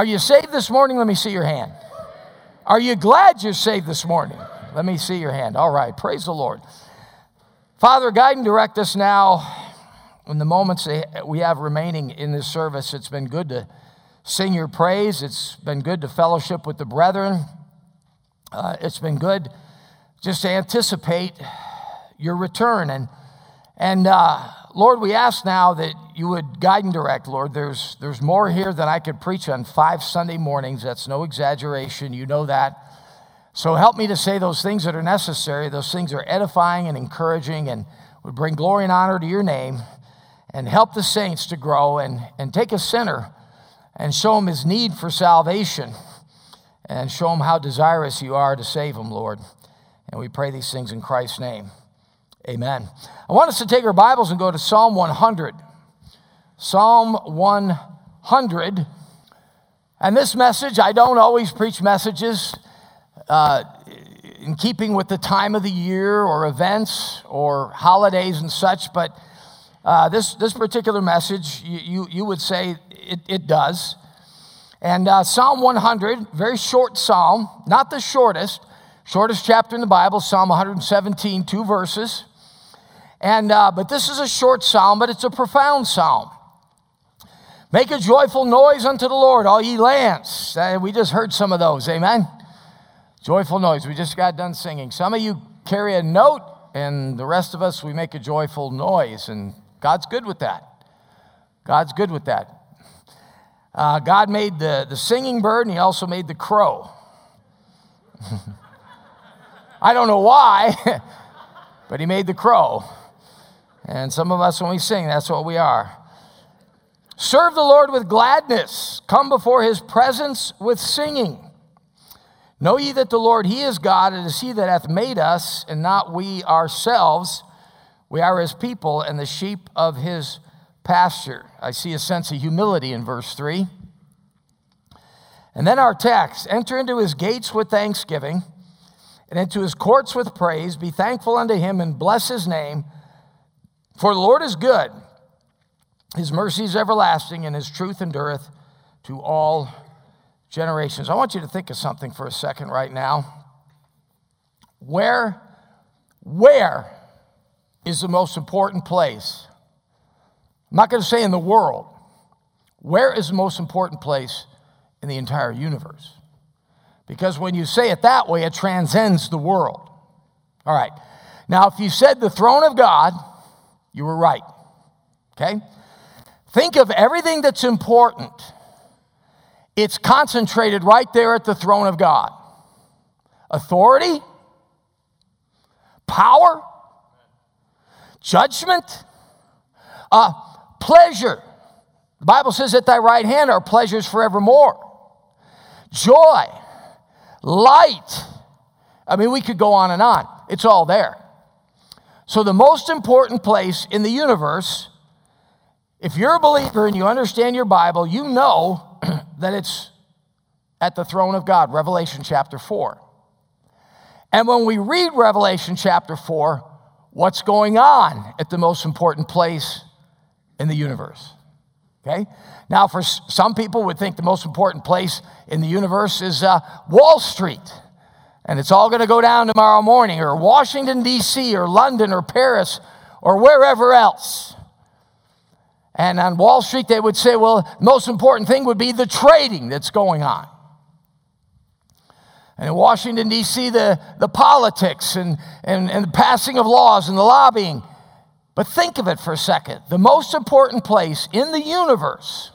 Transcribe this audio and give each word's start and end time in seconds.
Are 0.00 0.06
you 0.06 0.18
saved 0.18 0.50
this 0.50 0.70
morning? 0.70 0.96
Let 0.96 1.06
me 1.06 1.14
see 1.14 1.28
your 1.28 1.44
hand. 1.44 1.72
Are 2.64 2.80
you 2.80 2.96
glad 2.96 3.42
you're 3.42 3.52
saved 3.52 3.86
this 3.86 4.06
morning? 4.06 4.38
Let 4.74 4.86
me 4.86 4.96
see 4.96 5.16
your 5.16 5.30
hand. 5.30 5.58
All 5.58 5.70
right, 5.70 5.94
praise 5.94 6.24
the 6.24 6.32
Lord. 6.32 6.62
Father, 7.78 8.10
guide 8.10 8.36
and 8.36 8.44
direct 8.46 8.78
us 8.78 8.96
now 8.96 9.44
in 10.26 10.38
the 10.38 10.46
moments 10.46 10.88
we 11.26 11.40
have 11.40 11.58
remaining 11.58 12.08
in 12.12 12.32
this 12.32 12.46
service. 12.46 12.94
It's 12.94 13.10
been 13.10 13.26
good 13.26 13.50
to 13.50 13.68
sing 14.24 14.54
your 14.54 14.68
praise, 14.68 15.22
it's 15.22 15.56
been 15.56 15.80
good 15.80 16.00
to 16.00 16.08
fellowship 16.08 16.66
with 16.66 16.78
the 16.78 16.86
brethren. 16.86 17.40
Uh, 18.50 18.76
it's 18.80 19.00
been 19.00 19.18
good 19.18 19.50
just 20.22 20.40
to 20.40 20.48
anticipate 20.48 21.34
your 22.16 22.38
return. 22.38 22.88
And, 22.88 23.10
and 23.76 24.06
uh, 24.06 24.48
Lord, 24.74 25.02
we 25.02 25.12
ask 25.12 25.44
now 25.44 25.74
that 25.74 25.92
you 26.20 26.28
would 26.28 26.60
guide 26.60 26.84
and 26.84 26.92
direct, 26.92 27.26
Lord. 27.26 27.54
There's, 27.54 27.96
there's 27.98 28.20
more 28.20 28.50
here 28.50 28.74
than 28.74 28.88
I 28.88 28.98
could 28.98 29.22
preach 29.22 29.48
on 29.48 29.64
five 29.64 30.02
Sunday 30.02 30.36
mornings. 30.36 30.82
That's 30.82 31.08
no 31.08 31.22
exaggeration. 31.22 32.12
You 32.12 32.26
know 32.26 32.44
that. 32.44 32.76
So 33.54 33.74
help 33.74 33.96
me 33.96 34.06
to 34.06 34.16
say 34.16 34.38
those 34.38 34.60
things 34.60 34.84
that 34.84 34.94
are 34.94 35.02
necessary. 35.02 35.70
Those 35.70 35.90
things 35.90 36.12
are 36.12 36.22
edifying 36.26 36.86
and 36.88 36.98
encouraging 36.98 37.70
and 37.70 37.86
would 38.22 38.34
bring 38.34 38.54
glory 38.54 38.84
and 38.84 38.92
honor 38.92 39.18
to 39.18 39.24
your 39.24 39.42
name. 39.42 39.78
And 40.52 40.68
help 40.68 40.92
the 40.92 41.02
saints 41.02 41.46
to 41.46 41.56
grow 41.56 41.96
and, 41.96 42.20
and 42.38 42.52
take 42.52 42.70
a 42.70 42.78
sinner 42.78 43.32
and 43.96 44.14
show 44.14 44.36
him 44.36 44.46
his 44.46 44.66
need 44.66 44.92
for 44.92 45.08
salvation 45.08 45.94
and 46.86 47.10
show 47.10 47.32
him 47.32 47.40
how 47.40 47.58
desirous 47.58 48.20
you 48.20 48.34
are 48.34 48.56
to 48.56 48.64
save 48.64 48.94
him, 48.94 49.10
Lord. 49.10 49.38
And 50.10 50.20
we 50.20 50.28
pray 50.28 50.50
these 50.50 50.70
things 50.70 50.92
in 50.92 51.00
Christ's 51.00 51.40
name. 51.40 51.70
Amen. 52.46 52.90
I 53.26 53.32
want 53.32 53.48
us 53.48 53.58
to 53.60 53.66
take 53.66 53.84
our 53.84 53.94
Bibles 53.94 54.30
and 54.30 54.38
go 54.38 54.50
to 54.50 54.58
Psalm 54.58 54.94
100. 54.94 55.54
Psalm 56.62 57.14
100. 57.14 58.86
And 59.98 60.14
this 60.14 60.36
message, 60.36 60.78
I 60.78 60.92
don't 60.92 61.16
always 61.16 61.50
preach 61.50 61.80
messages 61.80 62.54
uh, 63.30 63.64
in 64.42 64.56
keeping 64.56 64.92
with 64.92 65.08
the 65.08 65.16
time 65.16 65.54
of 65.54 65.62
the 65.62 65.70
year 65.70 66.22
or 66.22 66.46
events 66.46 67.22
or 67.24 67.70
holidays 67.70 68.42
and 68.42 68.52
such, 68.52 68.92
but 68.92 69.18
uh, 69.86 70.10
this, 70.10 70.34
this 70.34 70.52
particular 70.52 71.00
message, 71.00 71.62
you, 71.64 71.78
you, 71.78 72.06
you 72.10 72.24
would 72.26 72.42
say 72.42 72.76
it, 72.90 73.20
it 73.26 73.46
does. 73.46 73.96
And 74.82 75.08
uh, 75.08 75.24
Psalm 75.24 75.62
100, 75.62 76.28
very 76.34 76.58
short 76.58 76.98
psalm, 76.98 77.48
not 77.66 77.88
the 77.88 78.00
shortest, 78.00 78.60
shortest 79.06 79.46
chapter 79.46 79.76
in 79.76 79.80
the 79.80 79.86
Bible, 79.86 80.20
Psalm 80.20 80.50
117, 80.50 81.44
two 81.44 81.64
verses. 81.64 82.24
And, 83.18 83.50
uh, 83.50 83.72
but 83.74 83.88
this 83.88 84.10
is 84.10 84.18
a 84.18 84.28
short 84.28 84.62
psalm, 84.62 84.98
but 84.98 85.08
it's 85.08 85.24
a 85.24 85.30
profound 85.30 85.86
psalm. 85.86 86.30
Make 87.72 87.92
a 87.92 87.98
joyful 87.98 88.46
noise 88.46 88.84
unto 88.84 89.06
the 89.06 89.14
Lord, 89.14 89.46
all 89.46 89.62
ye 89.62 89.76
lands. 89.76 90.56
Uh, 90.56 90.76
we 90.82 90.90
just 90.90 91.12
heard 91.12 91.32
some 91.32 91.52
of 91.52 91.60
those, 91.60 91.88
amen? 91.88 92.26
Joyful 93.22 93.60
noise. 93.60 93.86
We 93.86 93.94
just 93.94 94.16
got 94.16 94.36
done 94.36 94.54
singing. 94.54 94.90
Some 94.90 95.14
of 95.14 95.20
you 95.20 95.40
carry 95.64 95.94
a 95.94 96.02
note, 96.02 96.42
and 96.74 97.16
the 97.16 97.26
rest 97.26 97.54
of 97.54 97.62
us, 97.62 97.84
we 97.84 97.92
make 97.92 98.12
a 98.14 98.18
joyful 98.18 98.72
noise, 98.72 99.28
and 99.28 99.54
God's 99.80 100.04
good 100.06 100.26
with 100.26 100.40
that. 100.40 100.64
God's 101.62 101.92
good 101.92 102.10
with 102.10 102.24
that. 102.24 102.50
Uh, 103.72 104.00
God 104.00 104.28
made 104.30 104.58
the, 104.58 104.84
the 104.90 104.96
singing 104.96 105.40
bird, 105.40 105.68
and 105.68 105.72
He 105.72 105.78
also 105.78 106.08
made 106.08 106.26
the 106.26 106.34
crow. 106.34 106.90
I 109.80 109.94
don't 109.94 110.08
know 110.08 110.22
why, 110.22 110.74
but 111.88 112.00
He 112.00 112.06
made 112.06 112.26
the 112.26 112.34
crow. 112.34 112.82
And 113.84 114.12
some 114.12 114.32
of 114.32 114.40
us, 114.40 114.60
when 114.60 114.72
we 114.72 114.78
sing, 114.78 115.06
that's 115.06 115.30
what 115.30 115.44
we 115.44 115.56
are. 115.56 115.99
Serve 117.20 117.54
the 117.54 117.60
Lord 117.60 117.92
with 117.92 118.08
gladness. 118.08 119.02
Come 119.06 119.28
before 119.28 119.62
his 119.62 119.78
presence 119.78 120.54
with 120.58 120.80
singing. 120.80 121.38
Know 122.58 122.78
ye 122.78 122.92
that 122.92 123.10
the 123.10 123.18
Lord, 123.18 123.44
he 123.44 123.60
is 123.60 123.76
God, 123.78 124.14
and 124.14 124.24
it 124.24 124.28
is 124.28 124.40
he 124.40 124.54
that 124.54 124.70
hath 124.70 124.88
made 124.88 125.18
us, 125.18 125.66
and 125.68 125.82
not 125.82 126.14
we 126.14 126.42
ourselves. 126.44 127.44
We 128.08 128.22
are 128.22 128.40
his 128.40 128.54
people 128.54 129.02
and 129.02 129.18
the 129.18 129.26
sheep 129.26 129.68
of 129.76 129.98
his 129.98 130.40
pasture. 130.82 131.44
I 131.60 131.72
see 131.72 131.92
a 131.92 131.98
sense 131.98 132.30
of 132.30 132.40
humility 132.40 132.94
in 132.94 133.04
verse 133.04 133.34
3. 133.34 133.66
And 135.54 135.66
then 135.66 135.78
our 135.78 135.94
text 135.94 136.46
enter 136.48 136.78
into 136.78 136.96
his 136.96 137.12
gates 137.12 137.52
with 137.52 137.68
thanksgiving, 137.68 138.44
and 139.28 139.38
into 139.38 139.60
his 139.60 139.74
courts 139.74 140.14
with 140.14 140.34
praise. 140.34 140.78
Be 140.78 140.90
thankful 140.90 141.36
unto 141.36 141.54
him, 141.54 141.82
and 141.82 141.98
bless 141.98 142.28
his 142.28 142.48
name. 142.48 142.86
For 143.98 144.14
the 144.14 144.20
Lord 144.20 144.40
is 144.40 144.56
good, 144.56 144.90
his 146.16 146.32
mercy 146.32 146.64
is 146.64 146.74
everlasting, 146.74 147.46
and 147.46 147.54
his 147.54 147.70
truth 147.70 148.02
endureth 148.02 148.48
to 149.04 149.20
all 149.20 149.68
generations. 150.48 151.08
I 151.08 151.14
want 151.14 151.34
you 151.34 151.40
to 151.40 151.48
think 151.48 151.70
of 151.70 151.76
something 151.76 152.10
for 152.10 152.26
a 152.26 152.32
second 152.32 152.68
right 152.68 152.92
now. 152.92 153.46
Where, 154.80 155.40
where 156.20 156.90
is 157.84 158.00
the 158.00 158.08
most 158.08 158.36
important 158.36 158.84
place? 158.84 159.46
I'm 160.70 160.76
not 160.76 160.90
going 160.90 161.02
to 161.02 161.08
say 161.08 161.22
in 161.22 161.30
the 161.30 161.38
world. 161.38 161.86
Where 162.78 163.12
is 163.12 163.28
the 163.28 163.34
most 163.34 163.58
important 163.58 164.00
place 164.00 164.46
in 165.02 165.08
the 165.08 165.16
entire 165.16 165.52
universe? 165.52 166.14
Because 167.06 167.38
when 167.38 167.54
you 167.54 167.64
say 167.64 167.90
it 167.90 168.02
that 168.02 168.28
way, 168.28 168.44
it 168.44 168.54
transcends 168.54 169.28
the 169.30 169.38
world. 169.38 169.88
All 170.64 170.74
right. 170.74 170.92
Now, 171.48 171.68
if 171.68 171.78
you 171.78 171.90
said 171.90 172.20
the 172.20 172.30
throne 172.30 172.64
of 172.64 172.76
God, 172.76 173.12
you 173.92 174.04
were 174.04 174.16
right. 174.16 174.42
Okay? 175.32 175.60
Think 176.52 176.76
of 176.76 176.90
everything 176.90 177.42
that's 177.42 177.64
important. 177.64 178.32
It's 179.76 179.98
concentrated 179.98 180.82
right 180.84 181.10
there 181.12 181.34
at 181.34 181.44
the 181.44 181.54
throne 181.54 181.86
of 181.86 181.96
God 181.96 182.32
authority, 183.52 184.20
power, 186.06 186.62
judgment, 188.20 188.84
uh, 190.12 190.32
pleasure. 190.80 191.42
The 192.20 192.26
Bible 192.26 192.52
says, 192.52 192.74
At 192.74 192.86
thy 192.86 192.98
right 192.98 193.24
hand 193.24 193.50
are 193.50 193.60
pleasures 193.60 194.06
forevermore, 194.06 194.78
joy, 195.92 196.44
light. 197.42 198.24
I 199.06 199.16
mean, 199.16 199.32
we 199.32 199.40
could 199.40 199.58
go 199.58 199.72
on 199.72 199.90
and 199.90 200.02
on. 200.02 200.28
It's 200.48 200.64
all 200.64 200.84
there. 200.84 201.16
So, 202.26 202.44
the 202.44 202.54
most 202.54 202.88
important 202.88 203.42
place 203.42 203.88
in 203.90 204.04
the 204.04 204.10
universe, 204.10 204.89
if 206.00 206.16
you're 206.16 206.36
a 206.36 206.40
believer 206.40 206.86
and 206.86 206.96
you 206.96 207.06
understand 207.06 207.54
your 207.54 207.64
Bible, 207.64 208.06
you 208.06 208.28
know 208.28 208.98
that 209.38 209.54
it's 209.54 209.90
at 210.80 210.94
the 210.94 211.04
throne 211.04 211.34
of 211.34 211.44
God, 211.44 211.72
Revelation 211.72 212.22
chapter 212.22 212.58
4. 212.58 213.00
And 214.32 214.48
when 214.48 214.64
we 214.64 214.78
read 214.78 215.10
Revelation 215.14 215.76
chapter 215.76 216.16
4, 216.16 216.64
what's 217.10 217.42
going 217.42 217.76
on 217.76 218.34
at 218.38 218.48
the 218.48 218.58
most 218.58 218.84
important 218.84 219.28
place 219.28 219.82
in 220.58 220.68
the 220.68 220.74
universe? 220.74 221.34
Okay? 222.06 222.26
Now, 222.70 222.86
for 222.86 223.02
some 223.02 223.54
people 223.54 223.84
would 223.84 223.98
think 223.98 224.16
the 224.16 224.22
most 224.22 224.46
important 224.46 224.84
place 224.84 225.20
in 225.48 225.60
the 225.60 225.66
universe 225.66 226.22
is 226.22 226.42
uh, 226.42 226.60
Wall 226.88 227.20
Street 227.20 227.60
and 228.50 228.58
it's 228.58 228.72
all 228.72 228.88
going 228.88 229.00
to 229.00 229.06
go 229.06 229.20
down 229.20 229.46
tomorrow 229.46 229.82
morning, 229.82 230.18
or 230.18 230.34
Washington, 230.34 231.02
D.C., 231.02 231.54
or 231.54 231.68
London, 231.68 232.12
or 232.12 232.22
Paris, 232.22 232.80
or 233.22 233.40
wherever 233.40 233.92
else. 233.92 234.54
And 235.94 236.20
on 236.20 236.36
Wall 236.36 236.62
Street, 236.62 236.88
they 236.88 237.00
would 237.00 237.16
say, 237.16 237.36
well, 237.36 237.62
the 237.78 237.84
most 237.84 238.08
important 238.08 238.48
thing 238.48 238.64
would 238.64 238.78
be 238.78 238.92
the 238.92 239.06
trading 239.06 239.68
that's 239.68 239.90
going 239.90 240.22
on. 240.22 240.46
And 242.56 242.68
in 242.68 242.74
Washington, 242.74 243.28
D.C., 243.28 243.70
the, 243.70 243.98
the 244.18 244.28
politics 244.28 245.16
and, 245.16 245.38
and, 245.64 245.90
and 245.90 246.04
the 246.04 246.10
passing 246.10 246.58
of 246.58 246.66
laws 246.66 247.08
and 247.08 247.16
the 247.16 247.22
lobbying. 247.22 247.82
But 248.54 248.66
think 248.66 248.98
of 248.98 249.08
it 249.08 249.18
for 249.18 249.32
a 249.32 249.38
second. 249.38 249.80
The 249.88 249.98
most 249.98 250.34
important 250.34 250.84
place 250.84 251.28
in 251.32 251.52
the 251.52 251.60
universe 251.60 252.52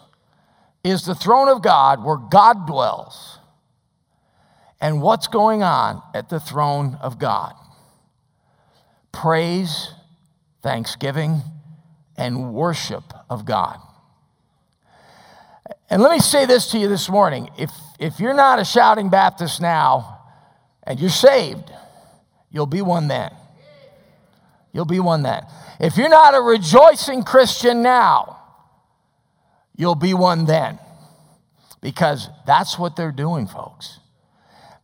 is 0.83 1.05
the 1.05 1.15
throne 1.15 1.49
of 1.49 1.63
God 1.63 2.03
where 2.03 2.17
God 2.17 2.67
dwells 2.67 3.39
and 4.79 5.01
what's 5.01 5.27
going 5.27 5.63
on 5.63 6.03
at 6.13 6.29
the 6.29 6.39
throne 6.39 6.97
of 7.01 7.17
God 7.17 7.53
praise, 9.11 9.93
thanksgiving, 10.61 11.41
and 12.17 12.53
worship 12.53 13.03
of 13.29 13.45
God. 13.45 13.79
And 15.89 16.01
let 16.01 16.11
me 16.11 16.19
say 16.19 16.45
this 16.45 16.71
to 16.71 16.77
you 16.77 16.87
this 16.87 17.09
morning 17.09 17.49
if, 17.57 17.71
if 17.99 18.19
you're 18.19 18.33
not 18.33 18.59
a 18.59 18.65
shouting 18.65 19.09
Baptist 19.09 19.61
now 19.61 20.19
and 20.83 20.99
you're 20.99 21.09
saved, 21.09 21.71
you'll 22.51 22.65
be 22.65 22.81
one 22.81 23.07
then. 23.07 23.31
You'll 24.73 24.85
be 24.85 24.99
one 24.99 25.23
then. 25.23 25.43
If 25.79 25.97
you're 25.97 26.09
not 26.09 26.35
a 26.35 26.41
rejoicing 26.41 27.23
Christian 27.23 27.81
now, 27.81 28.39
you'll 29.75 29.95
be 29.95 30.13
one 30.13 30.45
then. 30.45 30.79
Because 31.81 32.29
that's 32.47 32.79
what 32.79 32.95
they're 32.95 33.11
doing, 33.11 33.47
folks. 33.47 33.99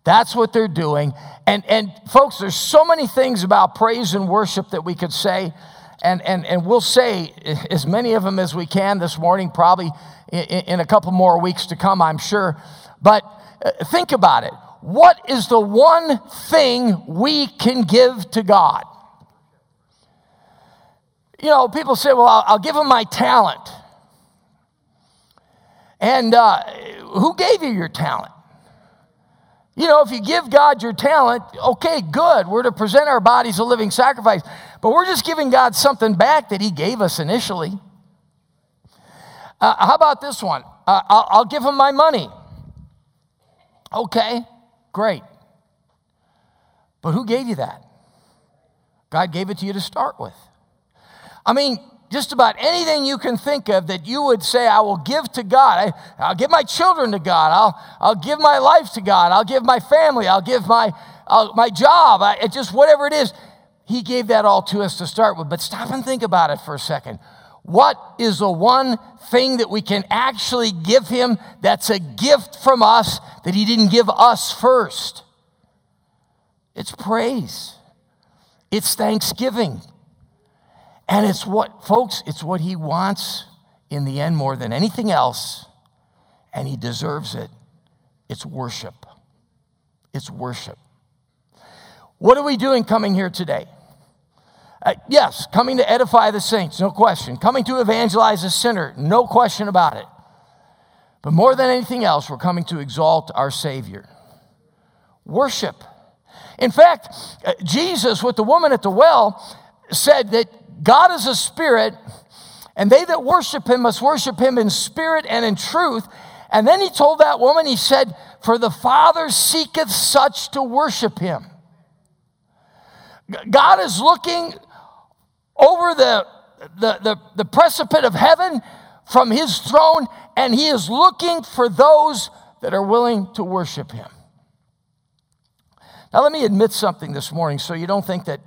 That's 0.03 0.35
what 0.35 0.53
they're 0.53 0.67
doing. 0.67 1.13
And, 1.45 1.65
and 1.65 1.91
folks, 2.11 2.39
there's 2.39 2.55
so 2.55 2.85
many 2.85 3.07
things 3.07 3.43
about 3.43 3.75
praise 3.75 4.13
and 4.13 4.27
worship 4.27 4.69
that 4.71 4.83
we 4.85 4.95
could 4.95 5.13
say. 5.13 5.53
And, 6.01 6.21
and, 6.23 6.45
and 6.45 6.65
we'll 6.65 6.81
say 6.81 7.33
as 7.69 7.85
many 7.85 8.13
of 8.13 8.23
them 8.23 8.39
as 8.39 8.55
we 8.55 8.65
can 8.65 8.99
this 8.99 9.17
morning, 9.17 9.51
probably 9.51 9.89
in, 10.31 10.39
in 10.43 10.79
a 10.79 10.85
couple 10.85 11.11
more 11.11 11.39
weeks 11.39 11.67
to 11.67 11.75
come, 11.75 12.01
I'm 12.01 12.17
sure. 12.17 12.61
But 13.01 13.23
uh, 13.63 13.71
think 13.85 14.11
about 14.11 14.43
it. 14.43 14.53
What 14.81 15.21
is 15.29 15.47
the 15.47 15.59
one 15.59 16.19
thing 16.49 17.05
we 17.07 17.47
can 17.47 17.83
give 17.83 18.31
to 18.31 18.41
God? 18.41 18.83
You 21.39 21.49
know, 21.49 21.67
people 21.67 21.95
say, 21.95 22.13
well, 22.13 22.27
I'll, 22.27 22.43
I'll 22.47 22.59
give 22.59 22.75
him 22.75 22.87
my 22.87 23.03
talent. 23.03 23.67
And 25.99 26.33
uh, 26.33 26.63
who 26.63 27.35
gave 27.35 27.61
you 27.61 27.69
your 27.69 27.89
talent? 27.89 28.31
You 29.75 29.87
know, 29.87 30.01
if 30.01 30.11
you 30.11 30.21
give 30.21 30.49
God 30.49 30.83
your 30.83 30.93
talent, 30.93 31.43
okay, 31.63 32.01
good. 32.01 32.47
We're 32.47 32.63
to 32.63 32.71
present 32.71 33.07
our 33.07 33.19
bodies 33.19 33.57
a 33.59 33.63
living 33.63 33.89
sacrifice. 33.89 34.41
But 34.81 34.91
we're 34.91 35.05
just 35.05 35.25
giving 35.25 35.49
God 35.49 35.75
something 35.75 36.15
back 36.15 36.49
that 36.49 36.61
He 36.61 36.71
gave 36.71 37.01
us 37.01 37.19
initially. 37.19 37.71
Uh, 39.59 39.85
how 39.85 39.95
about 39.95 40.21
this 40.21 40.41
one? 40.41 40.63
Uh, 40.87 41.01
I'll, 41.07 41.27
I'll 41.29 41.45
give 41.45 41.63
Him 41.63 41.77
my 41.77 41.91
money. 41.91 42.27
Okay, 43.93 44.41
great. 44.91 45.21
But 47.01 47.11
who 47.11 47.25
gave 47.25 47.47
you 47.47 47.55
that? 47.55 47.83
God 49.09 49.31
gave 49.31 49.49
it 49.49 49.59
to 49.59 49.65
you 49.65 49.73
to 49.73 49.81
start 49.81 50.19
with. 50.19 50.33
I 51.45 51.53
mean, 51.53 51.77
just 52.11 52.31
about 52.31 52.55
anything 52.59 53.05
you 53.05 53.17
can 53.17 53.37
think 53.37 53.69
of 53.69 53.87
that 53.87 54.05
you 54.05 54.21
would 54.23 54.43
say, 54.43 54.67
I 54.67 54.79
will 54.81 54.97
give 54.97 55.31
to 55.33 55.43
God. 55.43 55.93
I, 56.19 56.29
will 56.29 56.35
give 56.35 56.49
my 56.49 56.63
children 56.63 57.11
to 57.11 57.19
God. 57.19 57.51
I'll, 57.51 57.97
I'll 57.99 58.15
give 58.15 58.39
my 58.39 58.57
life 58.57 58.91
to 58.93 59.01
God. 59.01 59.31
I'll 59.31 59.45
give 59.45 59.63
my 59.63 59.79
family. 59.79 60.27
I'll 60.27 60.41
give 60.41 60.67
my, 60.67 60.91
I'll, 61.27 61.53
my 61.53 61.69
job. 61.69 62.21
I, 62.21 62.47
just 62.47 62.73
whatever 62.73 63.07
it 63.07 63.13
is. 63.13 63.33
He 63.85 64.01
gave 64.01 64.27
that 64.27 64.45
all 64.45 64.61
to 64.63 64.81
us 64.81 64.97
to 64.99 65.07
start 65.07 65.37
with. 65.37 65.49
But 65.49 65.61
stop 65.61 65.91
and 65.91 66.03
think 66.03 66.23
about 66.23 66.49
it 66.49 66.59
for 66.65 66.75
a 66.75 66.79
second. 66.79 67.19
What 67.63 67.97
is 68.19 68.39
the 68.39 68.51
one 68.51 68.97
thing 69.29 69.57
that 69.57 69.69
we 69.69 69.81
can 69.81 70.03
actually 70.09 70.71
give 70.71 71.07
Him 71.07 71.37
that's 71.61 71.89
a 71.89 71.99
gift 71.99 72.57
from 72.63 72.81
us 72.81 73.19
that 73.45 73.53
He 73.53 73.65
didn't 73.65 73.91
give 73.91 74.09
us 74.09 74.51
first? 74.51 75.23
It's 76.75 76.91
praise, 76.91 77.75
it's 78.71 78.95
thanksgiving. 78.95 79.81
And 81.11 81.25
it's 81.25 81.45
what, 81.45 81.83
folks, 81.83 82.23
it's 82.25 82.41
what 82.41 82.61
he 82.61 82.77
wants 82.77 83.43
in 83.89 84.05
the 84.05 84.21
end 84.21 84.37
more 84.37 84.55
than 84.55 84.71
anything 84.71 85.11
else, 85.11 85.65
and 86.53 86.69
he 86.69 86.77
deserves 86.77 87.35
it. 87.35 87.49
It's 88.29 88.45
worship. 88.45 89.05
It's 90.13 90.31
worship. 90.31 90.77
What 92.21 92.37
are 92.37 92.43
we 92.43 92.55
doing 92.55 92.83
coming 92.83 93.15
here 93.15 93.31
today? 93.31 93.65
Uh, 94.85 94.93
yes, 95.09 95.47
coming 95.51 95.77
to 95.77 95.91
edify 95.91 96.29
the 96.29 96.39
saints, 96.39 96.79
no 96.79 96.91
question. 96.91 97.35
Coming 97.35 97.63
to 97.63 97.81
evangelize 97.81 98.43
a 98.43 98.51
sinner, 98.51 98.93
no 98.95 99.25
question 99.25 99.67
about 99.67 99.97
it. 99.97 100.05
But 101.23 101.33
more 101.33 101.55
than 101.55 101.71
anything 101.71 102.03
else, 102.03 102.29
we're 102.29 102.37
coming 102.37 102.63
to 102.65 102.77
exalt 102.77 103.31
our 103.33 103.49
Savior. 103.49 104.07
Worship. 105.25 105.75
In 106.59 106.69
fact, 106.69 107.07
uh, 107.43 107.53
Jesus, 107.63 108.21
with 108.21 108.35
the 108.35 108.43
woman 108.43 108.71
at 108.71 108.83
the 108.83 108.91
well, 108.91 109.41
said 109.91 110.29
that 110.29 110.83
God 110.83 111.09
is 111.13 111.25
a 111.25 111.33
spirit, 111.33 111.95
and 112.75 112.91
they 112.91 113.03
that 113.03 113.23
worship 113.23 113.67
him 113.67 113.81
must 113.81 113.99
worship 113.99 114.37
him 114.37 114.59
in 114.59 114.69
spirit 114.69 115.25
and 115.27 115.43
in 115.43 115.55
truth. 115.55 116.07
And 116.51 116.67
then 116.67 116.81
he 116.81 116.91
told 116.91 117.17
that 117.17 117.39
woman, 117.39 117.65
he 117.65 117.77
said, 117.77 118.15
For 118.43 118.59
the 118.59 118.69
Father 118.69 119.29
seeketh 119.29 119.89
such 119.89 120.51
to 120.51 120.61
worship 120.61 121.17
him. 121.17 121.50
God 123.49 123.79
is 123.79 123.99
looking 123.99 124.53
over 125.55 125.93
the, 125.95 126.27
the, 126.79 126.99
the, 127.03 127.15
the 127.35 127.45
precipice 127.45 128.03
of 128.03 128.13
heaven 128.13 128.61
from 129.11 129.31
his 129.31 129.59
throne, 129.59 130.07
and 130.37 130.53
he 130.53 130.67
is 130.67 130.89
looking 130.89 131.43
for 131.43 131.69
those 131.69 132.29
that 132.61 132.73
are 132.73 132.85
willing 132.85 133.27
to 133.35 133.43
worship 133.43 133.91
him. 133.91 134.09
Now, 136.13 136.23
let 136.23 136.31
me 136.31 136.45
admit 136.45 136.71
something 136.71 137.13
this 137.13 137.31
morning 137.31 137.57
so 137.57 137.73
you 137.73 137.87
don't 137.87 138.05
think 138.05 138.25
that 138.25 138.41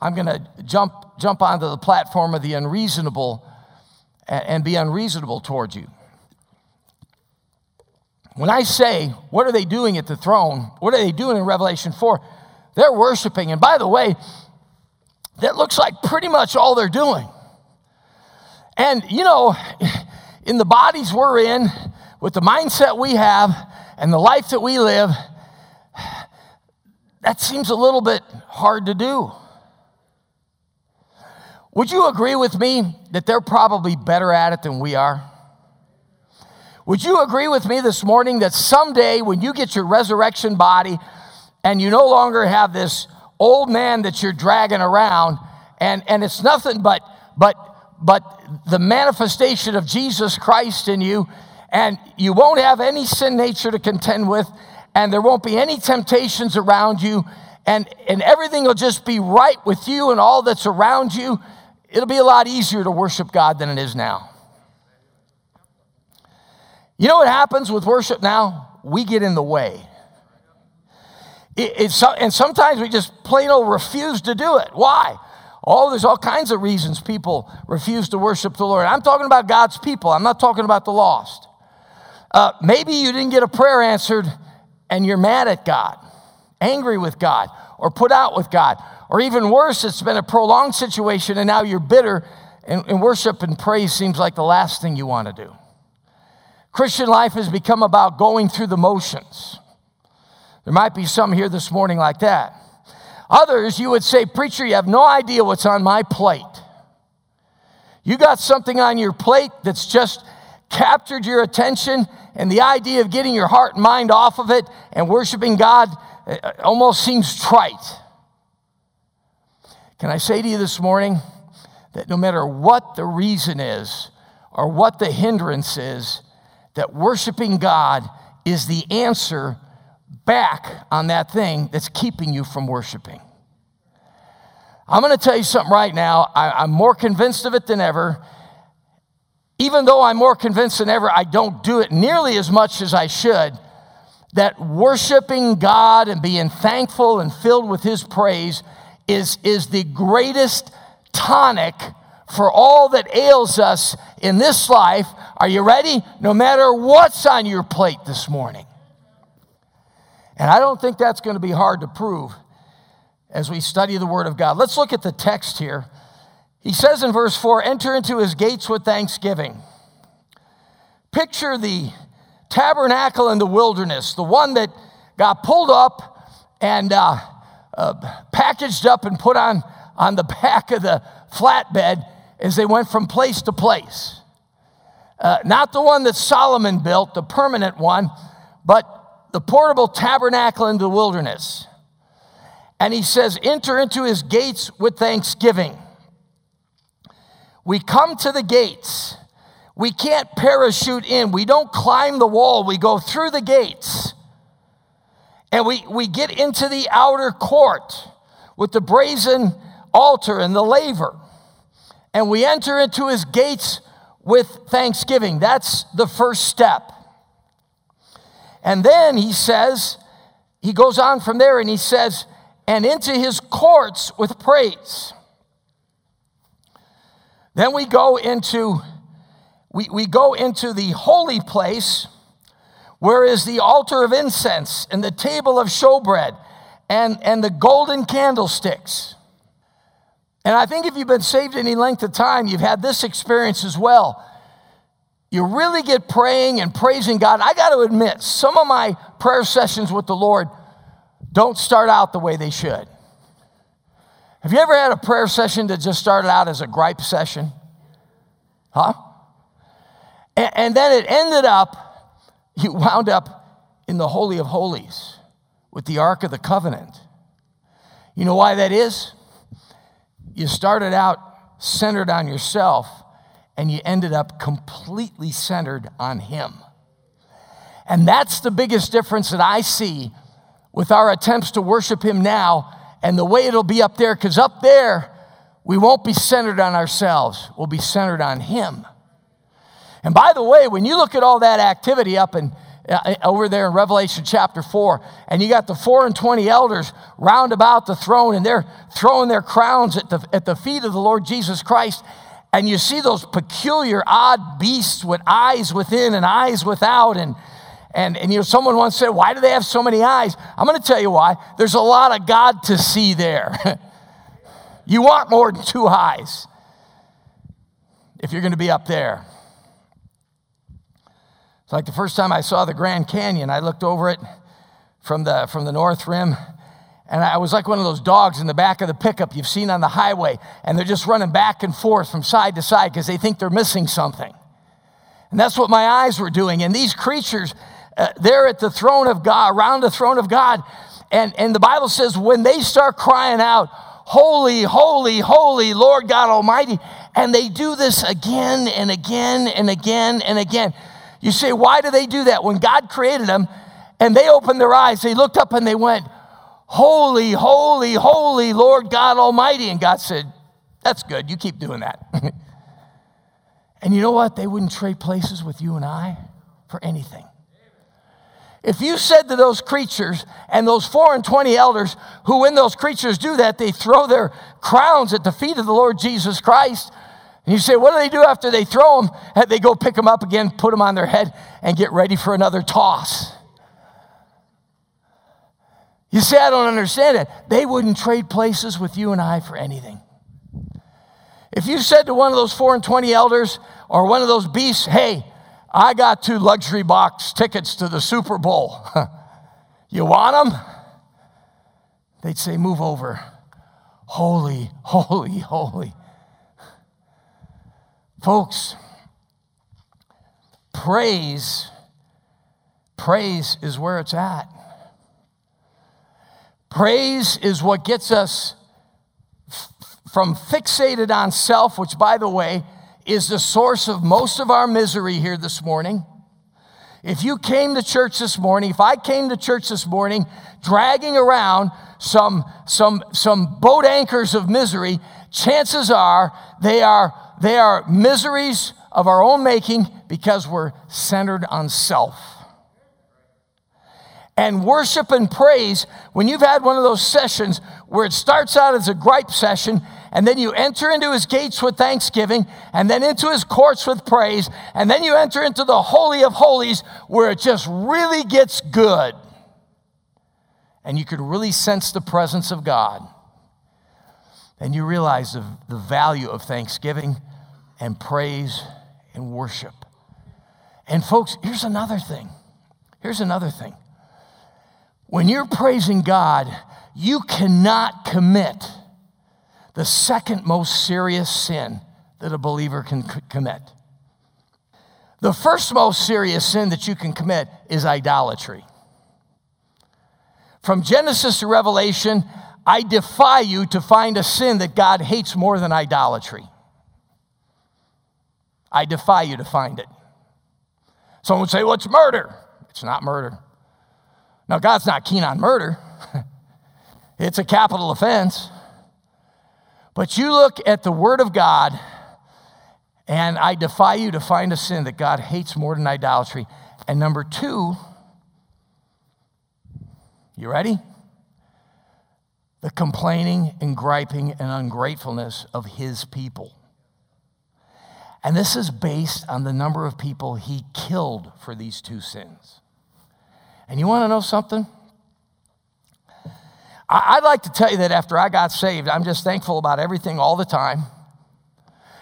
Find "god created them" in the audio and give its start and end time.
352.58-353.46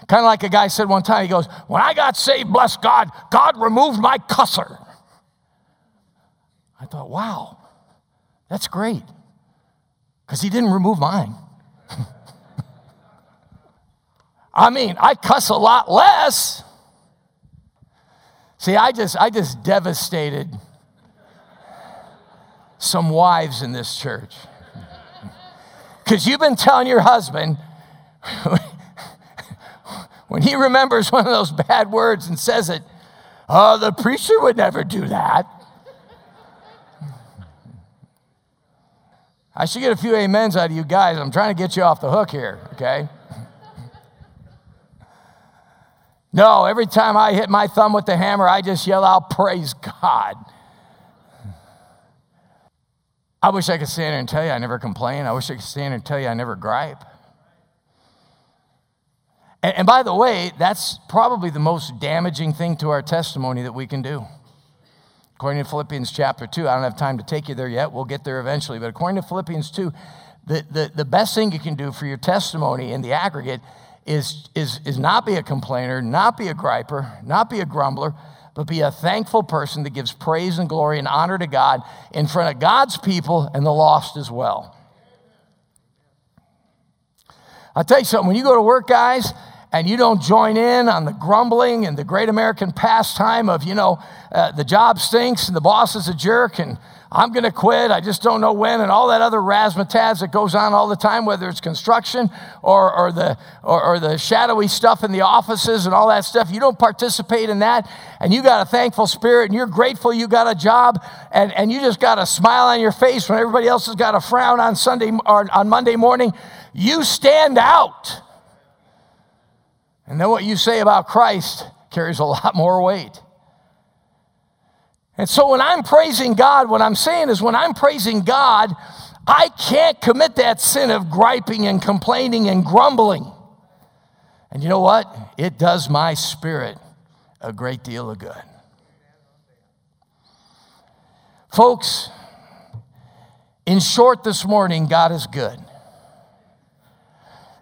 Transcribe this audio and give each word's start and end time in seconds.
Kind 0.09 0.21
of 0.21 0.25
like 0.25 0.43
a 0.43 0.49
guy 0.49 0.69
said 0.69 0.89
one 0.89 1.03
time, 1.03 1.25
he 1.25 1.29
goes, 1.29 1.47
When 1.67 1.83
I 1.83 1.93
got 1.93 2.17
saved, 2.17 2.51
bless 2.51 2.79
God, 2.79 3.11
God 3.31 3.61
removed 3.61 4.01
my 4.01 4.17
cusser. 4.17 4.83
I 6.81 6.87
thought, 6.87 7.11
wow, 7.11 7.59
that's 8.49 8.67
great. 8.67 9.03
Because 10.27 10.41
he 10.41 10.49
didn't 10.49 10.71
remove 10.71 10.99
mine. 10.99 11.35
I 14.55 14.71
mean, 14.71 14.97
I 14.99 15.15
cuss 15.15 15.51
a 15.51 15.55
lot 15.55 15.91
less. 15.91 16.63
See, 18.57 18.75
I 18.75 18.93
just, 18.93 19.19
I 19.21 19.29
just 19.29 19.63
devastated 19.63 20.49
some 22.79 23.11
wives 23.11 23.63
in 23.63 23.73
this 23.73 23.97
church. 23.97 24.35
Because 26.05 26.27
you've 26.27 26.41
been 26.41 26.57
telling 26.57 26.87
your 26.87 27.01
husband, 27.01 27.59
when 30.29 30.43
he 30.43 30.55
remembers 30.55 31.13
one 31.13 31.27
of 31.27 31.33
those 31.33 31.53
bad 31.53 31.91
words 31.91 32.29
and 32.29 32.39
says 32.39 32.71
it, 32.71 32.83
oh, 33.49 33.79
the 33.79 33.93
preacher 33.93 34.41
would 34.41 34.57
never 34.57 34.85
do 34.85 35.07
that. 35.09 35.47
I 39.55 39.65
should 39.65 39.81
get 39.81 39.91
a 39.91 39.97
few 39.97 40.15
amens 40.15 40.57
out 40.57 40.71
of 40.71 40.77
you 40.77 40.85
guys. 40.85 41.19
I'm 41.19 41.33
trying 41.33 41.55
to 41.55 41.61
get 41.61 41.77
you 41.77 41.83
off 41.83 42.01
the 42.01 42.11
hook 42.11 42.31
here, 42.31 42.61
okay? 42.75 43.09
No, 46.33 46.65
every 46.67 46.87
time 46.87 47.17
I 47.17 47.33
hit 47.33 47.51
my 47.51 47.67
thumb 47.67 47.93
with 47.93 48.07
the 48.07 48.17
hammer, 48.17 48.49
I 48.49 48.61
just 48.61 48.87
yell 48.87 49.05
out, 49.05 49.31
Praise 49.31 49.75
God. 49.75 50.37
I 53.43 53.51
wish 53.51 53.69
I 53.69 53.79
could 53.79 53.89
stand 53.89 54.13
here 54.13 54.19
and 54.19 54.29
tell 54.29 54.45
you 54.45 54.51
I 54.51 54.59
never 54.59 54.79
complain. 54.79 55.25
I 55.27 55.33
wish 55.33 55.51
I 55.51 55.55
could 55.55 55.63
stand 55.63 55.93
here 55.93 55.95
and 55.95 56.05
tell 56.05 56.19
you 56.19 56.27
I 56.27 56.35
never 56.35 56.57
gripe. 56.57 57.05
And, 59.63 59.77
and 59.77 59.87
by 59.87 60.03
the 60.03 60.15
way, 60.15 60.51
that's 60.59 60.99
probably 61.09 61.51
the 61.51 61.61
most 61.61 62.01
damaging 62.01 62.53
thing 62.53 62.77
to 62.79 62.91
our 62.91 63.03
testimony 63.03 63.63
that 63.63 63.73
we 63.73 63.87
can 63.87 64.03
do. 64.03 64.25
According 65.37 65.63
to 65.63 65.71
Philippians 65.71 66.11
chapter 66.11 66.49
2, 66.49 66.69
I 66.69 66.75
don't 66.75 66.83
have 66.83 66.97
time 66.97 67.17
to 67.19 67.25
take 67.25 67.49
you 67.49 67.55
there 67.55 67.69
yet. 67.69 67.93
We'll 67.93 68.05
get 68.05 68.25
there 68.25 68.41
eventually. 68.41 68.81
But 68.81 68.87
according 68.87 69.23
to 69.23 69.29
Philippians 69.29 69.71
2, 69.71 69.93
the, 70.49 70.67
the, 70.69 70.91
the 70.97 71.05
best 71.05 71.35
thing 71.35 71.53
you 71.53 71.61
can 71.61 71.77
do 71.77 71.93
for 71.93 72.07
your 72.07 72.17
testimony 72.17 72.93
in 72.93 73.03
the 73.03 73.13
aggregate 73.13 73.61
is, 74.05 74.49
is, 74.57 74.81
is 74.85 74.99
not 74.99 75.25
be 75.25 75.35
a 75.35 75.43
complainer, 75.45 76.03
not 76.03 76.37
be 76.37 76.49
a 76.49 76.55
griper, 76.55 77.23
not 77.25 77.51
be 77.51 77.61
a 77.61 77.65
grumbler, 77.65 78.15
but 78.59 78.67
be 78.67 78.81
a 78.81 78.91
thankful 78.91 79.45
person 79.45 79.85
that 79.85 79.91
gives 79.91 80.11
praise 80.11 80.59
and 80.59 80.69
glory 80.69 80.99
and 80.99 81.07
honor 81.07 81.39
to 81.39 81.47
God 81.47 81.81
in 82.13 82.27
front 82.27 82.53
of 82.53 82.61
God's 82.61 82.99
people 82.99 83.49
and 83.55 83.65
the 83.65 83.71
lost 83.71 84.17
as 84.17 84.33
well. 84.33 84.77
I'll 87.77 87.85
tell 87.85 88.01
you 88.01 88.05
something, 88.05 88.27
when 88.27 88.35
you 88.35 88.43
go 88.43 88.57
to 88.57 88.61
work, 88.61 88.89
guys, 88.89 89.33
and 89.71 89.89
you 89.89 89.97
don't 89.97 90.21
join 90.21 90.57
in 90.57 90.89
on 90.89 91.05
the 91.05 91.13
grumbling 91.13 91.87
and 91.87 91.97
the 91.97 92.03
great 92.03 92.29
American 92.29 92.73
pastime 92.73 93.49
of, 93.49 93.63
you 93.63 93.77
know, 93.77 94.03
uh, 94.33 94.51
the 94.51 94.65
job 94.65 94.99
stinks 94.99 95.47
and 95.47 95.57
the 95.57 95.61
boss 95.61 95.95
is 95.95 96.09
a 96.09 96.15
jerk 96.15 96.59
and 96.59 96.79
I'm 97.11 97.33
going 97.33 97.45
to 97.45 97.53
quit, 97.53 97.91
I 97.91 98.01
just 98.01 98.23
don't 98.23 98.43
know 98.43 98.53
when, 98.53 98.83
and 98.83 98.91
all 98.91 99.09
that 99.09 99.23
other 99.23 99.39
razzmatazz 99.39 100.21
that 100.21 100.31
goes 100.31 100.55
on 100.55 100.75
all 100.75 100.89
the 100.89 100.97
time, 100.97 101.25
whether 101.25 101.49
it's 101.49 101.61
construction 101.61 102.29
or, 102.63 102.93
or, 102.93 103.13
the, 103.13 103.39
or, 103.63 103.83
or 103.83 103.99
the 103.99 104.19
shadowy 104.19 104.69
stuff 104.69 105.03
in 105.03 105.11
the 105.11 105.23
offices 105.23 105.87
and 105.87 105.95
all 105.95 106.09
that 106.09 106.27
stuff. 106.27 106.51
You 106.51 106.61
don't 106.61 106.79
participate 106.79 107.49
in 107.49 107.61
that, 107.61 107.91
and 108.21 108.35
you 108.35 108.43
got 108.43 108.67
a 108.67 108.71
thankful 108.71 109.07
spirit, 109.07 109.47
and 109.47 109.55
you're 109.55 109.67
grateful 109.67 110.13
you 110.13 110.29
got 110.29 110.55
a 110.55 110.55
job, 110.55 111.03
and, 111.33 111.51
and 111.55 111.73
you 111.73 111.81
just 111.81 111.99
got 111.99 112.19
a 112.19 112.27
smile 112.27 112.67
on 112.67 112.81
your 112.81 112.93
face 112.93 113.27
when 113.27 113.39
everybody 113.39 113.69
else 113.69 113.87
has 113.87 113.95
got 113.95 114.15
a 114.15 114.21
frown 114.21 114.61
on 114.61 114.77
Sunday 114.77 115.11
or 115.25 115.49
on 115.51 115.69
Monday 115.71 115.97
morning. 115.97 116.33
You 116.75 117.05
stand 117.05 117.57
out. 117.57 118.21
And 120.07 120.21
then 120.21 120.29
what 120.29 120.45
you 120.45 120.57
say 120.57 120.81
about 120.81 121.07
Christ 121.07 121.65
carries 121.91 122.19
a 122.19 122.25
lot 122.25 122.55
more 122.55 122.83
weight. 122.83 123.23
And 125.19 125.29
so 125.29 125.51
when 125.51 125.61
I'm 125.61 125.83
praising 125.83 126.35
God, 126.35 126.71
what 126.71 126.81
I'm 126.81 126.95
saying 126.95 127.29
is 127.29 127.43
when 127.43 127.57
I'm 127.57 127.75
praising 127.75 128.23
God, 128.23 128.73
I 129.27 129.51
can't 129.51 130.01
commit 130.01 130.37
that 130.37 130.61
sin 130.61 130.91
of 130.91 131.11
griping 131.11 131.67
and 131.67 131.83
complaining 131.83 132.49
and 132.49 132.65
grumbling. 132.65 133.31
And 134.51 134.63
you 134.63 134.69
know 134.69 134.81
what? 134.81 135.15
It 135.37 135.59
does 135.59 135.91
my 135.91 136.15
spirit 136.15 136.79
a 137.41 137.53
great 137.53 137.85
deal 137.85 138.11
of 138.11 138.19
good. 138.19 138.43
Folks, 141.53 142.11
in 143.67 143.81
short, 143.81 144.25
this 144.25 144.45
morning, 144.45 144.87
God 144.87 145.13
is 145.13 145.27
good. 145.27 145.59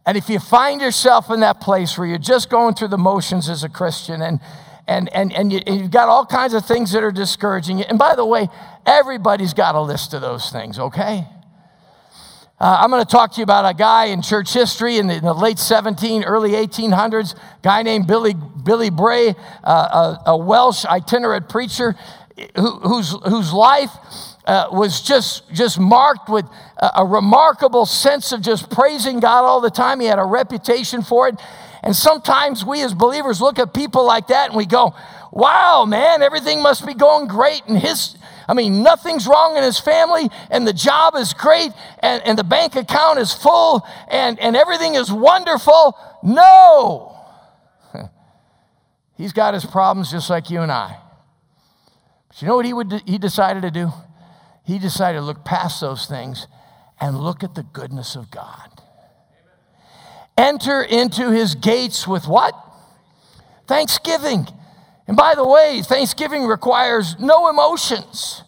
And 0.07 0.17
if 0.17 0.29
you 0.29 0.39
find 0.39 0.81
yourself 0.81 1.31
in 1.31 1.41
that 1.41 1.61
place 1.61 1.99
where 1.99 2.07
you're 2.07 2.19
just 2.19 2.49
going 2.49 2.75
through 2.75 2.89
the 2.89 2.99
motions 2.99 3.49
as 3.49 3.65
a 3.65 3.69
Christian 3.69 4.23
and 4.23 4.41
and, 4.89 5.13
and, 5.13 5.33
and, 5.33 5.53
you, 5.53 5.61
have 5.67 5.91
got 5.91 6.09
all 6.09 6.25
kinds 6.25 6.55
of 6.55 6.65
things 6.65 6.93
that 6.93 7.03
are 7.03 7.13
discouraging 7.13 7.79
you. 7.79 7.85
And 7.89 7.99
by 7.99 8.15
the 8.15 8.25
way, 8.25 8.49
everybody's 8.85 9.53
got 9.53 9.75
a 9.75 9.81
list 9.81 10.15
of 10.15 10.21
those 10.21 10.51
things, 10.51 10.79
okay? 10.79 11.27
Uh, 12.59 12.79
I'm 12.81 12.91
going 12.91 13.05
to 13.05 13.11
talk 13.11 13.33
to 13.33 13.39
you 13.39 13.43
about 13.43 13.69
a 13.69 13.77
guy 13.77 14.07
in 14.07 14.23
church 14.23 14.55
history 14.55 14.97
in 14.97 15.09
the, 15.09 15.17
in 15.17 15.25
the 15.25 15.35
late 15.35 15.59
17, 15.59 16.25
early 16.25 16.53
1800s, 16.53 17.39
guy 17.63 17.83
named 17.83 18.07
Billy, 18.07 18.35
Billy 18.35 18.89
Bray, 18.89 19.35
uh, 19.63 20.19
a, 20.27 20.31
a, 20.31 20.37
Welsh 20.37 20.87
itinerant 20.87 21.49
preacher 21.51 21.95
who, 22.55 22.79
whose, 22.79 23.11
whose 23.27 23.53
life 23.53 23.91
uh, 24.47 24.69
was 24.71 25.03
just, 25.03 25.53
just 25.53 25.79
marked 25.79 26.31
with 26.31 26.47
a, 26.79 26.93
a 26.99 27.05
remarkable 27.05 27.85
sense 27.85 28.33
of 28.33 28.41
just 28.41 28.71
praising 28.71 29.21
God 29.21 29.45
all 29.45 29.61
the 29.61 29.71
time. 29.71 30.01
He 30.01 30.07
had 30.07 30.19
a 30.19 30.25
reputation 30.25 31.03
for 31.03 31.29
it. 31.29 31.35
And 31.87 31.95
sometimes 31.95 32.65
we 32.65 32.83
as 32.83 32.95
believers 32.95 33.41
look 33.41 33.61
at 33.61 33.73
people 33.73 34.05
like 34.05 34.27
that 34.27 34.49
and 34.49 34.57
we 34.57 34.67
go, 34.67 34.93
wow, 35.31 35.85
man, 35.87 36.21
everything 36.21 36.61
must 36.61 36.85
be 36.85 36.95
going 36.95 37.29
great. 37.29 37.63
And 37.69 37.79
his, 37.79 38.17
I 38.49 38.55
mean, 38.55 38.83
nothing's 38.83 39.25
wrong 39.29 39.57
in 39.57 39.63
his 39.63 39.79
family, 39.79 40.29
and 40.51 40.67
the 40.67 40.73
job 40.73 41.15
is 41.15 41.33
great, 41.33 41.71
and, 42.01 42.21
and 42.25 42.37
the 42.37 42.43
bank 42.43 42.75
account 42.75 43.21
is 43.21 43.33
full, 43.33 43.87
and, 44.09 44.37
and 44.41 44.57
everything 44.57 44.97
is 44.97 45.13
wonderful. 45.13 45.97
No. 46.25 47.17
He's 49.17 49.33
got 49.33 49.55
his 49.55 49.65
problems 49.65 50.11
just 50.11 50.29
like 50.29 50.51
you 50.51 50.63
and 50.63 50.73
I. 50.73 50.97
But 52.27 52.43
you 52.43 52.49
know 52.49 52.57
what 52.57 52.67
he, 52.67 52.73
would, 52.73 53.01
he 53.07 53.17
decided 53.17 53.63
to 53.63 53.71
do? 53.71 53.93
He 54.65 54.81
decided 54.81 55.21
to 55.21 55.25
look 55.25 55.45
past 55.45 55.81
those 55.81 56.07
things 56.07 56.49
and 57.01 57.21
look 57.21 57.45
at 57.45 57.55
the 57.55 57.63
goodness 57.63 58.17
of 58.17 58.33
God. 58.33 58.76
Enter 60.37 60.83
into 60.83 61.31
his 61.31 61.55
gates 61.55 62.07
with 62.07 62.29
what? 62.29 62.55
Thanksgiving. 63.67 64.47
And 65.09 65.17
by 65.17 65.35
the 65.35 65.47
way, 65.47 65.83
Thanksgiving 65.83 66.47
requires 66.47 67.19
no 67.19 67.49
emotions. 67.49 68.43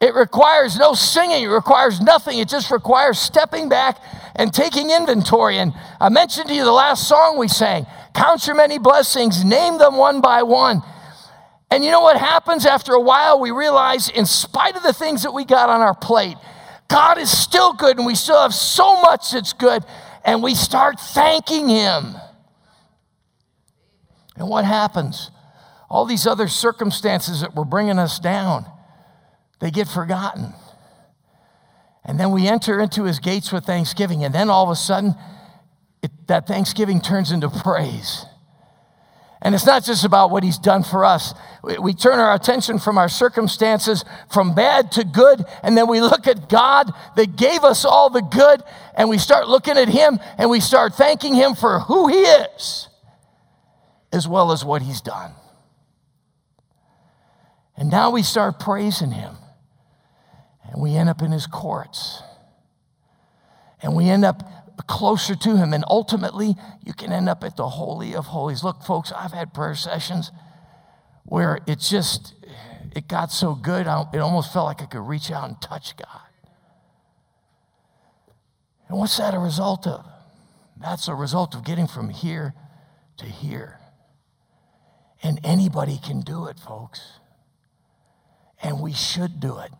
It 0.00 0.14
requires 0.14 0.76
no 0.78 0.94
singing. 0.94 1.44
It 1.44 1.48
requires 1.48 2.00
nothing. 2.00 2.38
It 2.38 2.48
just 2.48 2.70
requires 2.70 3.18
stepping 3.18 3.68
back 3.68 3.98
and 4.34 4.52
taking 4.52 4.90
inventory. 4.90 5.58
And 5.58 5.72
I 6.00 6.08
mentioned 6.08 6.48
to 6.48 6.54
you 6.54 6.64
the 6.64 6.72
last 6.72 7.06
song 7.06 7.38
we 7.38 7.48
sang 7.48 7.86
Count 8.14 8.46
your 8.46 8.56
many 8.56 8.78
blessings, 8.78 9.44
name 9.44 9.78
them 9.78 9.96
one 9.96 10.20
by 10.20 10.42
one. 10.42 10.82
And 11.70 11.82
you 11.84 11.90
know 11.90 12.02
what 12.02 12.18
happens 12.18 12.66
after 12.66 12.92
a 12.92 13.00
while? 13.00 13.40
We 13.40 13.50
realize, 13.50 14.10
in 14.10 14.26
spite 14.26 14.76
of 14.76 14.82
the 14.82 14.92
things 14.92 15.22
that 15.22 15.32
we 15.32 15.46
got 15.46 15.70
on 15.70 15.80
our 15.80 15.94
plate, 15.94 16.36
God 16.88 17.16
is 17.16 17.30
still 17.30 17.72
good 17.72 17.96
and 17.96 18.04
we 18.04 18.14
still 18.14 18.42
have 18.42 18.52
so 18.52 19.00
much 19.00 19.30
that's 19.30 19.54
good. 19.54 19.82
And 20.24 20.42
we 20.42 20.54
start 20.54 21.00
thanking 21.00 21.68
Him. 21.68 22.16
And 24.36 24.48
what 24.48 24.64
happens? 24.64 25.30
All 25.90 26.06
these 26.06 26.26
other 26.26 26.48
circumstances 26.48 27.42
that 27.42 27.54
were 27.54 27.64
bringing 27.64 27.98
us 27.98 28.18
down, 28.18 28.66
they 29.60 29.70
get 29.70 29.88
forgotten. 29.88 30.54
And 32.04 32.18
then 32.18 32.32
we 32.32 32.48
enter 32.48 32.80
into 32.80 33.04
his 33.04 33.18
gates 33.18 33.52
with 33.52 33.64
thanksgiving. 33.64 34.24
And 34.24 34.34
then 34.34 34.50
all 34.50 34.64
of 34.64 34.70
a 34.70 34.76
sudden, 34.76 35.14
it, 36.02 36.10
that 36.26 36.46
thanksgiving 36.46 37.00
turns 37.00 37.30
into 37.30 37.48
praise. 37.48 38.26
And 39.44 39.56
it's 39.56 39.66
not 39.66 39.82
just 39.82 40.04
about 40.04 40.30
what 40.30 40.44
he's 40.44 40.56
done 40.56 40.84
for 40.84 41.04
us. 41.04 41.34
We, 41.64 41.76
we 41.78 41.94
turn 41.94 42.20
our 42.20 42.32
attention 42.32 42.78
from 42.78 42.96
our 42.96 43.08
circumstances 43.08 44.04
from 44.32 44.54
bad 44.54 44.92
to 44.92 45.04
good, 45.04 45.44
and 45.64 45.76
then 45.76 45.88
we 45.88 46.00
look 46.00 46.28
at 46.28 46.48
God 46.48 46.92
that 47.16 47.36
gave 47.36 47.64
us 47.64 47.84
all 47.84 48.08
the 48.08 48.22
good, 48.22 48.62
and 48.94 49.08
we 49.08 49.18
start 49.18 49.48
looking 49.48 49.76
at 49.76 49.88
him 49.88 50.20
and 50.38 50.48
we 50.48 50.60
start 50.60 50.94
thanking 50.94 51.34
him 51.34 51.56
for 51.56 51.80
who 51.80 52.06
he 52.06 52.20
is, 52.22 52.88
as 54.12 54.28
well 54.28 54.52
as 54.52 54.64
what 54.64 54.80
he's 54.82 55.00
done. 55.00 55.32
And 57.76 57.90
now 57.90 58.10
we 58.10 58.22
start 58.22 58.60
praising 58.60 59.10
him, 59.10 59.34
and 60.70 60.80
we 60.80 60.94
end 60.94 61.08
up 61.08 61.20
in 61.20 61.32
his 61.32 61.48
courts, 61.48 62.22
and 63.82 63.96
we 63.96 64.08
end 64.08 64.24
up 64.24 64.44
closer 64.86 65.34
to 65.34 65.56
Him. 65.56 65.72
And 65.72 65.84
ultimately, 65.88 66.54
you 66.84 66.92
can 66.92 67.12
end 67.12 67.28
up 67.28 67.44
at 67.44 67.56
the 67.56 67.68
Holy 67.68 68.14
of 68.14 68.26
Holies. 68.26 68.64
Look, 68.64 68.82
folks, 68.82 69.12
I've 69.12 69.32
had 69.32 69.54
prayer 69.54 69.74
sessions 69.74 70.30
where 71.24 71.58
it 71.66 71.78
just, 71.78 72.34
it 72.94 73.08
got 73.08 73.32
so 73.32 73.54
good, 73.54 73.82
it 73.82 74.18
almost 74.18 74.52
felt 74.52 74.66
like 74.66 74.82
I 74.82 74.86
could 74.86 75.06
reach 75.06 75.30
out 75.30 75.48
and 75.48 75.60
touch 75.60 75.96
God. 75.96 76.20
And 78.88 78.98
what's 78.98 79.16
that 79.16 79.34
a 79.34 79.38
result 79.38 79.86
of? 79.86 80.04
That's 80.78 81.08
a 81.08 81.14
result 81.14 81.54
of 81.54 81.64
getting 81.64 81.86
from 81.86 82.10
here 82.10 82.54
to 83.18 83.26
here. 83.26 83.78
And 85.22 85.40
anybody 85.44 85.98
can 86.04 86.20
do 86.20 86.46
it, 86.46 86.58
folks. 86.58 87.00
And 88.62 88.80
we 88.80 88.92
should 88.92 89.40
do 89.40 89.58
it 89.58 89.70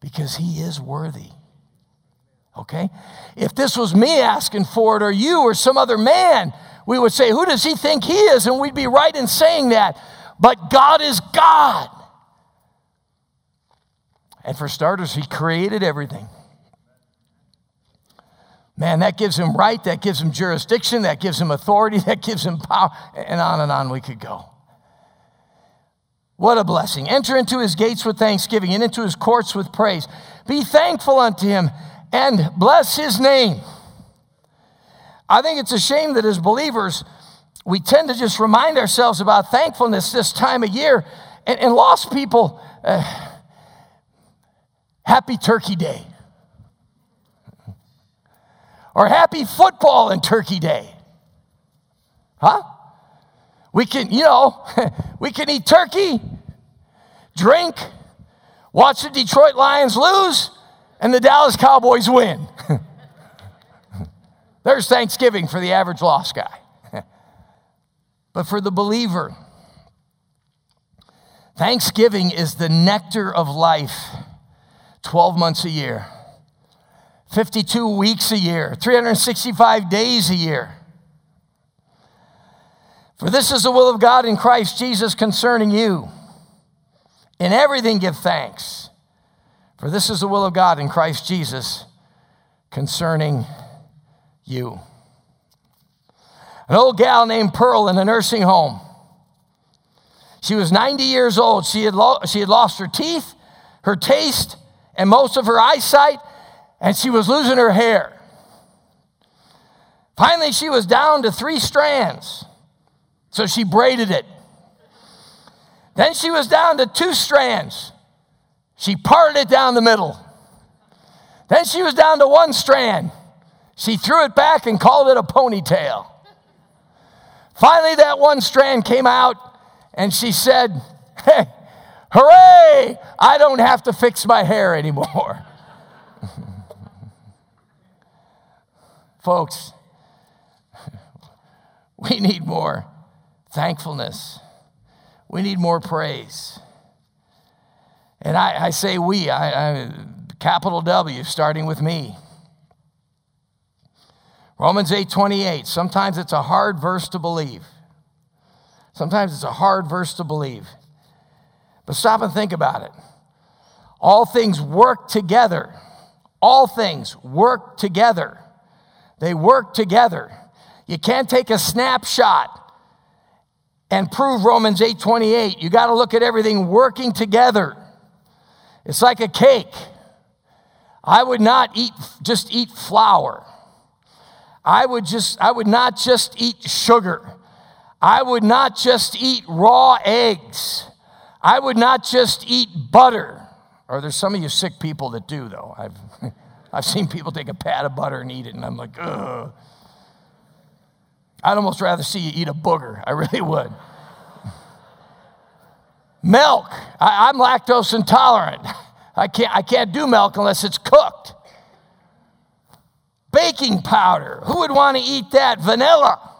because 0.00 0.36
He 0.36 0.60
is 0.60 0.80
worthy 0.80 1.30
okay? 2.58 2.88
If 3.36 3.54
this 3.54 3.76
was 3.76 3.94
me 3.94 4.20
asking 4.20 4.64
for 4.64 4.96
it, 4.96 5.02
or 5.02 5.10
you, 5.10 5.40
or 5.40 5.54
some 5.54 5.76
other 5.76 5.98
man, 5.98 6.52
we 6.86 6.98
would 6.98 7.12
say, 7.12 7.30
Who 7.30 7.44
does 7.44 7.62
he 7.62 7.74
think 7.74 8.04
he 8.04 8.14
is? 8.14 8.46
And 8.46 8.58
we'd 8.60 8.74
be 8.74 8.86
right 8.86 9.14
in 9.14 9.26
saying 9.26 9.70
that. 9.70 9.98
But 10.38 10.70
God 10.70 11.00
is 11.00 11.20
God. 11.20 11.88
And 14.44 14.56
for 14.56 14.68
starters, 14.68 15.14
he 15.14 15.26
created 15.26 15.82
everything. 15.82 16.28
Man, 18.78 19.00
that 19.00 19.16
gives 19.16 19.38
him 19.38 19.56
right, 19.56 19.82
that 19.84 20.02
gives 20.02 20.20
him 20.20 20.30
jurisdiction, 20.30 21.02
that 21.02 21.20
gives 21.20 21.40
him 21.40 21.50
authority, 21.50 21.98
that 22.06 22.22
gives 22.22 22.44
him 22.44 22.58
power, 22.58 22.90
and 23.14 23.40
on 23.40 23.60
and 23.60 23.72
on 23.72 23.90
we 23.90 24.00
could 24.00 24.20
go. 24.20 24.50
What 26.36 26.58
a 26.58 26.64
blessing. 26.64 27.08
Enter 27.08 27.36
into 27.36 27.60
his 27.60 27.74
gates 27.74 28.04
with 28.04 28.18
thanksgiving 28.18 28.74
and 28.74 28.82
into 28.82 29.02
his 29.02 29.16
courts 29.16 29.54
with 29.54 29.72
praise. 29.72 30.06
Be 30.46 30.62
thankful 30.62 31.18
unto 31.18 31.46
him 31.46 31.70
and 32.12 32.50
bless 32.56 32.96
his 32.96 33.20
name. 33.20 33.60
I 35.28 35.42
think 35.42 35.60
it's 35.60 35.72
a 35.72 35.78
shame 35.78 36.14
that 36.14 36.24
as 36.24 36.38
believers, 36.38 37.04
we 37.64 37.80
tend 37.80 38.08
to 38.08 38.14
just 38.14 38.38
remind 38.38 38.78
ourselves 38.78 39.20
about 39.20 39.50
thankfulness 39.50 40.12
this 40.12 40.32
time 40.32 40.62
of 40.62 40.70
year. 40.70 41.04
And, 41.46 41.60
and 41.60 41.74
lost 41.74 42.12
people, 42.12 42.60
uh, 42.82 43.02
happy 45.04 45.36
Turkey 45.36 45.76
Day. 45.76 46.02
Or 48.94 49.06
happy 49.06 49.44
football 49.44 50.10
and 50.10 50.22
Turkey 50.22 50.58
Day. 50.58 50.90
Huh? 52.40 52.62
We 53.72 53.86
can, 53.86 54.10
you 54.10 54.22
know, 54.22 54.64
we 55.20 55.30
can 55.30 55.50
eat 55.50 55.66
turkey, 55.66 56.20
drink, 57.36 57.76
watch 58.72 59.02
the 59.02 59.10
Detroit 59.10 59.54
Lions 59.54 59.96
lose, 59.96 60.50
and 61.00 61.12
the 61.12 61.20
Dallas 61.20 61.56
Cowboys 61.56 62.08
win. 62.08 62.48
There's 64.64 64.88
Thanksgiving 64.88 65.46
for 65.46 65.60
the 65.60 65.72
average 65.72 66.02
lost 66.02 66.34
guy. 66.34 66.58
but 68.32 68.44
for 68.44 68.60
the 68.60 68.70
believer, 68.70 69.36
Thanksgiving 71.56 72.30
is 72.30 72.56
the 72.56 72.68
nectar 72.68 73.34
of 73.34 73.48
life 73.48 74.08
12 75.02 75.38
months 75.38 75.64
a 75.64 75.70
year, 75.70 76.06
52 77.32 77.96
weeks 77.96 78.32
a 78.32 78.38
year, 78.38 78.74
365 78.80 79.88
days 79.88 80.30
a 80.30 80.34
year. 80.34 80.72
For 83.18 83.30
this 83.30 83.50
is 83.50 83.62
the 83.62 83.70
will 83.70 83.88
of 83.88 84.00
God 84.00 84.26
in 84.26 84.36
Christ 84.36 84.78
Jesus 84.78 85.14
concerning 85.14 85.70
you. 85.70 86.08
In 87.38 87.52
everything, 87.52 87.98
give 87.98 88.16
thanks 88.16 88.90
for 89.78 89.90
this 89.90 90.10
is 90.10 90.20
the 90.20 90.28
will 90.28 90.44
of 90.44 90.54
God 90.54 90.78
in 90.78 90.88
Christ 90.88 91.26
Jesus 91.26 91.84
concerning 92.70 93.44
you. 94.44 94.80
An 96.68 96.76
old 96.76 96.98
gal 96.98 97.26
named 97.26 97.54
Pearl 97.54 97.88
in 97.88 97.96
a 97.98 98.04
nursing 98.04 98.42
home. 98.42 98.80
She 100.42 100.54
was 100.54 100.72
90 100.72 101.02
years 101.02 101.38
old. 101.38 101.66
She 101.66 101.84
had, 101.84 101.94
lo- 101.94 102.20
she 102.26 102.40
had 102.40 102.48
lost 102.48 102.78
her 102.78 102.86
teeth, 102.86 103.34
her 103.82 103.96
taste, 103.96 104.56
and 104.96 105.08
most 105.10 105.36
of 105.36 105.46
her 105.46 105.60
eyesight, 105.60 106.18
and 106.80 106.96
she 106.96 107.10
was 107.10 107.28
losing 107.28 107.56
her 107.56 107.72
hair. 107.72 108.12
Finally, 110.16 110.52
she 110.52 110.70
was 110.70 110.86
down 110.86 111.22
to 111.22 111.30
three 111.30 111.58
strands, 111.58 112.44
so 113.30 113.46
she 113.46 113.64
braided 113.64 114.10
it. 114.10 114.24
Then 115.94 116.14
she 116.14 116.30
was 116.30 116.48
down 116.48 116.78
to 116.78 116.86
two 116.86 117.12
strands, 117.12 117.92
she 118.76 118.96
parted 118.96 119.40
it 119.40 119.48
down 119.48 119.74
the 119.74 119.82
middle. 119.82 120.18
Then 121.48 121.64
she 121.64 121.82
was 121.82 121.94
down 121.94 122.18
to 122.18 122.28
one 122.28 122.52
strand. 122.52 123.10
She 123.76 123.96
threw 123.96 124.24
it 124.24 124.34
back 124.34 124.66
and 124.66 124.80
called 124.80 125.08
it 125.08 125.16
a 125.16 125.22
ponytail. 125.22 126.06
Finally, 127.58 127.94
that 127.96 128.18
one 128.18 128.40
strand 128.40 128.84
came 128.84 129.06
out 129.06 129.36
and 129.94 130.12
she 130.12 130.32
said, 130.32 130.70
Hey, 131.24 131.46
hooray! 132.12 132.98
I 133.18 133.38
don't 133.38 133.60
have 133.60 133.82
to 133.84 133.92
fix 133.92 134.26
my 134.26 134.42
hair 134.42 134.74
anymore. 134.74 135.44
Folks, 139.22 139.72
we 141.96 142.20
need 142.20 142.44
more 142.44 142.86
thankfulness, 143.52 144.38
we 145.28 145.40
need 145.42 145.58
more 145.58 145.80
praise. 145.80 146.58
And 148.26 148.36
I, 148.36 148.66
I 148.66 148.70
say 148.70 148.98
we, 148.98 149.30
I, 149.30 149.84
I, 149.84 149.90
capital 150.40 150.80
W, 150.80 151.22
starting 151.22 151.64
with 151.64 151.80
me. 151.80 152.16
Romans 154.58 154.90
8 154.90 155.08
28. 155.08 155.64
Sometimes 155.64 156.18
it's 156.18 156.32
a 156.32 156.42
hard 156.42 156.80
verse 156.80 157.08
to 157.10 157.20
believe. 157.20 157.62
Sometimes 158.94 159.32
it's 159.32 159.44
a 159.44 159.52
hard 159.52 159.88
verse 159.88 160.12
to 160.14 160.24
believe. 160.24 160.66
But 161.86 161.94
stop 161.94 162.20
and 162.20 162.34
think 162.34 162.52
about 162.52 162.82
it. 162.82 162.90
All 164.00 164.26
things 164.26 164.60
work 164.60 165.06
together. 165.06 165.72
All 166.42 166.66
things 166.66 167.16
work 167.22 167.76
together. 167.76 168.40
They 169.20 169.34
work 169.34 169.72
together. 169.72 170.32
You 170.88 170.98
can't 170.98 171.30
take 171.30 171.48
a 171.48 171.60
snapshot 171.60 172.72
and 173.88 174.10
prove 174.10 174.44
Romans 174.44 174.80
8:28. 174.80 175.62
You 175.62 175.70
got 175.70 175.86
to 175.86 175.94
look 175.94 176.12
at 176.12 176.24
everything 176.24 176.66
working 176.66 177.12
together. 177.12 177.84
It's 178.86 179.02
like 179.02 179.20
a 179.20 179.28
cake. 179.28 179.72
I 181.02 181.22
would 181.22 181.40
not 181.40 181.70
eat 181.76 181.92
just 182.22 182.52
eat 182.52 182.70
flour. 182.70 183.44
I 184.64 184.86
would 184.86 185.04
just 185.04 185.40
I 185.40 185.52
would 185.52 185.66
not 185.66 185.96
just 185.96 186.40
eat 186.40 186.62
sugar. 186.62 187.34
I 188.00 188.22
would 188.22 188.42
not 188.42 188.76
just 188.76 189.20
eat 189.20 189.44
raw 189.48 189.98
eggs. 190.04 190.84
I 191.42 191.58
would 191.58 191.76
not 191.76 192.04
just 192.04 192.44
eat 192.48 192.68
butter. 192.90 193.42
Or 193.88 194.00
there's 194.00 194.16
some 194.16 194.34
of 194.34 194.42
you 194.42 194.48
sick 194.48 194.80
people 194.80 195.10
that 195.10 195.28
do 195.28 195.48
though. 195.48 195.74
I've 195.76 195.96
I've 196.72 196.84
seen 196.84 197.08
people 197.08 197.32
take 197.32 197.48
a 197.48 197.54
pat 197.54 197.84
of 197.84 197.94
butter 197.94 198.20
and 198.20 198.30
eat 198.30 198.46
it, 198.46 198.54
and 198.54 198.64
I'm 198.64 198.76
like, 198.76 198.96
ugh. 198.98 199.52
I'd 201.42 201.56
almost 201.56 201.80
rather 201.80 202.02
see 202.02 202.18
you 202.18 202.32
eat 202.34 202.48
a 202.48 202.54
booger. 202.54 203.02
I 203.06 203.12
really 203.12 203.40
would. 203.40 203.72
Milk. 206.26 206.66
I, 207.00 207.28
am 207.30 207.36
lactose 207.36 207.94
intolerant. 207.94 208.62
I 209.16 209.28
can't, 209.28 209.54
I 209.54 209.62
can't 209.62 209.92
do 209.92 210.06
milk 210.06 210.36
unless 210.36 210.64
it's 210.64 210.76
cooked. 210.76 211.32
baking 213.32 213.82
powder. 213.82 214.42
Who 214.44 214.58
would 214.58 214.72
want 214.72 214.96
to 214.96 215.02
eat 215.02 215.30
that? 215.30 215.60
Vanilla. 215.60 216.32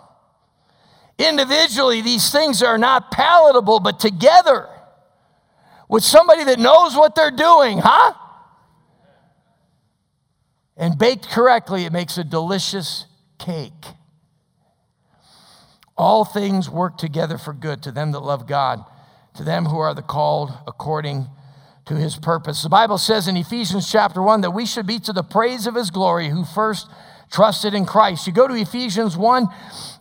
Individually, 1.19 2.03
these 2.03 2.31
things 2.31 2.63
are 2.63 2.77
not 2.77 3.11
palatable, 3.11 3.81
but 3.81 4.01
together 4.01 4.69
with 5.89 6.03
somebody 6.03 6.45
that 6.45 6.59
knows 6.59 6.95
what 6.95 7.15
they're 7.15 7.31
doing, 7.31 7.79
huh? 7.79 8.13
And 10.77 10.99
baked 10.99 11.31
correctly, 11.31 11.85
it 11.85 11.93
makes 11.93 12.19
a 12.19 12.25
delicious 12.25 13.07
cake. 13.39 13.87
All 15.97 16.27
things 16.27 16.69
work 16.69 16.99
together 16.99 17.39
for 17.39 17.55
good 17.55 17.83
to 17.85 17.93
them 17.93 18.13
that 18.13 18.21
love 18.21 18.47
God, 18.47 18.85
to 19.37 19.45
them 19.45 19.67
who 19.67 19.79
are 19.79 19.95
the 19.95 20.03
called 20.03 20.53
according 20.67 21.27
to 21.87 21.95
his 21.95 22.17
purpose. 22.17 22.63
The 22.63 22.69
Bible 22.69 22.99
says 22.99 23.29
in 23.29 23.37
Ephesians 23.37 23.91
chapter 23.91 24.21
1 24.21 24.41
that 24.41 24.51
we 24.51 24.67
should 24.67 24.87
be 24.87 24.99
to 25.01 25.13
the 25.13 25.23
praise 25.23 25.67
of 25.67 25.75
his 25.75 25.91
glory 25.91 26.29
who 26.29 26.45
first 26.45 26.89
trusted 27.31 27.75
in 27.75 27.87
Christ. 27.87 28.27
You 28.27 28.33
go 28.33 28.49
to 28.49 28.55
Ephesians 28.55 29.17
1 29.17 29.47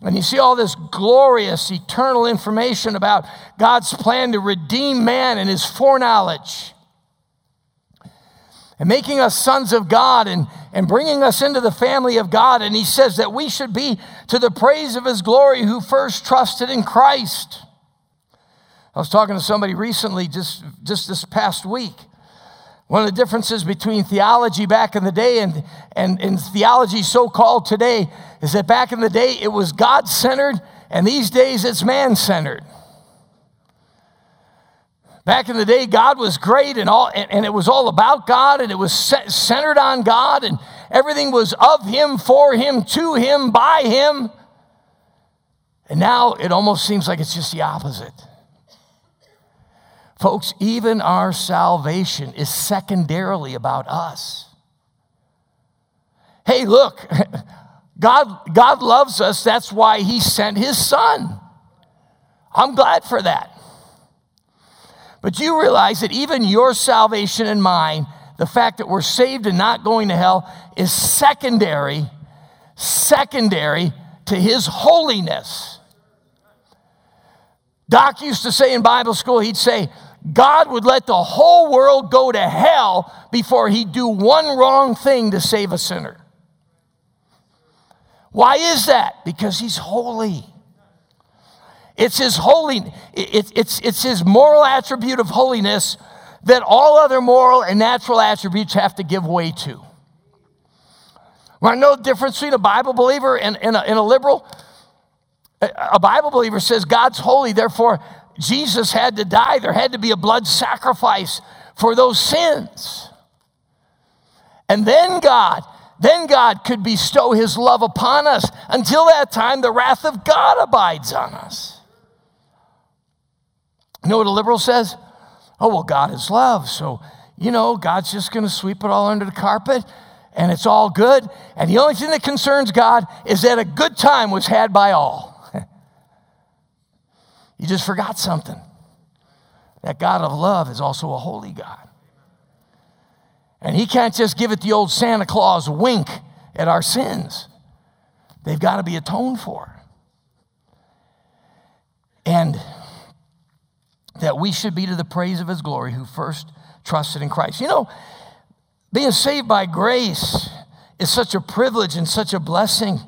and 0.02 0.16
you 0.16 0.22
see 0.22 0.40
all 0.40 0.56
this 0.56 0.76
glorious 0.92 1.72
eternal 1.72 2.26
information 2.26 2.96
about 2.96 3.26
God's 3.60 3.94
plan 3.94 4.32
to 4.32 4.40
redeem 4.40 5.06
man 5.06 5.38
and 5.38 5.50
his 5.50 5.66
foreknowledge 5.66 6.74
and 8.80 8.90
making 8.90 9.20
us 9.20 9.38
sons 9.38 9.72
of 9.72 9.88
God 9.88 10.28
and, 10.28 10.48
and 10.74 10.88
bringing 10.88 11.24
us 11.24 11.42
into 11.42 11.62
the 11.62 11.72
family 11.72 12.18
of 12.18 12.30
God. 12.30 12.62
And 12.62 12.76
he 12.76 12.84
says 12.84 13.18
that 13.18 13.32
we 13.32 13.50
should 13.50 13.74
be 13.74 13.98
to 14.28 14.40
the 14.40 14.52
praise 14.52 14.96
of 14.96 15.06
his 15.06 15.22
glory 15.22 15.64
who 15.64 15.80
first 15.80 16.26
trusted 16.26 16.70
in 16.70 16.84
Christ. 16.84 17.65
I 18.96 19.00
was 19.00 19.10
talking 19.10 19.36
to 19.36 19.42
somebody 19.42 19.76
recently, 19.76 20.28
just, 20.30 20.64
just 20.84 21.10
this 21.10 21.26
past 21.26 21.66
week. 21.66 21.96
One 22.88 23.04
of 23.04 23.14
the 23.14 23.16
differences 23.16 23.64
between 23.64 24.06
theology 24.06 24.66
back 24.66 24.96
in 24.96 25.04
the 25.04 25.12
day 25.12 25.40
and, 25.40 25.64
and, 25.96 26.22
and 26.22 26.40
theology 26.40 27.04
so 27.04 27.28
called 27.28 27.66
today 27.66 28.08
is 28.42 28.54
that 28.54 28.68
back 28.68 28.94
in 28.94 29.02
the 29.02 29.10
day 29.10 29.38
it 29.42 29.50
was 29.50 29.74
God 29.74 30.08
centered, 30.08 30.62
and 30.90 31.06
these 31.06 31.30
days 31.30 31.66
it's 31.66 31.84
man 31.84 32.16
centered. 32.16 32.64
Back 35.26 35.50
in 35.50 35.58
the 35.58 35.66
day, 35.66 35.88
God 35.88 36.20
was 36.20 36.38
great 36.38 36.78
and, 36.78 36.88
all, 36.88 37.12
and, 37.14 37.30
and 37.32 37.46
it 37.46 37.54
was 37.54 37.68
all 37.68 37.88
about 37.88 38.28
God 38.28 38.62
and 38.62 38.72
it 38.72 38.76
was 38.76 38.94
centered 38.94 39.80
on 39.80 40.04
God 40.04 40.44
and 40.44 40.60
everything 40.92 41.32
was 41.32 41.54
of 41.54 41.84
Him, 41.84 42.20
for 42.20 42.54
Him, 42.54 42.84
to 42.84 43.16
Him, 43.16 43.50
by 43.50 43.82
Him. 43.84 44.30
And 45.90 46.00
now 46.00 46.34
it 46.34 46.52
almost 46.52 46.86
seems 46.86 47.08
like 47.08 47.20
it's 47.20 47.34
just 47.34 47.52
the 47.52 47.64
opposite. 47.64 48.14
Folks, 50.20 50.54
even 50.60 51.02
our 51.02 51.34
salvation 51.34 52.34
is 52.34 52.50
secondarily 52.50 53.54
about 53.54 53.86
us. 53.88 54.46
Hey, 56.46 56.66
look, 56.66 57.06
God, 58.00 58.54
God 58.54 58.82
loves 58.82 59.20
us. 59.20 59.44
That's 59.44 59.72
why 59.72 60.02
He 60.02 60.20
sent 60.20 60.58
His 60.58 60.84
Son. 60.84 61.40
I'm 62.54 62.76
glad 62.76 63.04
for 63.04 63.22
that. 63.22 63.52
But 65.22 65.40
you 65.40 65.60
realize 65.60 66.02
that 66.02 66.12
even 66.12 66.44
your 66.44 66.74
salvation 66.74 67.48
and 67.48 67.62
mine, 67.62 68.06
the 68.38 68.46
fact 68.46 68.78
that 68.78 68.88
we're 68.88 69.02
saved 69.02 69.48
and 69.48 69.58
not 69.58 69.84
going 69.84 70.10
to 70.10 70.16
hell, 70.16 70.48
is 70.78 70.92
secondary, 70.92 72.06
secondary 72.76 73.92
to 74.28 74.36
his 74.36 74.68
holiness. 74.68 75.80
Doc 77.90 78.22
used 78.22 78.44
to 78.44 78.52
say 78.52 78.74
in 78.74 78.82
Bible 78.82 79.14
school, 79.14 79.40
he'd 79.40 79.58
say, 79.58 79.90
God 80.34 80.72
would 80.72 80.86
let 80.86 81.06
the 81.06 81.24
whole 81.24 81.72
world 81.72 82.12
go 82.12 82.32
to 82.32 82.50
hell 82.50 83.14
before 83.32 83.70
he'd 83.70 83.92
do 83.92 84.08
one 84.08 84.46
wrong 84.58 84.96
thing 84.96 85.32
to 85.32 85.42
save 85.42 85.72
a 85.72 85.78
sinner. 85.78 86.18
Why 88.32 88.56
is 88.56 88.88
that? 88.88 89.24
Because 89.24 89.60
he's 89.60 89.78
holy. 89.78 90.44
It's 91.96 92.18
his 92.18 92.36
holy, 92.36 92.82
it's, 93.14 93.52
it's, 93.56 93.80
it's 93.80 94.04
his 94.04 94.26
moral 94.26 94.66
attribute 94.66 95.20
of 95.20 95.28
holiness 95.28 95.98
that 96.44 96.62
all 96.66 96.98
other 96.98 97.22
moral 97.22 97.64
and 97.64 97.80
natural 97.80 98.20
attributes 98.20 98.74
have 98.74 98.96
to 98.96 99.04
give 99.04 99.26
way 99.26 99.52
to. 99.52 99.82
To 101.64 101.76
know 101.76 101.96
the 101.96 102.04
difference 102.04 102.36
between 102.36 102.54
a 102.54 102.60
Bible 102.60 102.94
believer 102.94 103.40
and, 103.40 103.58
and, 103.62 103.76
a, 103.76 103.80
and 103.80 103.98
a 103.98 104.02
liberal? 104.02 104.46
A 105.62 106.00
Bible 106.00 106.30
believer 106.30 106.60
says 106.60 106.86
God's 106.86 107.18
holy, 107.18 107.54
therefore 107.54 108.00
Jesus 108.40 108.92
had 108.92 109.16
to 109.18 109.26
die. 109.26 109.60
There 109.60 109.74
had 109.74 109.92
to 109.94 110.00
be 110.00 110.12
a 110.12 110.18
blood 110.18 110.48
sacrifice 110.48 111.42
for 111.78 111.96
those 111.96 112.20
sins. 112.20 113.10
And 114.68 114.86
then 114.86 115.20
God, 115.20 115.64
then 116.00 116.28
God 116.28 116.64
could 116.66 116.84
bestow 116.84 117.32
his 117.32 117.58
love 117.58 117.82
upon 117.82 118.28
us. 118.28 118.50
Until 118.70 119.06
that 119.06 119.32
time, 119.32 119.62
the 119.62 119.72
wrath 119.72 120.06
of 120.06 120.26
God 120.26 120.58
abides 120.60 121.14
on 121.14 121.34
us. 121.34 121.80
You 124.04 124.10
know 124.10 124.18
what 124.18 124.28
a 124.28 124.32
liberal 124.32 124.60
says? 124.60 124.96
Oh, 125.60 125.70
well, 125.70 125.84
God 125.84 126.14
is 126.14 126.30
love. 126.30 126.70
So, 126.70 127.00
you 127.38 127.52
know, 127.52 127.78
God's 127.78 128.12
just 128.12 128.32
going 128.32 128.44
to 128.44 128.50
sweep 128.50 128.84
it 128.84 128.90
all 128.90 129.08
under 129.08 129.26
the 129.26 129.32
carpet 129.32 129.84
and 130.36 130.52
it's 130.52 130.66
all 130.66 130.90
good. 130.90 131.28
And 131.56 131.70
the 131.70 131.78
only 131.78 131.96
thing 131.96 132.12
that 132.12 132.24
concerns 132.24 132.72
God 132.72 133.06
is 133.26 133.42
that 133.44 133.58
a 133.58 133.66
good 133.66 133.98
time 133.98 134.32
was 134.32 134.48
had 134.48 134.74
by 134.74 134.92
all. 134.92 135.35
You 137.66 137.70
just 137.70 137.86
forgot 137.86 138.20
something. 138.20 138.60
That 139.82 140.00
God 140.00 140.22
of 140.22 140.32
love 140.32 140.70
is 140.70 140.80
also 140.80 141.12
a 141.14 141.18
holy 141.18 141.52
God. 141.52 141.90
And 143.60 143.76
He 143.76 143.88
can't 143.88 144.14
just 144.14 144.38
give 144.38 144.52
it 144.52 144.62
the 144.62 144.72
old 144.72 144.92
Santa 144.92 145.26
Claus 145.26 145.68
wink 145.68 146.08
at 146.56 146.68
our 146.68 146.82
sins, 146.82 147.48
they've 148.46 148.60
got 148.60 148.78
to 148.78 148.84
be 148.84 148.96
atoned 148.96 149.40
for. 149.40 149.72
And 152.26 152.60
that 154.22 154.38
we 154.38 154.52
should 154.52 154.74
be 154.74 154.86
to 154.86 154.96
the 154.96 155.04
praise 155.04 155.42
of 155.42 155.48
his 155.48 155.62
glory 155.62 155.92
who 155.92 156.06
first 156.06 156.50
trusted 156.86 157.22
in 157.22 157.30
Christ. 157.30 157.60
You 157.60 157.68
know, 157.68 157.90
being 158.94 159.12
saved 159.12 159.48
by 159.48 159.66
grace 159.66 160.50
is 160.98 161.12
such 161.12 161.36
a 161.36 161.42
privilege 161.42 161.96
and 161.96 162.08
such 162.08 162.34
a 162.34 162.40
blessing, 162.40 163.00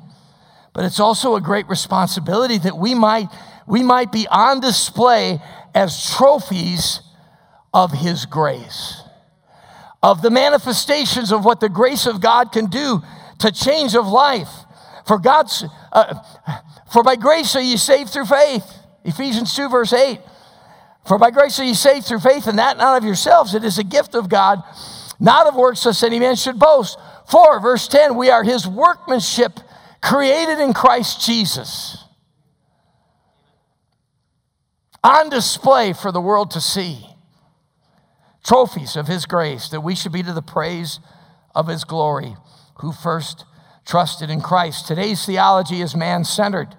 but 0.73 0.83
it's 0.83 0.99
also 0.99 1.35
a 1.35 1.41
great 1.41 1.67
responsibility 1.69 2.57
that 2.57 2.77
we 2.77 2.93
might, 2.93 3.29
we 3.67 3.83
might 3.83 4.11
be 4.11 4.27
on 4.29 4.59
display 4.59 5.39
as 5.75 6.15
trophies 6.15 7.01
of 7.73 7.91
his 7.91 8.25
grace, 8.25 9.03
of 10.01 10.21
the 10.21 10.29
manifestations 10.31 11.31
of 11.31 11.45
what 11.45 11.59
the 11.59 11.69
grace 11.69 12.05
of 12.05 12.21
God 12.21 12.51
can 12.51 12.67
do 12.67 13.01
to 13.39 13.51
change 13.51 13.93
of 13.93 14.07
life. 14.07 14.49
For 15.05 15.19
God's, 15.19 15.63
uh, 15.91 16.15
for 16.91 17.03
by 17.03 17.15
grace 17.15 17.55
are 17.55 17.61
you 17.61 17.77
saved 17.77 18.09
through 18.09 18.25
faith. 18.25 18.65
Ephesians 19.03 19.55
2, 19.55 19.69
verse 19.69 19.93
8. 19.93 20.19
For 21.07 21.17
by 21.17 21.31
grace 21.31 21.59
are 21.59 21.63
you 21.63 21.75
saved 21.75 22.05
through 22.05 22.19
faith, 22.19 22.47
and 22.47 22.59
that 22.59 22.77
not 22.77 22.97
of 22.97 23.05
yourselves. 23.05 23.53
It 23.53 23.63
is 23.63 23.77
a 23.77 23.83
gift 23.83 24.15
of 24.15 24.27
God, 24.27 24.61
not 25.19 25.47
of 25.47 25.55
works, 25.55 25.85
lest 25.85 26.03
any 26.03 26.19
man 26.19 26.35
should 26.35 26.59
boast. 26.59 26.97
For, 27.29 27.59
verse 27.59 27.87
10, 27.87 28.15
we 28.15 28.29
are 28.29 28.43
his 28.43 28.67
workmanship, 28.67 29.59
created 30.01 30.59
in 30.59 30.73
Christ 30.73 31.25
Jesus, 31.25 32.03
on 35.07 35.29
display 35.29 35.93
for 35.93 36.11
the 36.11 36.21
world 36.21 36.51
to 36.51 36.61
see. 36.61 37.05
Trophies 38.43 38.95
of 38.95 39.07
his 39.07 39.25
grace, 39.25 39.69
that 39.69 39.81
we 39.81 39.95
should 39.95 40.11
be 40.11 40.23
to 40.23 40.33
the 40.33 40.41
praise 40.41 40.99
of 41.55 41.67
his 41.67 41.83
glory, 41.83 42.35
who 42.79 42.91
first 42.91 43.45
trusted 43.85 44.29
in 44.29 44.41
Christ. 44.41 44.87
Today's 44.87 45.25
theology 45.25 45.81
is 45.81 45.95
man 45.95 46.23
centered. 46.23 46.75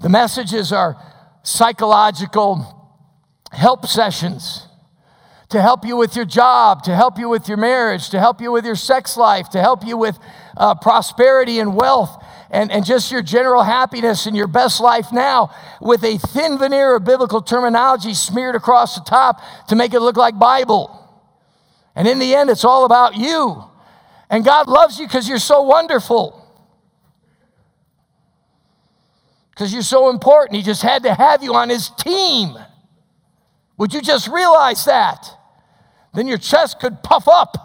The 0.00 0.08
messages 0.08 0.72
are 0.72 0.96
psychological 1.42 2.76
help 3.50 3.86
sessions 3.86 4.66
to 5.48 5.60
help 5.60 5.84
you 5.84 5.96
with 5.96 6.14
your 6.14 6.24
job, 6.24 6.84
to 6.84 6.94
help 6.94 7.18
you 7.18 7.28
with 7.28 7.48
your 7.48 7.56
marriage, 7.56 8.10
to 8.10 8.20
help 8.20 8.40
you 8.40 8.52
with 8.52 8.64
your 8.64 8.76
sex 8.76 9.16
life, 9.16 9.48
to 9.50 9.60
help 9.60 9.84
you 9.84 9.96
with 9.96 10.16
uh, 10.56 10.74
prosperity 10.76 11.58
and 11.58 11.74
wealth, 11.74 12.24
and, 12.50 12.70
and 12.72 12.84
just 12.84 13.12
your 13.12 13.22
general 13.22 13.62
happiness 13.62 14.26
and 14.26 14.36
your 14.36 14.48
best 14.48 14.80
life 14.80 15.12
now, 15.12 15.54
with 15.80 16.02
a 16.02 16.18
thin 16.18 16.58
veneer 16.58 16.96
of 16.96 17.04
biblical 17.04 17.40
terminology 17.40 18.12
smeared 18.12 18.56
across 18.56 18.96
the 18.96 19.04
top 19.04 19.40
to 19.68 19.76
make 19.76 19.94
it 19.94 20.00
look 20.00 20.16
like 20.16 20.38
Bible. 20.38 20.96
And 21.94 22.08
in 22.08 22.18
the 22.18 22.34
end, 22.34 22.50
it's 22.50 22.64
all 22.64 22.84
about 22.84 23.16
you. 23.16 23.64
And 24.28 24.44
God 24.44 24.68
loves 24.68 24.98
you 24.98 25.06
because 25.06 25.28
you're 25.28 25.38
so 25.38 25.62
wonderful. 25.62 26.36
Because 29.50 29.72
you're 29.72 29.82
so 29.82 30.10
important. 30.10 30.56
He 30.56 30.62
just 30.62 30.82
had 30.82 31.04
to 31.04 31.14
have 31.14 31.42
you 31.42 31.54
on 31.54 31.68
his 31.68 31.90
team. 31.90 32.56
Would 33.76 33.94
you 33.94 34.00
just 34.00 34.28
realize 34.28 34.84
that? 34.86 35.36
Then 36.14 36.26
your 36.26 36.38
chest 36.38 36.80
could 36.80 37.02
puff 37.02 37.28
up 37.28 37.56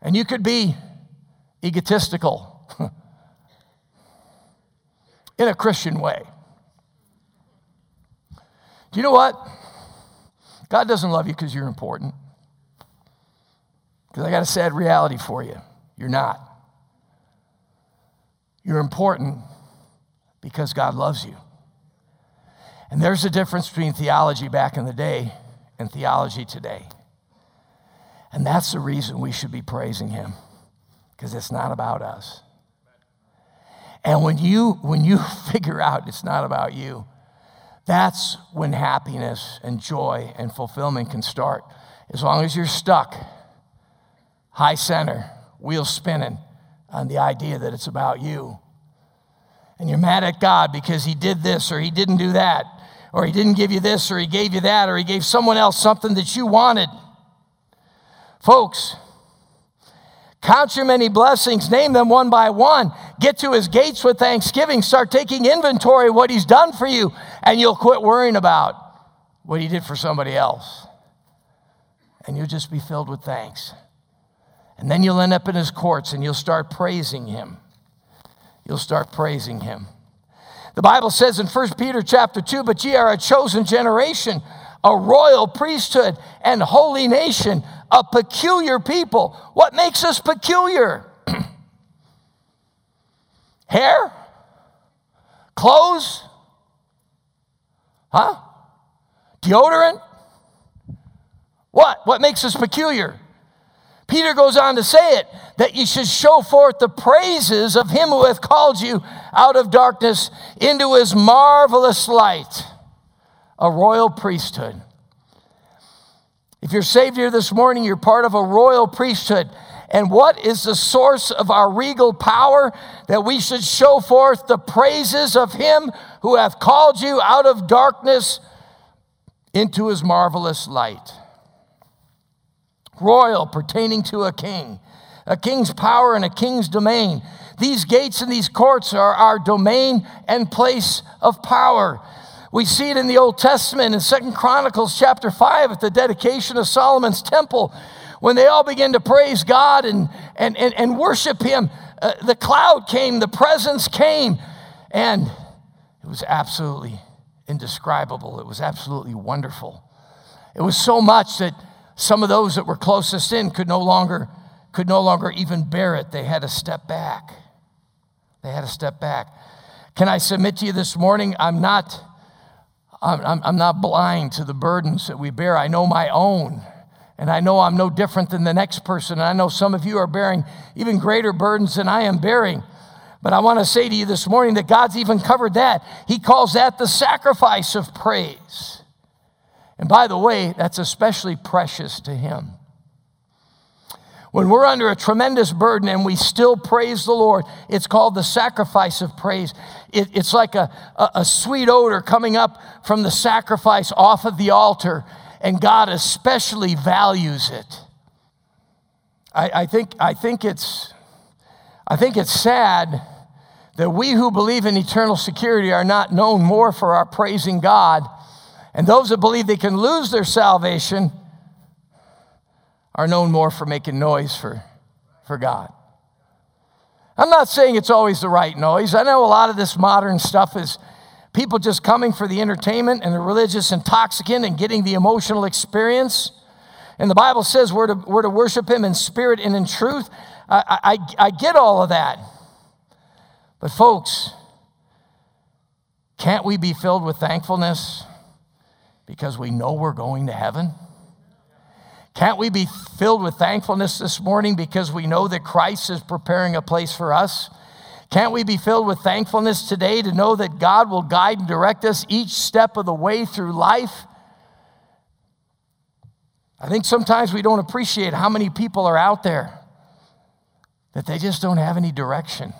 and 0.00 0.16
you 0.16 0.24
could 0.24 0.42
be 0.42 0.74
egotistical 1.62 2.53
in 5.38 5.48
a 5.48 5.54
Christian 5.54 6.00
way. 6.00 6.22
Do 8.92 9.00
you 9.00 9.02
know 9.02 9.10
what? 9.10 9.36
God 10.68 10.86
doesn't 10.88 11.10
love 11.10 11.26
you 11.26 11.34
because 11.34 11.54
you're 11.54 11.66
important. 11.66 12.14
Because 14.08 14.24
I 14.24 14.30
got 14.30 14.42
a 14.42 14.46
sad 14.46 14.72
reality 14.72 15.18
for 15.18 15.42
you 15.42 15.56
you're 15.96 16.08
not. 16.08 16.40
You're 18.64 18.80
important 18.80 19.38
because 20.40 20.72
God 20.72 20.94
loves 20.94 21.24
you. 21.24 21.36
And 22.90 23.00
there's 23.00 23.24
a 23.24 23.30
difference 23.30 23.68
between 23.68 23.92
theology 23.92 24.48
back 24.48 24.76
in 24.76 24.86
the 24.86 24.92
day 24.92 25.32
and 25.78 25.90
theology 25.90 26.44
today. 26.44 26.88
And 28.32 28.46
that's 28.46 28.72
the 28.72 28.80
reason 28.80 29.20
we 29.20 29.32
should 29.32 29.52
be 29.52 29.62
praising 29.62 30.08
Him, 30.08 30.32
because 31.12 31.34
it's 31.34 31.52
not 31.52 31.70
about 31.70 32.02
us. 32.02 32.40
And 34.04 34.22
when 34.22 34.38
you, 34.38 34.72
when 34.82 35.04
you 35.04 35.18
figure 35.52 35.80
out 35.80 36.06
it's 36.06 36.24
not 36.24 36.44
about 36.44 36.74
you, 36.74 37.06
that's 37.86 38.36
when 38.52 38.72
happiness 38.72 39.60
and 39.62 39.80
joy 39.80 40.32
and 40.36 40.52
fulfillment 40.52 41.10
can 41.10 41.22
start. 41.22 41.64
As 42.10 42.22
long 42.22 42.44
as 42.44 42.56
you're 42.56 42.66
stuck, 42.66 43.14
high 44.50 44.74
center, 44.74 45.30
wheels 45.58 45.92
spinning 45.92 46.38
on 46.88 47.08
the 47.08 47.18
idea 47.18 47.58
that 47.58 47.74
it's 47.74 47.86
about 47.86 48.22
you. 48.22 48.58
And 49.78 49.88
you're 49.88 49.98
mad 49.98 50.24
at 50.24 50.40
God 50.40 50.72
because 50.72 51.04
He 51.04 51.14
did 51.14 51.42
this 51.42 51.72
or 51.72 51.80
He 51.80 51.90
didn't 51.90 52.18
do 52.18 52.32
that, 52.32 52.64
or 53.12 53.26
He 53.26 53.32
didn't 53.32 53.54
give 53.54 53.72
you 53.72 53.80
this 53.80 54.10
or 54.10 54.18
He 54.18 54.26
gave 54.26 54.54
you 54.54 54.60
that, 54.60 54.88
or 54.88 54.96
He 54.96 55.04
gave 55.04 55.24
someone 55.24 55.56
else 55.56 55.80
something 55.80 56.14
that 56.14 56.36
you 56.36 56.46
wanted. 56.46 56.88
Folks, 58.40 58.96
Count 60.44 60.76
your 60.76 60.84
many 60.84 61.08
blessings, 61.08 61.70
name 61.70 61.94
them 61.94 62.10
one 62.10 62.28
by 62.28 62.50
one. 62.50 62.92
Get 63.18 63.38
to 63.38 63.52
his 63.52 63.66
gates 63.66 64.04
with 64.04 64.18
thanksgiving. 64.18 64.82
Start 64.82 65.10
taking 65.10 65.46
inventory 65.46 66.08
of 66.08 66.14
what 66.14 66.28
he's 66.28 66.44
done 66.44 66.74
for 66.74 66.86
you, 66.86 67.12
and 67.42 67.58
you'll 67.58 67.74
quit 67.74 68.02
worrying 68.02 68.36
about 68.36 68.76
what 69.42 69.62
he 69.62 69.68
did 69.68 69.84
for 69.84 69.96
somebody 69.96 70.36
else. 70.36 70.86
And 72.26 72.36
you'll 72.36 72.46
just 72.46 72.70
be 72.70 72.78
filled 72.78 73.08
with 73.08 73.22
thanks. 73.22 73.72
And 74.76 74.90
then 74.90 75.02
you'll 75.02 75.20
end 75.20 75.32
up 75.32 75.48
in 75.48 75.54
his 75.54 75.70
courts 75.70 76.12
and 76.12 76.22
you'll 76.22 76.34
start 76.34 76.70
praising 76.70 77.26
him. 77.26 77.56
You'll 78.66 78.76
start 78.76 79.12
praising 79.12 79.60
him. 79.60 79.86
The 80.74 80.82
Bible 80.82 81.10
says 81.10 81.38
in 81.38 81.46
1 81.46 81.74
Peter 81.78 82.02
chapter 82.02 82.42
2, 82.42 82.64
but 82.64 82.84
ye 82.84 82.96
are 82.96 83.12
a 83.12 83.16
chosen 83.16 83.64
generation, 83.64 84.42
a 84.82 84.94
royal 84.94 85.46
priesthood, 85.46 86.18
and 86.42 86.62
holy 86.62 87.08
nation 87.08 87.62
a 87.90 88.04
peculiar 88.04 88.78
people. 88.78 89.30
What 89.54 89.74
makes 89.74 90.04
us 90.04 90.20
peculiar? 90.20 91.10
Hair? 93.66 94.12
Clothes? 95.54 96.22
Huh? 98.12 98.36
Deodorant? 99.42 100.00
What? 101.70 101.98
What 102.04 102.20
makes 102.20 102.44
us 102.44 102.54
peculiar? 102.54 103.18
Peter 104.06 104.34
goes 104.34 104.56
on 104.56 104.76
to 104.76 104.84
say 104.84 105.18
it 105.18 105.26
that 105.58 105.74
you 105.74 105.86
should 105.86 106.06
show 106.06 106.42
forth 106.42 106.78
the 106.78 106.88
praises 106.88 107.76
of 107.76 107.90
him 107.90 108.10
who 108.10 108.24
hath 108.24 108.40
called 108.40 108.80
you 108.80 109.02
out 109.32 109.56
of 109.56 109.70
darkness 109.70 110.30
into 110.60 110.94
his 110.94 111.14
marvelous 111.14 112.06
light, 112.06 112.64
a 113.58 113.70
royal 113.70 114.10
priesthood. 114.10 114.80
If 116.64 116.72
you're 116.72 116.80
saved 116.80 117.18
here 117.18 117.30
this 117.30 117.52
morning, 117.52 117.84
you're 117.84 117.94
part 117.98 118.24
of 118.24 118.32
a 118.32 118.42
royal 118.42 118.88
priesthood. 118.88 119.50
And 119.90 120.10
what 120.10 120.44
is 120.46 120.62
the 120.62 120.74
source 120.74 121.30
of 121.30 121.50
our 121.50 121.70
regal 121.70 122.14
power? 122.14 122.72
That 123.06 123.22
we 123.22 123.38
should 123.38 123.62
show 123.62 124.00
forth 124.00 124.46
the 124.46 124.56
praises 124.56 125.36
of 125.36 125.52
him 125.52 125.92
who 126.22 126.36
hath 126.36 126.58
called 126.58 127.02
you 127.02 127.20
out 127.20 127.44
of 127.44 127.66
darkness 127.66 128.40
into 129.52 129.88
his 129.88 130.02
marvelous 130.02 130.66
light. 130.66 131.12
Royal, 132.98 133.46
pertaining 133.46 134.02
to 134.04 134.22
a 134.22 134.32
king, 134.32 134.80
a 135.26 135.36
king's 135.36 135.70
power 135.70 136.16
and 136.16 136.24
a 136.24 136.30
king's 136.30 136.70
domain. 136.70 137.20
These 137.60 137.84
gates 137.84 138.22
and 138.22 138.32
these 138.32 138.48
courts 138.48 138.94
are 138.94 139.12
our 139.12 139.38
domain 139.38 140.08
and 140.26 140.50
place 140.50 141.02
of 141.20 141.42
power. 141.42 142.00
We 142.54 142.64
see 142.64 142.88
it 142.88 142.96
in 142.96 143.08
the 143.08 143.18
Old 143.18 143.36
Testament 143.36 143.96
in 143.96 144.00
Second 144.00 144.34
Chronicles 144.34 144.96
chapter 144.96 145.32
5 145.32 145.72
at 145.72 145.80
the 145.80 145.90
dedication 145.90 146.56
of 146.56 146.68
Solomon's 146.68 147.20
temple. 147.20 147.74
When 148.20 148.36
they 148.36 148.46
all 148.46 148.62
began 148.62 148.92
to 148.92 149.00
praise 149.00 149.42
God 149.42 149.84
and, 149.84 150.08
and, 150.36 150.56
and, 150.56 150.72
and 150.74 150.96
worship 150.96 151.42
Him, 151.42 151.68
uh, 152.00 152.12
the 152.24 152.36
cloud 152.36 152.86
came, 152.86 153.18
the 153.18 153.26
presence 153.26 153.88
came, 153.88 154.38
and 154.92 155.26
it 155.26 156.06
was 156.06 156.22
absolutely 156.28 157.00
indescribable. 157.48 158.38
It 158.38 158.46
was 158.46 158.60
absolutely 158.60 159.16
wonderful. 159.16 159.82
It 160.54 160.62
was 160.62 160.76
so 160.76 161.00
much 161.00 161.38
that 161.38 161.54
some 161.96 162.22
of 162.22 162.28
those 162.28 162.54
that 162.54 162.68
were 162.68 162.76
closest 162.76 163.32
in 163.32 163.50
could 163.50 163.66
no 163.66 163.80
longer 163.80 164.28
could 164.70 164.86
no 164.86 165.00
longer 165.00 165.32
even 165.32 165.68
bear 165.68 165.96
it. 165.96 166.12
They 166.12 166.22
had 166.22 166.42
to 166.42 166.48
step 166.48 166.86
back. 166.86 167.32
They 168.44 168.52
had 168.52 168.60
to 168.60 168.68
step 168.68 169.00
back. 169.00 169.26
Can 169.96 170.08
I 170.08 170.18
submit 170.18 170.58
to 170.58 170.66
you 170.66 170.72
this 170.72 170.96
morning? 170.96 171.34
I'm 171.40 171.60
not 171.60 172.13
I'm, 173.04 173.40
I'm 173.44 173.56
not 173.56 173.80
blind 173.80 174.32
to 174.32 174.44
the 174.44 174.54
burdens 174.54 175.08
that 175.08 175.18
we 175.18 175.30
bear. 175.30 175.56
I 175.56 175.68
know 175.68 175.86
my 175.86 176.08
own. 176.08 176.62
And 177.18 177.30
I 177.30 177.40
know 177.40 177.60
I'm 177.60 177.76
no 177.76 177.90
different 177.90 178.30
than 178.30 178.44
the 178.44 178.54
next 178.54 178.84
person. 178.84 179.18
And 179.18 179.26
I 179.26 179.32
know 179.32 179.48
some 179.48 179.74
of 179.74 179.84
you 179.84 179.98
are 179.98 180.06
bearing 180.06 180.44
even 180.74 180.98
greater 180.98 181.32
burdens 181.32 181.76
than 181.76 181.86
I 181.86 182.02
am 182.02 182.18
bearing. 182.18 182.62
But 183.22 183.32
I 183.32 183.38
want 183.40 183.58
to 183.58 183.64
say 183.64 183.88
to 183.88 183.94
you 183.94 184.04
this 184.04 184.28
morning 184.28 184.54
that 184.54 184.66
God's 184.66 184.96
even 184.96 185.20
covered 185.20 185.54
that. 185.54 185.82
He 186.08 186.18
calls 186.18 186.54
that 186.54 186.78
the 186.78 186.86
sacrifice 186.86 187.74
of 187.74 187.94
praise. 187.94 188.82
And 189.78 189.88
by 189.88 190.08
the 190.08 190.18
way, 190.18 190.54
that's 190.56 190.78
especially 190.78 191.36
precious 191.36 192.00
to 192.00 192.14
Him. 192.14 192.52
When 194.34 194.48
we're 194.48 194.64
under 194.64 194.90
a 194.90 194.96
tremendous 194.96 195.52
burden 195.52 195.88
and 195.88 196.04
we 196.04 196.16
still 196.16 196.56
praise 196.56 197.04
the 197.04 197.12
Lord, 197.12 197.44
it's 197.68 197.86
called 197.86 198.16
the 198.16 198.24
sacrifice 198.24 199.00
of 199.00 199.16
praise. 199.16 199.54
It, 199.92 200.08
it's 200.12 200.34
like 200.34 200.56
a, 200.56 200.72
a, 200.96 201.10
a 201.20 201.24
sweet 201.24 201.68
odor 201.68 202.00
coming 202.00 202.36
up 202.36 202.60
from 202.84 203.04
the 203.04 203.12
sacrifice 203.12 203.92
off 203.96 204.24
of 204.24 204.36
the 204.36 204.50
altar, 204.50 205.04
and 205.40 205.60
God 205.60 205.88
especially 205.88 206.74
values 206.74 207.48
it. 207.48 207.78
I, 209.32 209.50
I, 209.54 209.66
think, 209.66 209.92
I, 210.00 210.14
think 210.14 210.44
it's, 210.44 210.92
I 211.86 211.94
think 211.94 212.16
it's 212.16 212.32
sad 212.32 213.02
that 213.76 213.90
we 213.90 214.10
who 214.10 214.32
believe 214.32 214.66
in 214.66 214.76
eternal 214.76 215.14
security 215.14 215.72
are 215.72 215.84
not 215.84 216.12
known 216.12 216.42
more 216.42 216.72
for 216.72 216.96
our 216.96 217.06
praising 217.06 217.60
God, 217.60 218.02
and 218.74 218.84
those 218.84 219.10
that 219.10 219.18
believe 219.18 219.46
they 219.46 219.56
can 219.56 219.76
lose 219.76 220.10
their 220.10 220.24
salvation 220.24 221.12
are 222.94 223.08
known 223.08 223.32
more 223.32 223.50
for 223.50 223.66
making 223.66 223.98
noise 223.98 224.36
for, 224.36 224.62
for 225.26 225.36
God. 225.36 225.72
I'm 227.16 227.30
not 227.30 227.48
saying 227.48 227.76
it's 227.76 227.90
always 227.90 228.20
the 228.20 228.28
right 228.28 228.56
noise. 228.56 228.94
I 228.94 229.02
know 229.02 229.24
a 229.24 229.26
lot 229.26 229.50
of 229.50 229.56
this 229.56 229.76
modern 229.76 230.18
stuff 230.18 230.56
is 230.56 230.78
people 231.32 231.58
just 231.58 231.82
coming 231.82 232.12
for 232.12 232.26
the 232.26 232.40
entertainment 232.40 233.02
and 233.04 233.14
the 233.14 233.20
religious 233.20 233.70
intoxicant 233.72 234.44
and 234.44 234.58
getting 234.58 234.84
the 234.84 234.94
emotional 234.94 235.44
experience. 235.44 236.32
And 236.98 237.10
the 237.10 237.14
Bible 237.14 237.42
says 237.42 237.72
we're 237.72 237.88
to, 237.88 237.94
we're 237.94 238.22
to 238.22 238.30
worship 238.30 238.68
Him 238.68 238.84
in 238.84 238.94
spirit 238.94 239.40
and 239.40 239.54
in 239.54 239.66
truth. 239.66 240.08
I, 240.48 240.98
I, 241.18 241.26
I 241.26 241.30
get 241.30 241.56
all 241.56 241.82
of 241.82 241.88
that. 241.88 242.18
But, 243.60 243.70
folks, 243.70 244.30
can't 246.18 246.44
we 246.44 246.56
be 246.56 246.72
filled 246.72 247.04
with 247.04 247.16
thankfulness 247.16 248.04
because 249.06 249.38
we 249.38 249.50
know 249.50 249.72
we're 249.72 249.92
going 249.92 250.26
to 250.26 250.32
heaven? 250.32 250.72
Can't 252.14 252.38
we 252.38 252.48
be 252.48 252.66
filled 252.96 253.22
with 253.22 253.34
thankfulness 253.34 253.98
this 253.98 254.20
morning 254.20 254.54
because 254.54 254.92
we 254.92 255.06
know 255.06 255.26
that 255.26 255.42
Christ 255.42 255.90
is 255.90 256.00
preparing 256.00 256.54
a 256.54 256.62
place 256.62 256.94
for 256.94 257.12
us? 257.12 257.50
Can't 258.10 258.32
we 258.32 258.44
be 258.44 258.56
filled 258.56 258.86
with 258.86 259.00
thankfulness 259.00 259.68
today 259.68 260.00
to 260.00 260.12
know 260.12 260.36
that 260.36 260.60
God 260.60 260.88
will 260.88 261.02
guide 261.02 261.40
and 261.40 261.48
direct 261.48 261.84
us 261.84 262.06
each 262.08 262.28
step 262.28 262.76
of 262.76 262.86
the 262.86 262.94
way 262.94 263.24
through 263.24 263.52
life? 263.52 264.06
I 266.60 266.68
think 266.68 266.84
sometimes 266.84 267.32
we 267.32 267.42
don't 267.42 267.58
appreciate 267.58 268.14
how 268.14 268.28
many 268.28 268.48
people 268.48 268.86
are 268.86 268.96
out 268.96 269.24
there 269.24 269.58
that 270.92 271.06
they 271.06 271.18
just 271.18 271.42
don't 271.42 271.56
have 271.56 271.76
any 271.76 271.90
direction. 271.90 272.52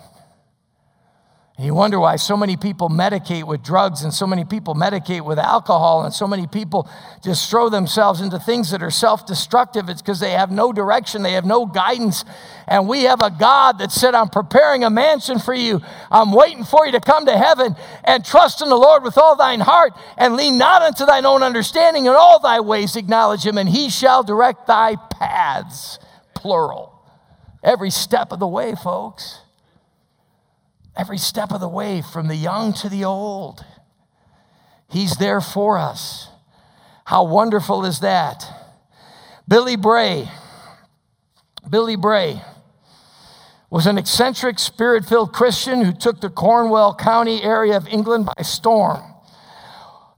And 1.57 1.65
you 1.65 1.73
wonder 1.73 2.01
why 2.01 2.17
so 2.17 2.35
many 2.35 2.57
people 2.57 2.89
medicate 2.89 3.45
with 3.45 3.63
drugs 3.63 4.01
and 4.01 4.13
so 4.13 4.27
many 4.27 4.43
people 4.43 4.75
medicate 4.75 5.23
with 5.23 5.39
alcohol 5.39 6.03
and 6.03 6.13
so 6.13 6.27
many 6.27 6.47
people 6.47 6.89
just 7.23 7.49
throw 7.49 7.69
themselves 7.69 8.19
into 8.19 8.37
things 8.39 8.71
that 8.71 8.83
are 8.83 8.91
self 8.91 9.25
destructive. 9.25 9.87
It's 9.87 10.01
because 10.01 10.19
they 10.19 10.31
have 10.31 10.51
no 10.51 10.73
direction, 10.73 11.23
they 11.23 11.31
have 11.31 11.45
no 11.45 11.65
guidance. 11.65 12.25
And 12.67 12.89
we 12.89 13.03
have 13.03 13.21
a 13.21 13.29
God 13.29 13.79
that 13.79 13.93
said, 13.93 14.15
I'm 14.15 14.27
preparing 14.27 14.83
a 14.83 14.89
mansion 14.89 15.39
for 15.39 15.53
you. 15.53 15.79
I'm 16.11 16.33
waiting 16.33 16.65
for 16.65 16.85
you 16.85 16.91
to 16.91 16.99
come 16.99 17.25
to 17.25 17.37
heaven 17.37 17.73
and 18.03 18.25
trust 18.25 18.61
in 18.61 18.67
the 18.67 18.75
Lord 18.75 19.03
with 19.03 19.17
all 19.17 19.37
thine 19.37 19.61
heart 19.61 19.93
and 20.17 20.35
lean 20.35 20.57
not 20.57 20.81
unto 20.81 21.05
thine 21.05 21.25
own 21.25 21.41
understanding. 21.41 22.05
In 22.05 22.11
all 22.11 22.39
thy 22.39 22.59
ways 22.59 22.97
acknowledge 22.97 23.45
him, 23.45 23.57
and 23.57 23.69
he 23.69 23.89
shall 23.89 24.23
direct 24.23 24.67
thy 24.67 24.97
paths. 24.97 25.99
Plural. 26.33 26.91
Every 27.63 27.91
step 27.91 28.33
of 28.33 28.39
the 28.39 28.47
way, 28.47 28.75
folks 28.75 29.44
every 30.97 31.17
step 31.17 31.51
of 31.51 31.59
the 31.59 31.69
way, 31.69 32.01
from 32.01 32.27
the 32.27 32.35
young 32.35 32.73
to 32.73 32.89
the 32.89 33.03
old. 33.03 33.65
He's 34.89 35.17
there 35.17 35.41
for 35.41 35.77
us. 35.77 36.29
How 37.05 37.23
wonderful 37.23 37.85
is 37.85 37.99
that? 37.99 38.45
Billy 39.47 39.75
Bray. 39.75 40.29
Billy 41.69 41.95
Bray 41.95 42.41
was 43.69 43.87
an 43.87 43.97
eccentric, 43.97 44.57
spirit 44.57 45.05
filled 45.05 45.33
Christian 45.33 45.83
who 45.83 45.91
took 45.91 46.21
the 46.21 46.29
Cornwall 46.29 46.95
County 46.95 47.43
area 47.43 47.75
of 47.75 47.87
England 47.87 48.25
by 48.25 48.41
storm. 48.43 49.03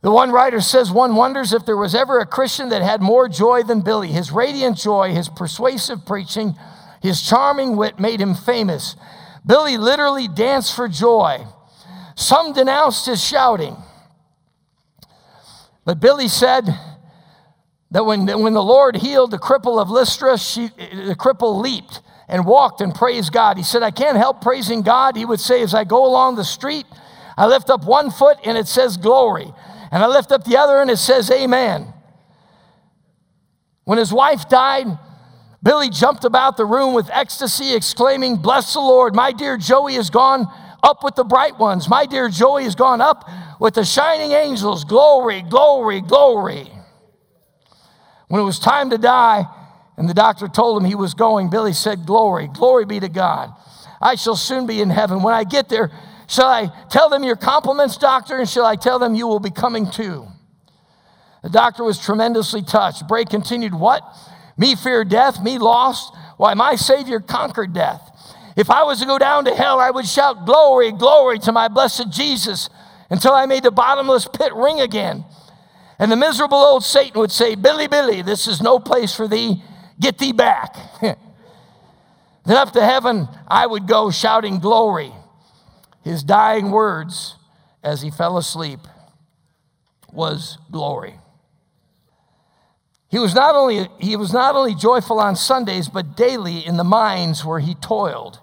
The 0.01 0.11
one 0.11 0.32
writer 0.32 0.61
says 0.61 0.91
one 0.91 1.15
wonders 1.15 1.53
if 1.53 1.65
there 1.65 1.75
was 1.75 1.95
ever 1.95 2.19
a 2.19 2.25
Christian 2.25 2.69
that 2.69 2.82
had 2.82 3.01
more 3.01 3.28
joy 3.28 3.63
than 3.63 3.82
Billy. 3.82 4.09
His 4.09 4.32
radiant 4.32 4.78
joy, 4.78 5.11
his 5.11 5.28
persuasive 5.28 6.05
preaching, 6.05 6.55
his 7.01 7.21
charming 7.21 7.75
wit 7.75 7.99
made 7.99 8.21
him 8.21 8.36
famous. 8.36 8.95
Billy 9.48 9.78
literally 9.78 10.28
danced 10.28 10.76
for 10.76 10.88
joy. 10.88 11.45
Some 12.16 12.54
denounced 12.54 13.06
his 13.06 13.24
shouting. 13.24 13.78
But 15.86 16.02
Billy 16.02 16.28
said 16.28 16.68
that 17.91 18.06
when, 18.06 18.28
when 18.41 18.54
the 18.54 18.62
Lord 18.62 18.98
healed 18.98 19.32
the 19.32 19.38
cripple 19.39 19.82
of 19.82 19.89
Lystra, 19.89 20.38
she, 20.38 20.68
the 20.68 21.16
cripple 21.18 21.62
leaped 21.62 22.02
and 22.28 22.45
walked 22.45 22.82
and 22.82 22.93
praised 22.93 23.32
God. 23.32 23.56
He 23.56 23.64
said, 23.64 23.84
I 23.84 23.91
can't 23.91 24.18
help 24.18 24.41
praising 24.41 24.82
God. 24.82 25.16
He 25.16 25.24
would 25.24 25.39
say, 25.39 25.62
as 25.62 25.74
I 25.74 25.86
go 25.86 26.06
along 26.06 26.36
the 26.36 26.43
street, 26.43 26.86
I 27.38 27.45
lift 27.48 27.70
up 27.70 27.86
one 27.86 28.12
foot 28.12 28.38
and 28.43 28.58
it 28.58 28.68
says 28.68 28.98
glory 28.98 29.54
and 29.91 30.04
I 30.04 30.08
lift 30.08 30.32
up 30.32 30.43
the 30.43 30.58
other 30.58 30.80
and 30.80 30.91
it 30.91 30.98
says, 30.98 31.32
Amen. 31.32 31.93
When 33.86 33.98
his 33.98 34.12
wife 34.12 34.50
died, 34.50 34.88
Billy 35.64 35.89
jumped 35.89 36.24
about 36.24 36.55
the 36.58 36.66
room 36.66 36.93
with 36.93 37.10
ecstasy, 37.12 37.74
exclaiming, 37.74 38.38
Bless 38.38 38.74
the 38.74 38.80
Lord, 38.80 39.16
my 39.16 39.32
dear 39.32 39.58
Joey 39.58 39.95
has 39.95 40.10
gone 40.10 40.47
up 40.84 41.03
with 41.03 41.16
the 41.16 41.24
bright 41.24 41.58
ones. 41.58 41.89
My 41.89 42.05
dear 42.05 42.30
Joey 42.30 42.64
has 42.64 42.76
gone 42.76 43.01
up 43.01 43.28
with 43.60 43.74
the 43.74 43.84
shining 43.84 44.32
angels. 44.32 44.84
Glory, 44.84 45.41
glory, 45.41 46.01
glory. 46.01 46.72
When 48.28 48.41
it 48.41 48.45
was 48.45 48.60
time 48.60 48.89
to 48.91 48.97
die, 48.97 49.45
and 49.97 50.08
the 50.08 50.14
doctor 50.14 50.47
told 50.47 50.82
him 50.82 50.88
he 50.88 50.95
was 50.95 51.16
going, 51.16 51.49
Billy 51.49 51.74
said, 51.74 52.05
Glory, 52.05 52.47
glory 52.47 52.86
be 52.86 52.99
to 52.99 53.10
God. 53.10 53.51
I 53.99 54.16
shall 54.16 54.36
soon 54.36 54.68
be 54.68 54.80
in 54.80 54.91
heaven. 54.91 55.24
When 55.24 55.34
I 55.34 55.43
get 55.43 55.70
there, 55.70 55.91
Shall 56.28 56.47
I 56.47 56.68
tell 56.89 57.10
them 57.10 57.24
your 57.24 57.38
compliments, 57.38 57.97
doctor, 57.97 58.38
and 58.38 58.47
shall 58.47 58.66
I 58.66 58.76
tell 58.76 58.99
them 58.99 59.16
you 59.16 59.28
will 59.28 59.39
be 59.39 59.49
coming 59.49 59.89
too? 59.89 60.28
The 61.41 61.49
doctor 61.49 61.86
was 61.86 61.97
tremendously 61.97 62.62
touched. 62.62 63.08
Bray 63.08 63.24
continued, 63.24 63.74
What? 63.74 64.03
Me 64.58 64.76
fear 64.76 65.03
death, 65.03 65.41
me 65.41 65.58
lost? 65.58 66.14
Why, 66.38 66.53
my 66.53 66.76
Savior 66.76 67.20
conquered 67.20 67.74
death. 67.74 68.01
If 68.55 68.70
I 68.70 68.84
was 68.84 68.99
to 68.99 69.05
go 69.05 69.20
down 69.20 69.45
to 69.45 69.53
hell, 69.53 69.80
I 69.80 69.91
would 69.91 70.08
shout, 70.08 70.45
Glory, 70.45 70.91
glory 70.91 71.39
to 71.39 71.51
my 71.51 71.68
blessed 71.68 72.12
Jesus, 72.12 72.70
until 73.10 73.34
I 73.34 73.45
made 73.45 73.64
the 73.64 73.72
bottomless 73.72 74.28
pit 74.28 74.53
ring 74.53 74.82
again. 74.82 75.26
And 75.99 76.12
the 76.12 76.16
miserable 76.16 76.58
old 76.58 76.84
Satan 76.84 77.20
would 77.20 77.32
say, 77.32 77.55
Billy, 77.55 77.88
Billy, 77.88 78.22
this 78.22 78.47
is 78.47 78.62
no 78.62 78.80
place 78.80 79.16
for 79.16 79.28
thee. 79.28 79.64
Get 79.99 80.18
thee 80.18 80.32
back. 80.32 80.76
then 81.01 81.18
up 82.49 82.72
to 82.74 82.84
heaven 82.84 83.28
I 83.47 83.66
would 83.66 83.88
go 83.88 84.12
shouting, 84.12 84.60
Glory. 84.60 85.12
His 86.03 86.24
dying 86.24 86.72
words 86.72 87.36
as 87.84 88.01
he 88.01 88.10
fell 88.10 88.38
asleep 88.38 88.80
was 90.12 90.58
glory. 90.72 91.16
He 93.10 93.20
was 93.20 93.34
not 93.34 93.55
only, 93.55 93.88
he 93.99 94.16
was 94.16 94.34
not 94.34 94.55
only 94.55 94.76
joyful 94.76 95.20
on 95.20 95.36
Sundays, 95.36 95.88
but 95.88 96.18
daily 96.18 96.66
in 96.66 96.78
the 96.78 96.84
mines 96.84 97.45
where 97.45 97.60
he 97.60 97.76
toiled. 97.76 98.39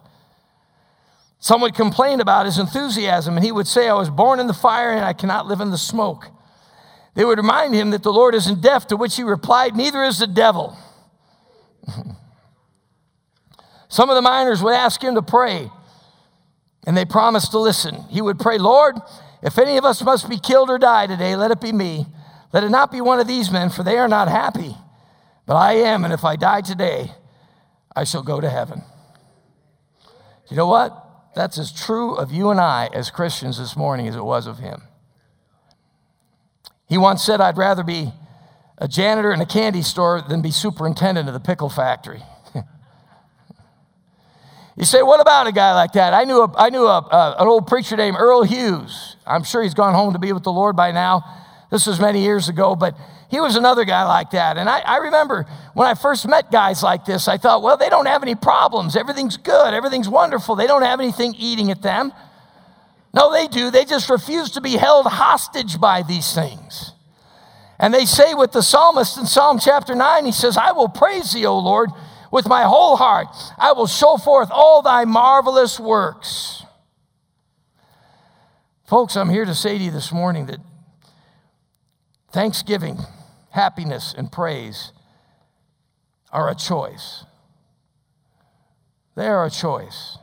Some 1.38 1.60
would 1.60 1.74
complain 1.74 2.20
about 2.20 2.46
his 2.46 2.58
enthusiasm, 2.58 3.36
and 3.36 3.44
he 3.44 3.52
would 3.52 3.66
say, 3.66 3.88
I 3.88 3.94
was 3.94 4.08
born 4.08 4.40
in 4.40 4.46
the 4.46 4.54
fire 4.54 4.92
and 4.92 5.04
I 5.04 5.12
cannot 5.12 5.46
live 5.46 5.60
in 5.60 5.70
the 5.70 5.76
smoke. 5.76 6.28
They 7.14 7.24
would 7.24 7.36
remind 7.38 7.74
him 7.74 7.90
that 7.90 8.02
the 8.02 8.12
Lord 8.12 8.34
isn't 8.34 8.62
deaf, 8.62 8.86
to 8.86 8.96
which 8.96 9.16
he 9.16 9.22
replied, 9.22 9.76
Neither 9.76 10.02
is 10.02 10.18
the 10.18 10.26
devil. 10.26 10.76
Some 13.88 14.08
of 14.08 14.16
the 14.16 14.22
miners 14.22 14.62
would 14.62 14.74
ask 14.74 15.02
him 15.02 15.14
to 15.14 15.22
pray. 15.22 15.70
And 16.86 16.96
they 16.96 17.04
promised 17.04 17.50
to 17.52 17.58
listen. 17.58 18.04
He 18.10 18.20
would 18.20 18.38
pray, 18.38 18.58
Lord, 18.58 18.96
if 19.42 19.58
any 19.58 19.76
of 19.76 19.84
us 19.84 20.02
must 20.02 20.28
be 20.28 20.38
killed 20.38 20.70
or 20.70 20.78
die 20.78 21.06
today, 21.06 21.36
let 21.36 21.50
it 21.50 21.60
be 21.60 21.72
me. 21.72 22.06
Let 22.54 22.62
it 22.62 22.70
not 22.70 22.92
be 22.92 23.00
one 23.00 23.18
of 23.18 23.26
these 23.26 23.50
men, 23.50 23.68
for 23.68 23.82
they 23.82 23.98
are 23.98 24.06
not 24.06 24.28
happy. 24.28 24.76
But 25.44 25.56
I 25.56 25.72
am, 25.72 26.04
and 26.04 26.12
if 26.12 26.24
I 26.24 26.36
die 26.36 26.60
today, 26.60 27.10
I 27.96 28.04
shall 28.04 28.22
go 28.22 28.40
to 28.40 28.48
heaven. 28.48 28.82
You 30.48 30.56
know 30.56 30.68
what? 30.68 30.96
That's 31.34 31.58
as 31.58 31.72
true 31.72 32.14
of 32.14 32.30
you 32.30 32.50
and 32.50 32.60
I 32.60 32.90
as 32.94 33.10
Christians 33.10 33.58
this 33.58 33.76
morning 33.76 34.06
as 34.06 34.14
it 34.14 34.24
was 34.24 34.46
of 34.46 34.60
him. 34.60 34.82
He 36.88 36.96
once 36.96 37.24
said, 37.24 37.40
I'd 37.40 37.58
rather 37.58 37.82
be 37.82 38.12
a 38.78 38.86
janitor 38.86 39.32
in 39.32 39.40
a 39.40 39.46
candy 39.46 39.82
store 39.82 40.22
than 40.22 40.40
be 40.40 40.52
superintendent 40.52 41.26
of 41.26 41.34
the 41.34 41.40
pickle 41.40 41.68
factory. 41.68 42.22
You 44.76 44.84
say, 44.84 45.02
what 45.02 45.20
about 45.20 45.46
a 45.46 45.52
guy 45.52 45.72
like 45.72 45.92
that? 45.92 46.12
I 46.14 46.24
knew, 46.24 46.42
a, 46.42 46.52
I 46.56 46.68
knew 46.68 46.84
a, 46.84 46.98
a, 46.98 47.36
an 47.38 47.46
old 47.46 47.68
preacher 47.68 47.96
named 47.96 48.16
Earl 48.18 48.42
Hughes. 48.42 49.14
I'm 49.24 49.44
sure 49.44 49.62
he's 49.62 49.72
gone 49.72 49.94
home 49.94 50.14
to 50.14 50.18
be 50.18 50.32
with 50.32 50.42
the 50.42 50.50
Lord 50.50 50.74
by 50.74 50.90
now. 50.90 51.22
This 51.74 51.88
was 51.88 51.98
many 51.98 52.22
years 52.22 52.48
ago, 52.48 52.76
but 52.76 52.96
he 53.28 53.40
was 53.40 53.56
another 53.56 53.84
guy 53.84 54.04
like 54.04 54.30
that. 54.30 54.58
And 54.58 54.70
I, 54.70 54.78
I 54.78 54.96
remember 54.98 55.44
when 55.72 55.88
I 55.88 55.94
first 55.94 56.24
met 56.28 56.52
guys 56.52 56.84
like 56.84 57.04
this, 57.04 57.26
I 57.26 57.36
thought, 57.36 57.62
well, 57.62 57.76
they 57.76 57.88
don't 57.88 58.06
have 58.06 58.22
any 58.22 58.36
problems. 58.36 58.94
Everything's 58.94 59.36
good. 59.36 59.74
Everything's 59.74 60.08
wonderful. 60.08 60.54
They 60.54 60.68
don't 60.68 60.82
have 60.82 61.00
anything 61.00 61.34
eating 61.36 61.72
at 61.72 61.82
them. 61.82 62.12
No, 63.12 63.32
they 63.32 63.48
do. 63.48 63.72
They 63.72 63.84
just 63.84 64.08
refuse 64.08 64.52
to 64.52 64.60
be 64.60 64.76
held 64.76 65.06
hostage 65.06 65.80
by 65.80 66.04
these 66.04 66.32
things. 66.32 66.92
And 67.80 67.92
they 67.92 68.04
say 68.04 68.34
with 68.34 68.52
the 68.52 68.62
psalmist 68.62 69.18
in 69.18 69.26
Psalm 69.26 69.58
chapter 69.58 69.96
9, 69.96 70.26
he 70.26 70.30
says, 70.30 70.56
I 70.56 70.70
will 70.70 70.88
praise 70.88 71.32
thee, 71.32 71.44
O 71.44 71.58
Lord 71.58 71.90
with 72.30 72.46
my 72.46 72.62
whole 72.62 72.94
heart. 72.94 73.34
I 73.58 73.72
will 73.72 73.88
show 73.88 74.16
forth 74.16 74.48
all 74.52 74.80
thy 74.80 75.04
marvelous 75.04 75.80
works. 75.80 76.62
Folks, 78.84 79.16
I'm 79.16 79.28
here 79.28 79.44
to 79.44 79.56
say 79.56 79.76
to 79.76 79.82
you 79.82 79.90
this 79.90 80.12
morning 80.12 80.46
that 80.46 80.60
thanksgiving, 82.34 82.98
happiness, 83.50 84.12
and 84.18 84.30
praise 84.30 84.90
are 86.32 86.50
a 86.50 86.54
choice. 86.54 87.24
They 89.14 89.28
are 89.28 89.46
a 89.46 89.50
choice. 89.50 90.18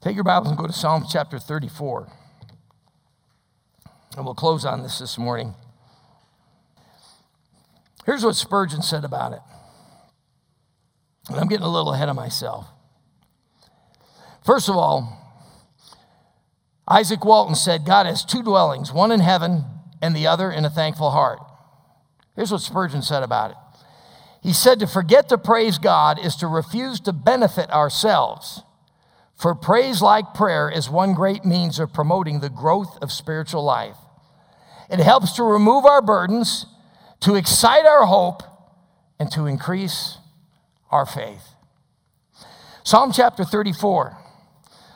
Take 0.00 0.14
your 0.14 0.24
Bibles 0.24 0.48
and 0.48 0.56
go 0.56 0.66
to 0.66 0.72
Psalm 0.72 1.04
chapter 1.06 1.38
34. 1.38 2.08
And 4.16 4.24
we'll 4.24 4.34
close 4.34 4.64
on 4.64 4.82
this 4.82 4.98
this 4.98 5.18
morning. 5.18 5.54
Here's 8.06 8.24
what 8.24 8.34
Spurgeon 8.34 8.80
said 8.80 9.04
about 9.04 9.34
it. 9.34 9.40
And 11.28 11.38
I'm 11.38 11.48
getting 11.48 11.66
a 11.66 11.70
little 11.70 11.92
ahead 11.92 12.08
of 12.08 12.16
myself. 12.16 12.66
First 14.44 14.70
of 14.70 14.76
all, 14.76 15.18
Izaak 16.88 17.26
Walton 17.26 17.54
said 17.54 17.84
God 17.84 18.06
has 18.06 18.24
two 18.24 18.42
dwellings, 18.42 18.90
one 18.90 19.12
in 19.12 19.20
heaven 19.20 19.66
and 20.00 20.14
the 20.14 20.26
other 20.26 20.50
in 20.50 20.64
a 20.64 20.70
thankful 20.70 21.10
heart. 21.10 21.40
Here's 22.36 22.52
what 22.52 22.60
Spurgeon 22.60 23.02
said 23.02 23.22
about 23.22 23.50
it. 23.50 23.56
He 24.42 24.52
said, 24.52 24.80
To 24.80 24.86
forget 24.86 25.28
to 25.28 25.38
praise 25.38 25.78
God 25.78 26.18
is 26.18 26.36
to 26.36 26.46
refuse 26.46 27.00
to 27.00 27.12
benefit 27.12 27.70
ourselves. 27.70 28.62
For 29.36 29.54
praise, 29.54 30.02
like 30.02 30.34
prayer, 30.34 30.70
is 30.70 30.90
one 30.90 31.14
great 31.14 31.44
means 31.44 31.78
of 31.78 31.92
promoting 31.92 32.40
the 32.40 32.50
growth 32.50 32.98
of 33.02 33.12
spiritual 33.12 33.62
life. 33.62 33.96
It 34.90 34.98
helps 34.98 35.32
to 35.32 35.42
remove 35.42 35.86
our 35.86 36.02
burdens, 36.02 36.66
to 37.20 37.36
excite 37.36 37.86
our 37.86 38.06
hope, 38.06 38.42
and 39.18 39.30
to 39.32 39.46
increase 39.46 40.18
our 40.90 41.06
faith. 41.06 41.54
Psalm 42.82 43.12
chapter 43.12 43.44
34. 43.44 44.16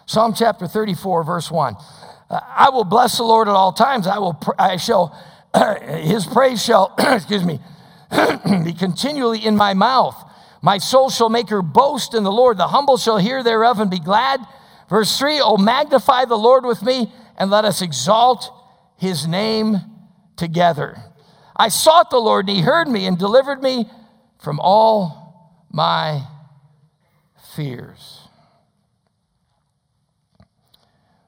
Psalm 0.06 0.34
chapter 0.34 0.66
34, 0.66 1.24
verse 1.24 1.50
1. 1.50 1.76
I 2.34 2.70
will 2.70 2.84
bless 2.84 3.16
the 3.16 3.24
Lord 3.24 3.48
at 3.48 3.54
all 3.54 3.72
times. 3.72 4.06
I 4.06 4.18
will, 4.18 4.40
I 4.58 4.76
shall, 4.76 5.16
his 5.82 6.26
praise 6.26 6.64
shall, 6.64 6.94
excuse 6.98 7.44
me, 7.44 7.60
be 8.64 8.72
continually 8.72 9.44
in 9.44 9.56
my 9.56 9.74
mouth. 9.74 10.16
My 10.62 10.78
soul 10.78 11.10
shall 11.10 11.28
make 11.28 11.50
her 11.50 11.62
boast 11.62 12.14
in 12.14 12.22
the 12.24 12.32
Lord. 12.32 12.56
The 12.56 12.68
humble 12.68 12.96
shall 12.96 13.18
hear 13.18 13.42
thereof 13.42 13.80
and 13.80 13.90
be 13.90 13.98
glad. 13.98 14.40
Verse 14.88 15.18
3 15.18 15.40
Oh, 15.42 15.56
magnify 15.56 16.24
the 16.24 16.38
Lord 16.38 16.64
with 16.64 16.82
me, 16.82 17.12
and 17.36 17.50
let 17.50 17.64
us 17.64 17.82
exalt 17.82 18.50
his 18.96 19.26
name 19.26 19.78
together. 20.36 21.02
I 21.56 21.68
sought 21.68 22.10
the 22.10 22.18
Lord, 22.18 22.48
and 22.48 22.56
he 22.56 22.62
heard 22.62 22.88
me 22.88 23.06
and 23.06 23.18
delivered 23.18 23.62
me 23.62 23.88
from 24.38 24.58
all 24.60 25.66
my 25.70 26.26
fears. 27.54 28.13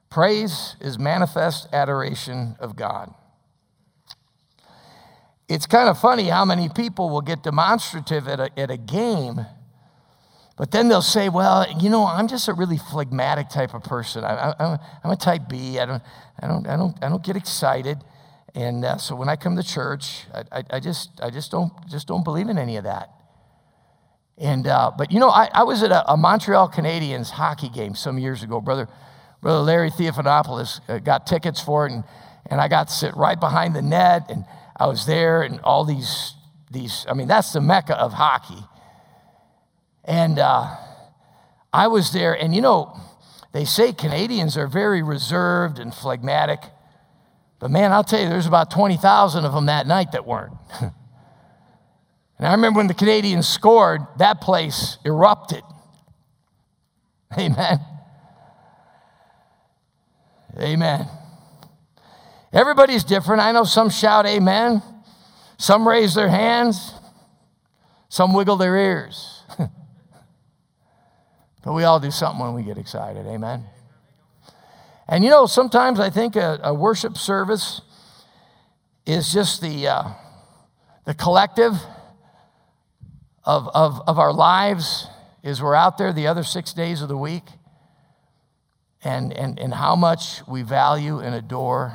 Praise 0.09 0.75
is 0.79 0.97
manifest 0.97 1.67
adoration 1.73 2.55
of 2.59 2.75
God. 2.75 3.13
It's 5.49 5.65
kind 5.65 5.89
of 5.89 5.99
funny 5.99 6.25
how 6.25 6.43
many 6.45 6.69
people 6.69 7.09
will 7.09 7.21
get 7.21 7.43
demonstrative 7.43 8.27
at 8.27 8.39
a, 8.39 8.59
at 8.59 8.69
a 8.69 8.77
game, 8.77 9.45
but 10.57 10.71
then 10.71 10.89
they'll 10.89 11.01
say, 11.01 11.29
Well, 11.29 11.65
you 11.79 11.89
know, 11.89 12.05
I'm 12.05 12.27
just 12.27 12.47
a 12.47 12.53
really 12.53 12.77
phlegmatic 12.77 13.49
type 13.49 13.73
of 13.73 13.83
person. 13.83 14.23
I, 14.23 14.79
am 15.03 15.11
a 15.11 15.15
type 15.15 15.47
B. 15.47 15.79
I 15.79 15.85
don't, 15.85 16.03
I, 16.41 16.47
don't, 16.47 16.67
I, 16.67 16.75
don't, 16.75 17.03
I 17.03 17.09
don't 17.09 17.23
get 17.23 17.35
excited. 17.35 17.99
And 18.55 18.83
uh, 18.83 18.97
so 18.97 19.15
when 19.15 19.29
I 19.29 19.35
come 19.35 19.55
to 19.55 19.63
church, 19.63 20.25
I, 20.33 20.43
I, 20.51 20.63
I, 20.71 20.79
just, 20.79 21.11
I 21.21 21.29
just, 21.29 21.51
don't, 21.51 21.71
just 21.87 22.07
don't 22.07 22.23
believe 22.23 22.49
in 22.49 22.57
any 22.57 22.77
of 22.77 22.85
that. 22.85 23.11
And, 24.37 24.67
uh, 24.67 24.91
but 24.97 25.11
you 25.11 25.19
know, 25.19 25.29
I, 25.29 25.49
I 25.53 25.63
was 25.63 25.83
at 25.83 25.91
a, 25.91 26.11
a, 26.11 26.17
Montreal 26.17 26.69
Canadiens 26.69 27.29
hockey 27.29 27.69
game 27.69 27.95
some 27.95 28.17
years 28.17 28.43
ago. 28.43 28.59
Brother, 28.59 28.87
Brother 29.47 29.63
Larry 29.63 29.91
Theophanopoulos 29.91 30.81
uh, 30.89 30.99
got 30.99 31.25
tickets 31.25 31.61
for 31.61 31.87
it, 31.87 31.93
and, 31.93 32.03
and 32.47 32.59
I 32.59 32.67
got 32.67 32.89
to 32.89 32.93
sit 32.93 33.15
right 33.15 33.39
behind 33.39 33.77
the 33.77 33.81
net, 33.81 34.29
and 34.29 34.43
I 34.75 34.87
was 34.87 35.05
there, 35.05 35.41
and 35.41 35.61
all 35.61 35.85
these, 35.85 36.33
these 36.69 37.05
I 37.07 37.13
mean, 37.13 37.29
that's 37.29 37.53
the 37.53 37.61
mecca 37.61 37.97
of 37.97 38.11
hockey. 38.11 38.61
And 40.03 40.37
uh, 40.37 40.75
I 41.71 41.87
was 41.87 42.11
there, 42.11 42.33
and 42.33 42.53
you 42.53 42.59
know, 42.59 42.99
they 43.53 43.63
say 43.63 43.93
Canadians 43.93 44.57
are 44.57 44.67
very 44.67 45.01
reserved 45.01 45.79
and 45.79 45.95
phlegmatic. 45.95 46.59
But 47.59 47.71
man, 47.71 47.93
I'll 47.93 48.03
tell 48.03 48.19
you, 48.19 48.27
there's 48.27 48.47
about 48.47 48.69
20,000 48.69 49.45
of 49.45 49.53
them 49.53 49.67
that 49.67 49.87
night 49.87 50.11
that 50.11 50.27
weren't. 50.27 50.57
and 50.81 50.91
I 52.37 52.51
remember 52.51 52.79
when 52.79 52.87
the 52.87 52.93
Canadiens 52.93 53.45
scored, 53.45 54.01
that 54.17 54.41
place 54.41 54.97
erupted. 55.05 55.63
Amen. 57.39 57.79
Amen. 60.59 61.07
Everybody's 62.51 63.03
different. 63.03 63.41
I 63.41 63.51
know 63.51 63.63
some 63.63 63.89
shout 63.89 64.25
amen, 64.25 64.81
some 65.57 65.87
raise 65.87 66.15
their 66.15 66.29
hands, 66.29 66.93
some 68.09 68.33
wiggle 68.33 68.55
their 68.55 68.75
ears. 68.75 69.43
but 71.63 71.73
we 71.73 71.83
all 71.83 71.99
do 71.99 72.09
something 72.09 72.43
when 72.43 72.53
we 72.53 72.63
get 72.63 72.77
excited. 72.77 73.27
Amen. 73.27 73.65
And 75.07 75.23
you 75.23 75.29
know, 75.29 75.45
sometimes 75.45 75.99
I 75.99 76.09
think 76.09 76.35
a, 76.35 76.59
a 76.63 76.73
worship 76.73 77.17
service 77.17 77.81
is 79.05 79.31
just 79.31 79.61
the, 79.61 79.87
uh, 79.87 80.03
the 81.05 81.13
collective 81.13 81.73
of, 83.43 83.69
of, 83.73 84.01
of 84.07 84.19
our 84.19 84.33
lives 84.33 85.07
is 85.43 85.61
we're 85.61 85.75
out 85.75 85.97
there 85.97 86.11
the 86.11 86.27
other 86.27 86.43
six 86.43 86.73
days 86.73 87.01
of 87.01 87.07
the 87.07 87.17
week 87.17 87.43
and, 89.03 89.31
and, 89.33 89.59
and 89.59 89.73
how 89.73 89.95
much 89.95 90.45
we 90.47 90.61
value 90.61 91.19
and 91.19 91.35
adore 91.35 91.93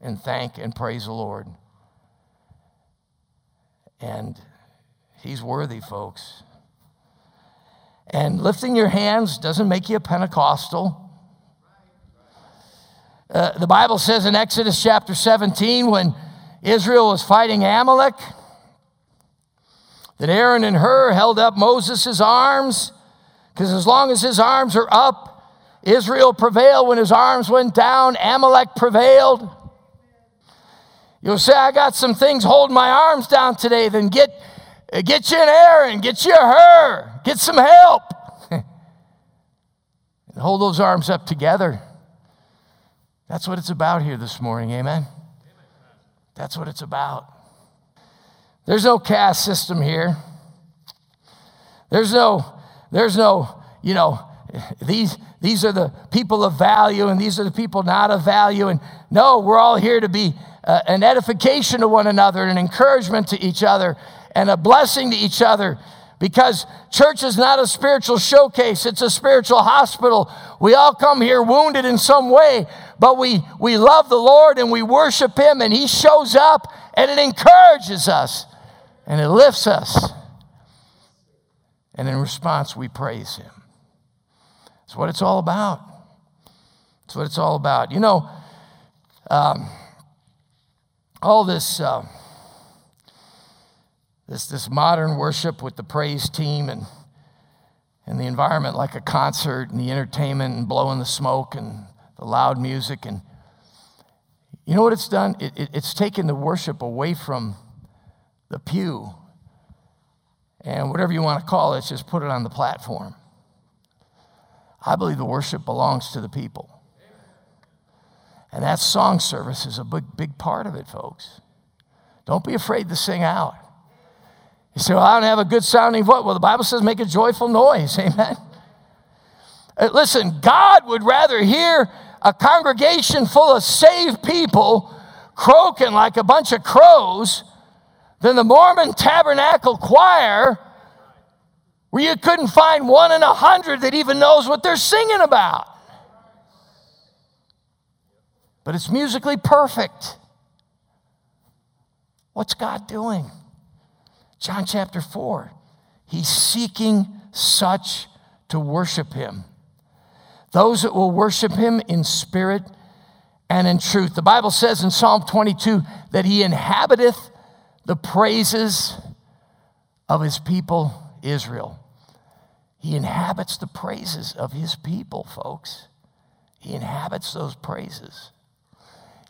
and 0.00 0.20
thank 0.20 0.58
and 0.58 0.74
praise 0.74 1.04
the 1.04 1.12
Lord. 1.12 1.46
And 4.00 4.40
He's 5.22 5.42
worthy, 5.42 5.80
folks. 5.80 6.42
And 8.06 8.42
lifting 8.42 8.74
your 8.74 8.88
hands 8.88 9.38
doesn't 9.38 9.68
make 9.68 9.88
you 9.88 9.96
a 9.96 10.00
Pentecostal. 10.00 11.10
Uh, 13.28 13.56
the 13.58 13.66
Bible 13.66 13.98
says 13.98 14.26
in 14.26 14.34
Exodus 14.34 14.82
chapter 14.82 15.14
17, 15.14 15.88
when 15.88 16.14
Israel 16.62 17.10
was 17.10 17.22
fighting 17.22 17.62
Amalek, 17.62 18.14
that 20.18 20.28
Aaron 20.28 20.64
and 20.64 20.76
Hur 20.76 21.12
held 21.12 21.38
up 21.38 21.56
Moses' 21.56 22.20
arms, 22.20 22.92
because 23.54 23.72
as 23.72 23.86
long 23.86 24.10
as 24.10 24.22
his 24.22 24.40
arms 24.40 24.74
are 24.74 24.88
up, 24.90 25.29
Israel 25.82 26.32
prevailed. 26.34 26.88
When 26.88 26.98
his 26.98 27.12
arms 27.12 27.48
went 27.48 27.74
down, 27.74 28.16
Amalek 28.20 28.74
prevailed. 28.76 29.48
You'll 31.22 31.38
say, 31.38 31.52
I 31.52 31.72
got 31.72 31.94
some 31.94 32.14
things 32.14 32.44
holding 32.44 32.74
my 32.74 32.90
arms 32.90 33.26
down 33.26 33.56
today. 33.56 33.88
Then 33.88 34.08
get, 34.08 34.30
get 35.04 35.30
you 35.30 35.36
an 35.36 35.48
Aaron, 35.48 36.00
get 36.00 36.24
you 36.24 36.32
a 36.32 36.36
Hur, 36.36 37.20
get 37.24 37.38
some 37.38 37.58
help. 37.58 38.02
and 38.50 38.64
hold 40.38 40.62
those 40.62 40.80
arms 40.80 41.10
up 41.10 41.26
together. 41.26 41.80
That's 43.28 43.46
what 43.46 43.58
it's 43.58 43.70
about 43.70 44.02
here 44.02 44.16
this 44.16 44.40
morning, 44.40 44.70
amen? 44.72 45.06
That's 46.34 46.56
what 46.56 46.68
it's 46.68 46.82
about. 46.82 47.26
There's 48.66 48.84
no 48.84 48.98
caste 48.98 49.44
system 49.44 49.82
here. 49.82 50.16
There's 51.90 52.12
no, 52.12 52.44
there's 52.90 53.16
no, 53.16 53.62
you 53.82 53.94
know, 53.94 54.20
these, 54.82 55.16
these 55.40 55.64
are 55.64 55.72
the 55.72 55.88
people 56.10 56.44
of 56.44 56.58
value 56.58 57.08
and 57.08 57.20
these 57.20 57.40
are 57.40 57.44
the 57.44 57.50
people 57.50 57.82
not 57.82 58.10
of 58.10 58.24
value. 58.24 58.68
And 58.68 58.80
no, 59.10 59.38
we're 59.38 59.58
all 59.58 59.76
here 59.76 60.00
to 60.00 60.08
be 60.08 60.34
uh, 60.64 60.80
an 60.86 61.02
edification 61.02 61.80
to 61.80 61.88
one 61.88 62.06
another, 62.06 62.44
an 62.44 62.58
encouragement 62.58 63.28
to 63.28 63.40
each 63.40 63.62
other, 63.62 63.96
and 64.34 64.50
a 64.50 64.56
blessing 64.56 65.10
to 65.10 65.16
each 65.16 65.40
other 65.40 65.78
because 66.20 66.66
church 66.92 67.22
is 67.22 67.38
not 67.38 67.58
a 67.58 67.66
spiritual 67.66 68.18
showcase, 68.18 68.84
it's 68.84 69.00
a 69.00 69.08
spiritual 69.08 69.62
hospital. 69.62 70.30
We 70.60 70.74
all 70.74 70.94
come 70.94 71.22
here 71.22 71.42
wounded 71.42 71.86
in 71.86 71.96
some 71.96 72.30
way, 72.30 72.66
but 72.98 73.16
we, 73.16 73.40
we 73.58 73.78
love 73.78 74.10
the 74.10 74.16
Lord 74.16 74.58
and 74.58 74.70
we 74.70 74.82
worship 74.82 75.36
Him, 75.38 75.62
and 75.62 75.72
He 75.72 75.86
shows 75.88 76.36
up 76.36 76.70
and 76.92 77.10
it 77.10 77.18
encourages 77.18 78.06
us 78.06 78.44
and 79.06 79.20
it 79.20 79.30
lifts 79.30 79.66
us. 79.66 80.12
And 81.94 82.06
in 82.06 82.16
response, 82.16 82.76
we 82.76 82.88
praise 82.88 83.36
Him. 83.36 83.59
That's 84.90 84.98
what 84.98 85.08
it's 85.08 85.22
all 85.22 85.38
about. 85.38 85.78
It's 87.04 87.14
what 87.14 87.24
it's 87.24 87.38
all 87.38 87.54
about. 87.54 87.92
You 87.92 88.00
know, 88.00 88.28
um, 89.30 89.68
all 91.22 91.44
this. 91.44 91.78
Uh, 91.78 92.02
this, 94.26 94.46
this 94.46 94.68
modern 94.68 95.16
worship 95.16 95.62
with 95.62 95.76
the 95.76 95.84
praise 95.84 96.28
team 96.28 96.68
and, 96.68 96.86
and 98.04 98.18
the 98.18 98.24
environment 98.24 98.76
like 98.76 98.96
a 98.96 99.00
concert 99.00 99.70
and 99.70 99.78
the 99.78 99.92
entertainment 99.92 100.56
and 100.56 100.68
blowing 100.68 100.98
the 100.98 101.04
smoke 101.04 101.54
and 101.54 101.84
the 102.18 102.24
loud 102.24 102.58
music. 102.58 103.06
And 103.06 103.22
you 104.66 104.74
know 104.74 104.82
what 104.82 104.92
it's 104.92 105.08
done? 105.08 105.36
It, 105.38 105.52
it, 105.56 105.70
it's 105.72 105.94
taken 105.94 106.26
the 106.26 106.34
worship 106.34 106.82
away 106.82 107.14
from 107.14 107.54
the 108.48 108.58
pew 108.58 109.14
and 110.62 110.90
whatever 110.90 111.12
you 111.12 111.22
want 111.22 111.40
to 111.40 111.46
call 111.48 111.74
it, 111.74 111.78
it's 111.78 111.90
just 111.90 112.08
put 112.08 112.24
it 112.24 112.28
on 112.28 112.42
the 112.42 112.50
platform. 112.50 113.14
I 114.84 114.96
believe 114.96 115.18
the 115.18 115.24
worship 115.24 115.64
belongs 115.64 116.10
to 116.12 116.20
the 116.20 116.28
people. 116.28 116.80
And 118.52 118.64
that 118.64 118.80
song 118.80 119.20
service 119.20 119.66
is 119.66 119.78
a 119.78 119.84
big, 119.84 120.04
big 120.16 120.38
part 120.38 120.66
of 120.66 120.74
it, 120.74 120.88
folks. 120.88 121.40
Don't 122.26 122.44
be 122.44 122.54
afraid 122.54 122.88
to 122.88 122.96
sing 122.96 123.22
out. 123.22 123.54
You 124.74 124.82
say, 124.82 124.94
Well, 124.94 125.02
I 125.02 125.14
don't 125.14 125.28
have 125.28 125.38
a 125.38 125.44
good 125.44 125.64
sounding 125.64 126.04
voice. 126.04 126.22
Well, 126.24 126.34
the 126.34 126.40
Bible 126.40 126.64
says 126.64 126.82
make 126.82 127.00
a 127.00 127.04
joyful 127.04 127.48
noise. 127.48 127.98
Amen. 127.98 128.36
Uh, 129.76 129.90
listen, 129.92 130.40
God 130.40 130.86
would 130.86 131.02
rather 131.02 131.42
hear 131.42 131.88
a 132.22 132.32
congregation 132.32 133.26
full 133.26 133.56
of 133.56 133.62
saved 133.62 134.22
people 134.22 134.94
croaking 135.34 135.92
like 135.92 136.16
a 136.16 136.24
bunch 136.24 136.52
of 136.52 136.62
crows 136.62 137.44
than 138.20 138.36
the 138.36 138.44
Mormon 138.44 138.92
Tabernacle 138.92 139.78
Choir, 139.78 140.58
where 141.90 142.04
you 142.04 142.16
couldn't 142.16 142.48
find 142.48 142.88
one 142.88 143.12
in 143.12 143.22
a 143.22 143.34
hundred 143.34 143.82
that 143.82 143.94
even 143.94 144.18
knows 144.18 144.48
what 144.48 144.62
they're 144.62 144.76
singing 144.76 145.20
about. 145.20 145.66
But 148.64 148.74
it's 148.74 148.90
musically 148.90 149.36
perfect. 149.36 150.16
What's 152.32 152.54
God 152.54 152.86
doing? 152.86 153.30
John 154.38 154.64
chapter 154.64 155.00
4. 155.00 155.50
He's 156.06 156.28
seeking 156.28 157.06
such 157.32 158.06
to 158.48 158.58
worship 158.58 159.12
him. 159.12 159.44
Those 160.52 160.82
that 160.82 160.94
will 160.94 161.10
worship 161.10 161.52
him 161.52 161.80
in 161.88 162.04
spirit 162.04 162.62
and 163.48 163.66
in 163.66 163.78
truth. 163.78 164.14
The 164.14 164.22
Bible 164.22 164.50
says 164.50 164.82
in 164.82 164.90
Psalm 164.90 165.24
22 165.28 165.82
that 166.12 166.24
he 166.24 166.42
inhabiteth 166.42 167.30
the 167.84 167.96
praises 167.96 168.94
of 170.08 170.22
his 170.22 170.38
people 170.38 171.09
Israel. 171.22 171.78
He 172.78 172.96
inhabits 172.96 173.56
the 173.56 173.66
praises 173.66 174.32
of 174.32 174.52
his 174.52 174.74
people, 174.74 175.24
folks. 175.24 175.88
He 176.58 176.74
inhabits 176.74 177.34
those 177.34 177.54
praises. 177.54 178.30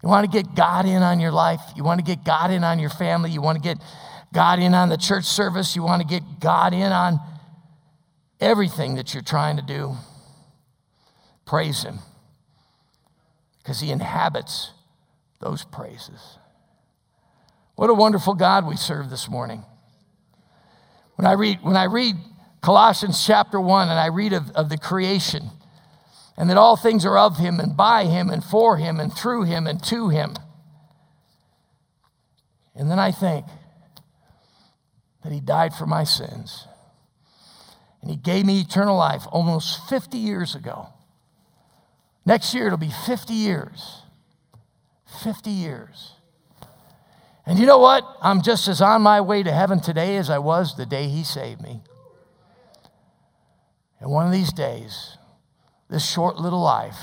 You 0.02 0.08
want 0.08 0.30
to 0.30 0.42
get 0.42 0.54
God 0.54 0.86
in 0.86 1.02
on 1.02 1.20
your 1.20 1.32
life? 1.32 1.60
You 1.76 1.84
want 1.84 1.98
to 1.98 2.04
get 2.04 2.24
God 2.24 2.50
in 2.50 2.64
on 2.64 2.78
your 2.78 2.90
family? 2.90 3.30
You 3.30 3.42
want 3.42 3.56
to 3.56 3.62
get 3.62 3.78
God 4.32 4.60
in 4.60 4.74
on 4.74 4.88
the 4.88 4.96
church 4.96 5.24
service, 5.24 5.74
you 5.74 5.82
want 5.82 6.02
to 6.02 6.08
get 6.08 6.40
God 6.40 6.72
in 6.72 6.92
on 6.92 7.18
everything 8.40 8.94
that 8.94 9.12
you're 9.12 9.22
trying 9.22 9.56
to 9.56 9.62
do, 9.62 9.96
praise 11.44 11.82
Him 11.82 11.98
because 13.58 13.80
He 13.80 13.90
inhabits 13.90 14.72
those 15.40 15.64
praises. 15.64 16.38
What 17.74 17.90
a 17.90 17.94
wonderful 17.94 18.34
God 18.34 18.66
we 18.66 18.76
serve 18.76 19.10
this 19.10 19.28
morning. 19.28 19.64
When 21.20 21.26
I 21.26 21.32
read, 21.32 21.58
when 21.60 21.76
I 21.76 21.84
read 21.84 22.16
Colossians 22.62 23.22
chapter 23.26 23.60
1 23.60 23.90
and 23.90 24.00
I 24.00 24.06
read 24.06 24.32
of, 24.32 24.50
of 24.52 24.70
the 24.70 24.78
creation, 24.78 25.50
and 26.38 26.48
that 26.48 26.56
all 26.56 26.76
things 26.76 27.04
are 27.04 27.18
of 27.18 27.36
Him 27.36 27.60
and 27.60 27.76
by 27.76 28.06
Him 28.06 28.30
and 28.30 28.42
for 28.42 28.78
Him 28.78 28.98
and 28.98 29.14
through 29.14 29.42
Him 29.42 29.66
and 29.66 29.84
to 29.84 30.08
Him. 30.08 30.34
And 32.74 32.90
then 32.90 32.98
I 32.98 33.12
think, 33.12 33.44
that 35.22 35.30
He 35.30 35.40
died 35.40 35.74
for 35.74 35.84
my 35.84 36.04
sins. 36.04 36.66
And 38.00 38.10
He 38.10 38.16
gave 38.16 38.46
me 38.46 38.62
eternal 38.62 38.96
life 38.96 39.24
almost 39.30 39.90
50 39.90 40.16
years 40.16 40.54
ago. 40.54 40.86
Next 42.24 42.54
year, 42.54 42.64
it'll 42.68 42.78
be 42.78 42.94
50 43.04 43.34
years. 43.34 44.04
50 45.22 45.50
years. 45.50 46.12
And 47.46 47.58
you 47.58 47.66
know 47.66 47.78
what? 47.78 48.04
I'm 48.22 48.42
just 48.42 48.68
as 48.68 48.80
on 48.80 49.02
my 49.02 49.20
way 49.20 49.42
to 49.42 49.52
heaven 49.52 49.80
today 49.80 50.16
as 50.16 50.30
I 50.30 50.38
was 50.38 50.76
the 50.76 50.86
day 50.86 51.08
He 51.08 51.24
saved 51.24 51.60
me. 51.60 51.80
And 53.98 54.10
one 54.10 54.26
of 54.26 54.32
these 54.32 54.52
days, 54.52 55.16
this 55.88 56.08
short 56.08 56.36
little 56.36 56.62
life 56.62 56.98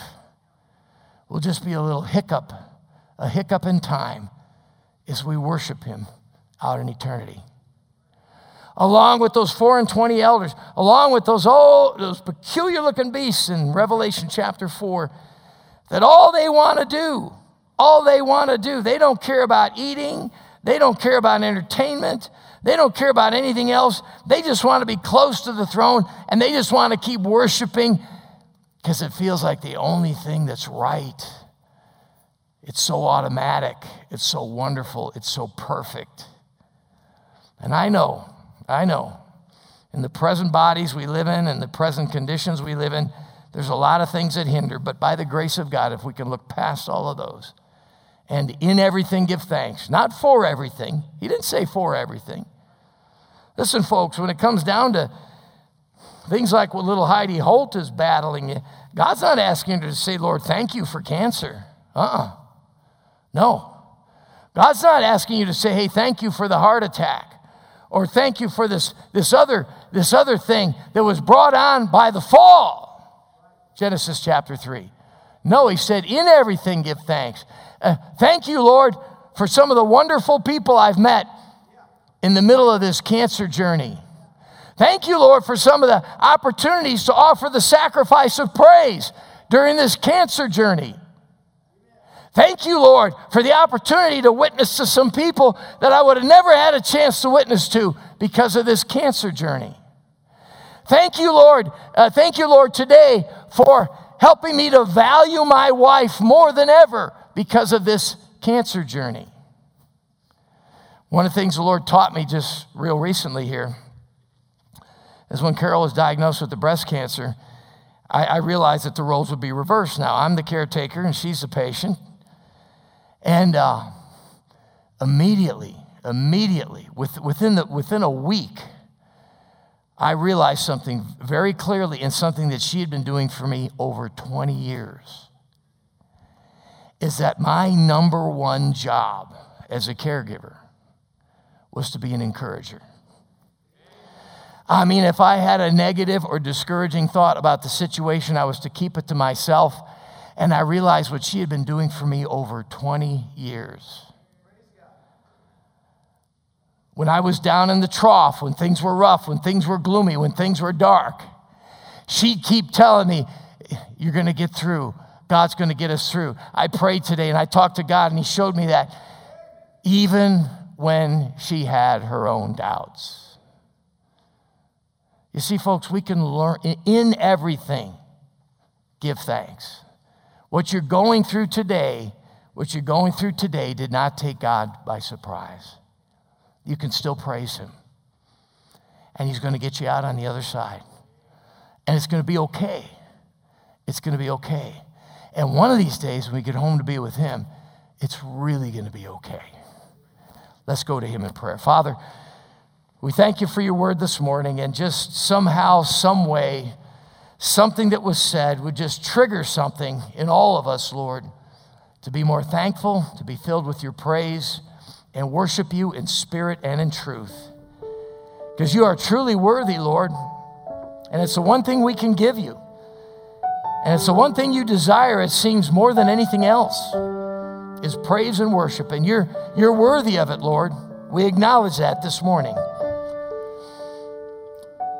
will 1.29 1.39
just 1.39 1.65
be 1.65 1.73
a 1.73 1.81
little 1.81 2.03
hiccup, 2.03 2.53
a 3.19 3.29
hiccup 3.29 3.65
in 3.65 3.79
time 3.79 4.29
as 5.07 5.23
we 5.23 5.37
worship 5.37 5.83
Him 5.83 6.07
out 6.61 6.79
in 6.79 6.89
eternity. 6.89 7.41
Along 8.77 9.19
with 9.19 9.33
those 9.33 9.51
four 9.51 9.79
and 9.79 9.89
twenty 9.89 10.21
elders, 10.21 10.53
along 10.75 11.11
with 11.11 11.25
those 11.25 11.45
old, 11.47 11.99
those 11.99 12.21
peculiar 12.21 12.79
looking 12.81 13.11
beasts 13.11 13.49
in 13.49 13.73
Revelation 13.73 14.29
chapter 14.29 14.67
four, 14.67 15.09
that 15.89 16.03
all 16.03 16.31
they 16.31 16.47
want 16.47 16.79
to 16.79 16.85
do, 16.85 17.33
all 17.79 18.03
they 18.03 18.21
want 18.21 18.49
to 18.49 18.57
do, 18.57 18.81
they 18.81 18.97
don't 18.97 19.21
care 19.21 19.43
about 19.43 19.77
eating, 19.77 20.31
they 20.63 20.79
don't 20.79 20.99
care 20.99 21.17
about 21.17 21.43
entertainment, 21.43 22.29
they 22.63 22.75
don't 22.75 22.95
care 22.95 23.09
about 23.09 23.33
anything 23.33 23.71
else. 23.71 24.01
They 24.27 24.41
just 24.41 24.63
want 24.65 24.81
to 24.81 24.85
be 24.85 24.97
close 24.97 25.41
to 25.41 25.53
the 25.53 25.65
throne 25.65 26.03
and 26.27 26.41
they 26.41 26.51
just 26.51 26.71
want 26.71 26.93
to 26.93 26.99
keep 26.99 27.21
worshiping 27.21 27.99
because 28.81 29.01
it 29.01 29.13
feels 29.13 29.43
like 29.43 29.61
the 29.61 29.75
only 29.75 30.13
thing 30.13 30.45
that's 30.45 30.67
right. 30.67 31.21
It's 32.63 32.81
so 32.81 33.03
automatic, 33.03 33.77
it's 34.11 34.25
so 34.25 34.43
wonderful, 34.43 35.13
it's 35.15 35.29
so 35.29 35.47
perfect. 35.47 36.25
And 37.59 37.73
I 37.73 37.87
know, 37.89 38.33
I 38.67 38.83
know, 38.83 39.19
in 39.93 40.01
the 40.01 40.09
present 40.09 40.51
bodies 40.51 40.93
we 40.93 41.07
live 41.07 41.27
in 41.27 41.47
and 41.47 41.61
the 41.61 41.67
present 41.67 42.11
conditions 42.11 42.61
we 42.61 42.75
live 42.75 42.91
in, 42.91 43.09
there's 43.53 43.69
a 43.69 43.75
lot 43.75 44.01
of 44.01 44.11
things 44.11 44.35
that 44.35 44.47
hinder, 44.47 44.79
but 44.79 44.99
by 44.99 45.15
the 45.15 45.25
grace 45.25 45.57
of 45.57 45.71
God, 45.71 45.93
if 45.93 46.03
we 46.03 46.13
can 46.13 46.29
look 46.29 46.49
past 46.49 46.89
all 46.89 47.09
of 47.09 47.17
those 47.17 47.53
and 48.29 48.55
in 48.59 48.79
everything 48.79 49.25
give 49.25 49.43
thanks, 49.43 49.89
not 49.89 50.13
for 50.13 50.45
everything. 50.45 51.03
He 51.19 51.27
didn't 51.27 51.45
say 51.45 51.65
for 51.65 51.95
everything. 51.95 52.45
Listen, 53.57 53.83
folks, 53.83 54.19
when 54.19 54.29
it 54.29 54.37
comes 54.37 54.63
down 54.63 54.93
to 54.93 55.09
things 56.29 56.51
like 56.51 56.73
what 56.73 56.85
little 56.85 57.05
Heidi 57.05 57.37
Holt 57.37 57.75
is 57.75 57.89
battling, 57.89 58.61
God's 58.93 59.21
not 59.21 59.39
asking 59.39 59.81
her 59.81 59.89
to 59.89 59.95
say, 59.95 60.17
Lord, 60.17 60.41
thank 60.41 60.75
you 60.75 60.85
for 60.85 61.01
cancer. 61.01 61.63
Uh 61.95 61.99
uh-uh. 61.99 62.27
uh 62.27 62.35
No. 63.33 63.73
God's 64.53 64.83
not 64.83 65.03
asking 65.03 65.37
you 65.37 65.45
to 65.45 65.53
say, 65.53 65.73
hey, 65.73 65.87
thank 65.87 66.21
you 66.21 66.31
for 66.31 66.47
the 66.47 66.57
heart 66.57 66.83
attack 66.83 67.33
or 67.89 68.05
thank 68.05 68.39
you 68.39 68.49
for 68.49 68.67
this, 68.67 68.93
this, 69.13 69.33
other, 69.33 69.65
this 69.91 70.13
other 70.13 70.37
thing 70.37 70.73
that 70.93 71.03
was 71.03 71.21
brought 71.21 71.53
on 71.53 71.89
by 71.91 72.11
the 72.11 72.21
fall. 72.21 73.73
Genesis 73.77 74.19
chapter 74.19 74.55
3. 74.55 74.91
No, 75.43 75.67
he 75.67 75.77
said, 75.77 76.05
in 76.05 76.27
everything 76.27 76.81
give 76.81 76.99
thanks. 77.01 77.45
Uh, 77.81 77.95
thank 78.19 78.47
you, 78.47 78.61
Lord, 78.61 78.95
for 79.35 79.47
some 79.47 79.71
of 79.71 79.75
the 79.75 79.83
wonderful 79.83 80.39
people 80.39 80.77
I've 80.77 80.97
met 80.97 81.27
in 82.23 82.33
the 82.33 82.41
middle 82.41 82.71
of 82.71 82.81
this 82.81 83.01
cancer 83.01 83.47
journey. 83.47 83.97
Thank 84.77 85.07
you, 85.07 85.19
Lord, 85.19 85.43
for 85.43 85.55
some 85.55 85.83
of 85.83 85.89
the 85.89 86.03
opportunities 86.19 87.03
to 87.05 87.13
offer 87.13 87.49
the 87.49 87.61
sacrifice 87.61 88.39
of 88.39 88.53
praise 88.53 89.11
during 89.49 89.75
this 89.75 89.95
cancer 89.95 90.47
journey. 90.47 90.95
Thank 92.35 92.67
you, 92.67 92.79
Lord, 92.79 93.13
for 93.31 93.41
the 93.41 93.53
opportunity 93.53 94.21
to 94.21 94.31
witness 94.31 94.77
to 94.77 94.85
some 94.85 95.09
people 95.09 95.57
that 95.81 95.91
I 95.91 96.03
would 96.03 96.17
have 96.17 96.25
never 96.25 96.55
had 96.55 96.75
a 96.75 96.81
chance 96.81 97.21
to 97.21 97.31
witness 97.31 97.67
to 97.69 97.95
because 98.19 98.55
of 98.55 98.67
this 98.67 98.83
cancer 98.83 99.31
journey. 99.31 99.75
Thank 100.87 101.17
you, 101.17 101.31
Lord. 101.33 101.71
Uh, 101.95 102.11
thank 102.11 102.37
you, 102.37 102.47
Lord, 102.47 102.75
today 102.75 103.23
for 103.55 103.89
helping 104.19 104.55
me 104.55 104.69
to 104.69 104.85
value 104.85 105.43
my 105.45 105.71
wife 105.71 106.21
more 106.21 106.53
than 106.53 106.69
ever 106.69 107.11
because 107.37 107.71
of 107.71 107.85
this 107.85 108.15
cancer 108.41 108.83
journey. 108.83 109.27
One 111.09 111.27
of 111.27 111.35
the 111.35 111.39
things 111.39 111.55
the 111.55 111.61
Lord 111.61 111.85
taught 111.85 112.11
me 112.11 112.25
just 112.25 112.65
real 112.73 112.97
recently 112.97 113.45
here 113.45 113.75
is 115.29 115.39
when 115.39 115.53
Carol 115.53 115.83
was 115.83 115.93
diagnosed 115.93 116.41
with 116.41 116.49
the 116.49 116.55
breast 116.55 116.87
cancer, 116.87 117.35
I, 118.09 118.23
I 118.23 118.37
realized 118.37 118.87
that 118.87 118.95
the 118.95 119.03
roles 119.03 119.29
would 119.29 119.39
be 119.39 119.51
reversed 119.51 119.99
now. 119.99 120.15
I'm 120.15 120.35
the 120.35 120.41
caretaker 120.41 121.03
and 121.03 121.15
she's 121.15 121.41
the 121.41 121.47
patient. 121.47 121.99
And 123.21 123.55
uh, 123.55 123.83
immediately, 124.99 125.75
immediately, 126.03 126.89
with, 126.95 127.21
within, 127.21 127.53
the, 127.53 127.67
within 127.67 128.01
a 128.01 128.09
week, 128.09 128.63
I 129.95 130.09
realized 130.13 130.63
something 130.63 131.05
very 131.23 131.53
clearly 131.53 131.99
and 132.01 132.11
something 132.11 132.49
that 132.49 132.63
she 132.63 132.79
had 132.79 132.89
been 132.89 133.03
doing 133.03 133.29
for 133.29 133.45
me 133.45 133.69
over 133.77 134.09
20 134.09 134.55
years 134.55 135.26
is 136.99 137.17
that 137.19 137.39
my 137.39 137.69
number 137.69 138.29
one 138.29 138.73
job 138.73 139.33
as 139.69 139.87
a 139.87 139.95
caregiver 139.95 140.57
was 141.71 141.91
to 141.91 141.99
be 141.99 142.13
an 142.13 142.21
encourager. 142.21 142.81
I 144.69 144.83
mean, 144.83 145.03
if 145.03 145.21
I 145.21 145.37
had 145.37 145.61
a 145.61 145.71
negative 145.71 146.25
or 146.25 146.39
discouraging 146.39 147.07
thought 147.07 147.37
about 147.37 147.61
the 147.61 147.69
situation, 147.69 148.35
I 148.35 148.43
was 148.43 148.59
to 148.61 148.69
keep 148.69 148.97
it 148.97 149.07
to 149.07 149.15
myself. 149.15 149.75
And 150.35 150.53
I 150.53 150.59
realized 150.59 151.11
what 151.11 151.23
she 151.23 151.39
had 151.39 151.49
been 151.49 151.63
doing 151.63 151.89
for 151.89 152.05
me 152.05 152.25
over 152.25 152.65
20 152.69 153.25
years. 153.35 154.03
When 156.95 157.07
I 157.07 157.19
was 157.19 157.39
down 157.39 157.69
in 157.69 157.79
the 157.79 157.87
trough, 157.87 158.41
when 158.41 158.53
things 158.53 158.81
were 158.81 158.95
rough, 158.95 159.27
when 159.27 159.39
things 159.39 159.67
were 159.67 159.77
gloomy, 159.77 160.17
when 160.17 160.31
things 160.31 160.61
were 160.61 160.73
dark, 160.73 161.21
she'd 162.07 162.43
keep 162.43 162.71
telling 162.71 163.07
me, 163.07 163.25
You're 163.97 164.13
going 164.13 164.25
to 164.25 164.33
get 164.33 164.53
through. 164.53 164.95
God's 165.27 165.55
going 165.55 165.69
to 165.69 165.75
get 165.75 165.91
us 165.91 166.11
through. 166.11 166.35
I 166.53 166.67
prayed 166.67 167.03
today 167.03 167.29
and 167.29 167.37
I 167.37 167.45
talked 167.45 167.75
to 167.77 167.83
God, 167.83 168.11
and 168.11 168.19
He 168.19 168.23
showed 168.23 168.55
me 168.55 168.67
that 168.67 168.95
even 169.83 170.49
when 170.75 171.33
she 171.39 171.65
had 171.65 172.03
her 172.03 172.27
own 172.27 172.55
doubts. 172.55 173.37
You 175.33 175.41
see, 175.41 175.57
folks, 175.57 175.91
we 175.91 176.01
can 176.01 176.23
learn 176.23 176.57
in 176.85 177.15
everything, 177.19 177.93
give 178.99 179.19
thanks. 179.19 179.81
What 180.49 180.71
you're 180.71 180.81
going 180.81 181.23
through 181.23 181.47
today, 181.47 182.13
what 182.53 182.73
you're 182.73 182.83
going 182.83 183.11
through 183.11 183.33
today 183.33 183.73
did 183.73 183.91
not 183.91 184.17
take 184.17 184.39
God 184.39 184.71
by 184.85 184.99
surprise. 184.99 185.75
You 186.65 186.77
can 186.77 186.91
still 186.91 187.15
praise 187.15 187.57
Him. 187.57 187.71
And 189.15 189.27
He's 189.27 189.39
going 189.39 189.53
to 189.53 189.59
get 189.59 189.81
you 189.81 189.87
out 189.87 190.03
on 190.03 190.15
the 190.15 190.27
other 190.27 190.41
side. 190.41 190.83
And 191.85 191.95
it's 191.95 192.07
going 192.07 192.21
to 192.21 192.27
be 192.27 192.37
okay. 192.37 192.83
It's 193.87 193.99
going 193.99 194.17
to 194.17 194.23
be 194.23 194.29
okay. 194.31 194.73
And 195.37 195.53
one 195.53 195.69
of 195.69 195.77
these 195.77 195.99
days, 195.99 196.25
when 196.25 196.35
we 196.35 196.41
get 196.41 196.55
home 196.55 196.79
to 196.79 196.83
be 196.83 196.97
with 196.97 197.15
Him, 197.15 197.45
it's 198.01 198.17
really 198.23 198.71
going 198.71 198.85
to 198.85 198.91
be 198.91 199.07
okay. 199.07 199.43
Let's 200.65 200.83
go 200.83 200.99
to 200.99 201.05
Him 201.05 201.23
in 201.23 201.29
prayer. 201.29 201.59
Father, 201.59 201.95
we 203.01 203.11
thank 203.11 203.39
you 203.39 203.45
for 203.45 203.61
your 203.61 203.75
word 203.75 203.99
this 203.99 204.19
morning, 204.19 204.59
and 204.59 204.73
just 204.73 205.15
somehow, 205.15 205.83
some 205.83 206.25
way, 206.25 206.73
something 207.37 207.89
that 207.89 208.01
was 208.01 208.19
said 208.19 208.59
would 208.61 208.75
just 208.75 209.05
trigger 209.05 209.43
something 209.43 210.01
in 210.15 210.27
all 210.27 210.57
of 210.57 210.67
us, 210.67 210.91
Lord, 210.91 211.23
to 212.01 212.09
be 212.09 212.23
more 212.23 212.43
thankful, 212.43 213.05
to 213.19 213.23
be 213.23 213.35
filled 213.35 213.67
with 213.67 213.83
your 213.83 213.91
praise, 213.91 214.61
and 215.13 215.31
worship 215.31 215.71
you 215.71 215.93
in 215.93 216.07
spirit 216.07 216.57
and 216.63 216.81
in 216.81 216.89
truth. 216.89 217.51
Because 218.55 218.73
you 218.73 218.85
are 218.85 218.95
truly 218.95 219.35
worthy, 219.35 219.77
Lord, 219.77 220.09
and 221.11 221.21
it's 221.21 221.35
the 221.35 221.41
one 221.41 221.61
thing 221.61 221.83
we 221.83 221.93
can 221.93 222.15
give 222.15 222.39
you. 222.39 222.59
And 223.85 223.93
it's 223.93 224.05
the 224.05 224.13
one 224.13 224.33
thing 224.33 224.53
you 224.53 224.65
desire, 224.65 225.21
it 225.21 225.29
seems, 225.29 225.71
more 225.71 225.93
than 225.93 226.09
anything 226.09 226.45
else 226.45 226.77
is 227.83 227.95
praise 228.03 228.39
and 228.39 228.53
worship. 228.53 228.91
And 228.91 229.05
you're, 229.05 229.27
you're 229.55 229.73
worthy 229.73 230.17
of 230.17 230.29
it, 230.29 230.39
Lord. 230.39 230.73
We 231.09 231.25
acknowledge 231.25 231.77
that 231.77 232.01
this 232.01 232.21
morning. 232.21 232.55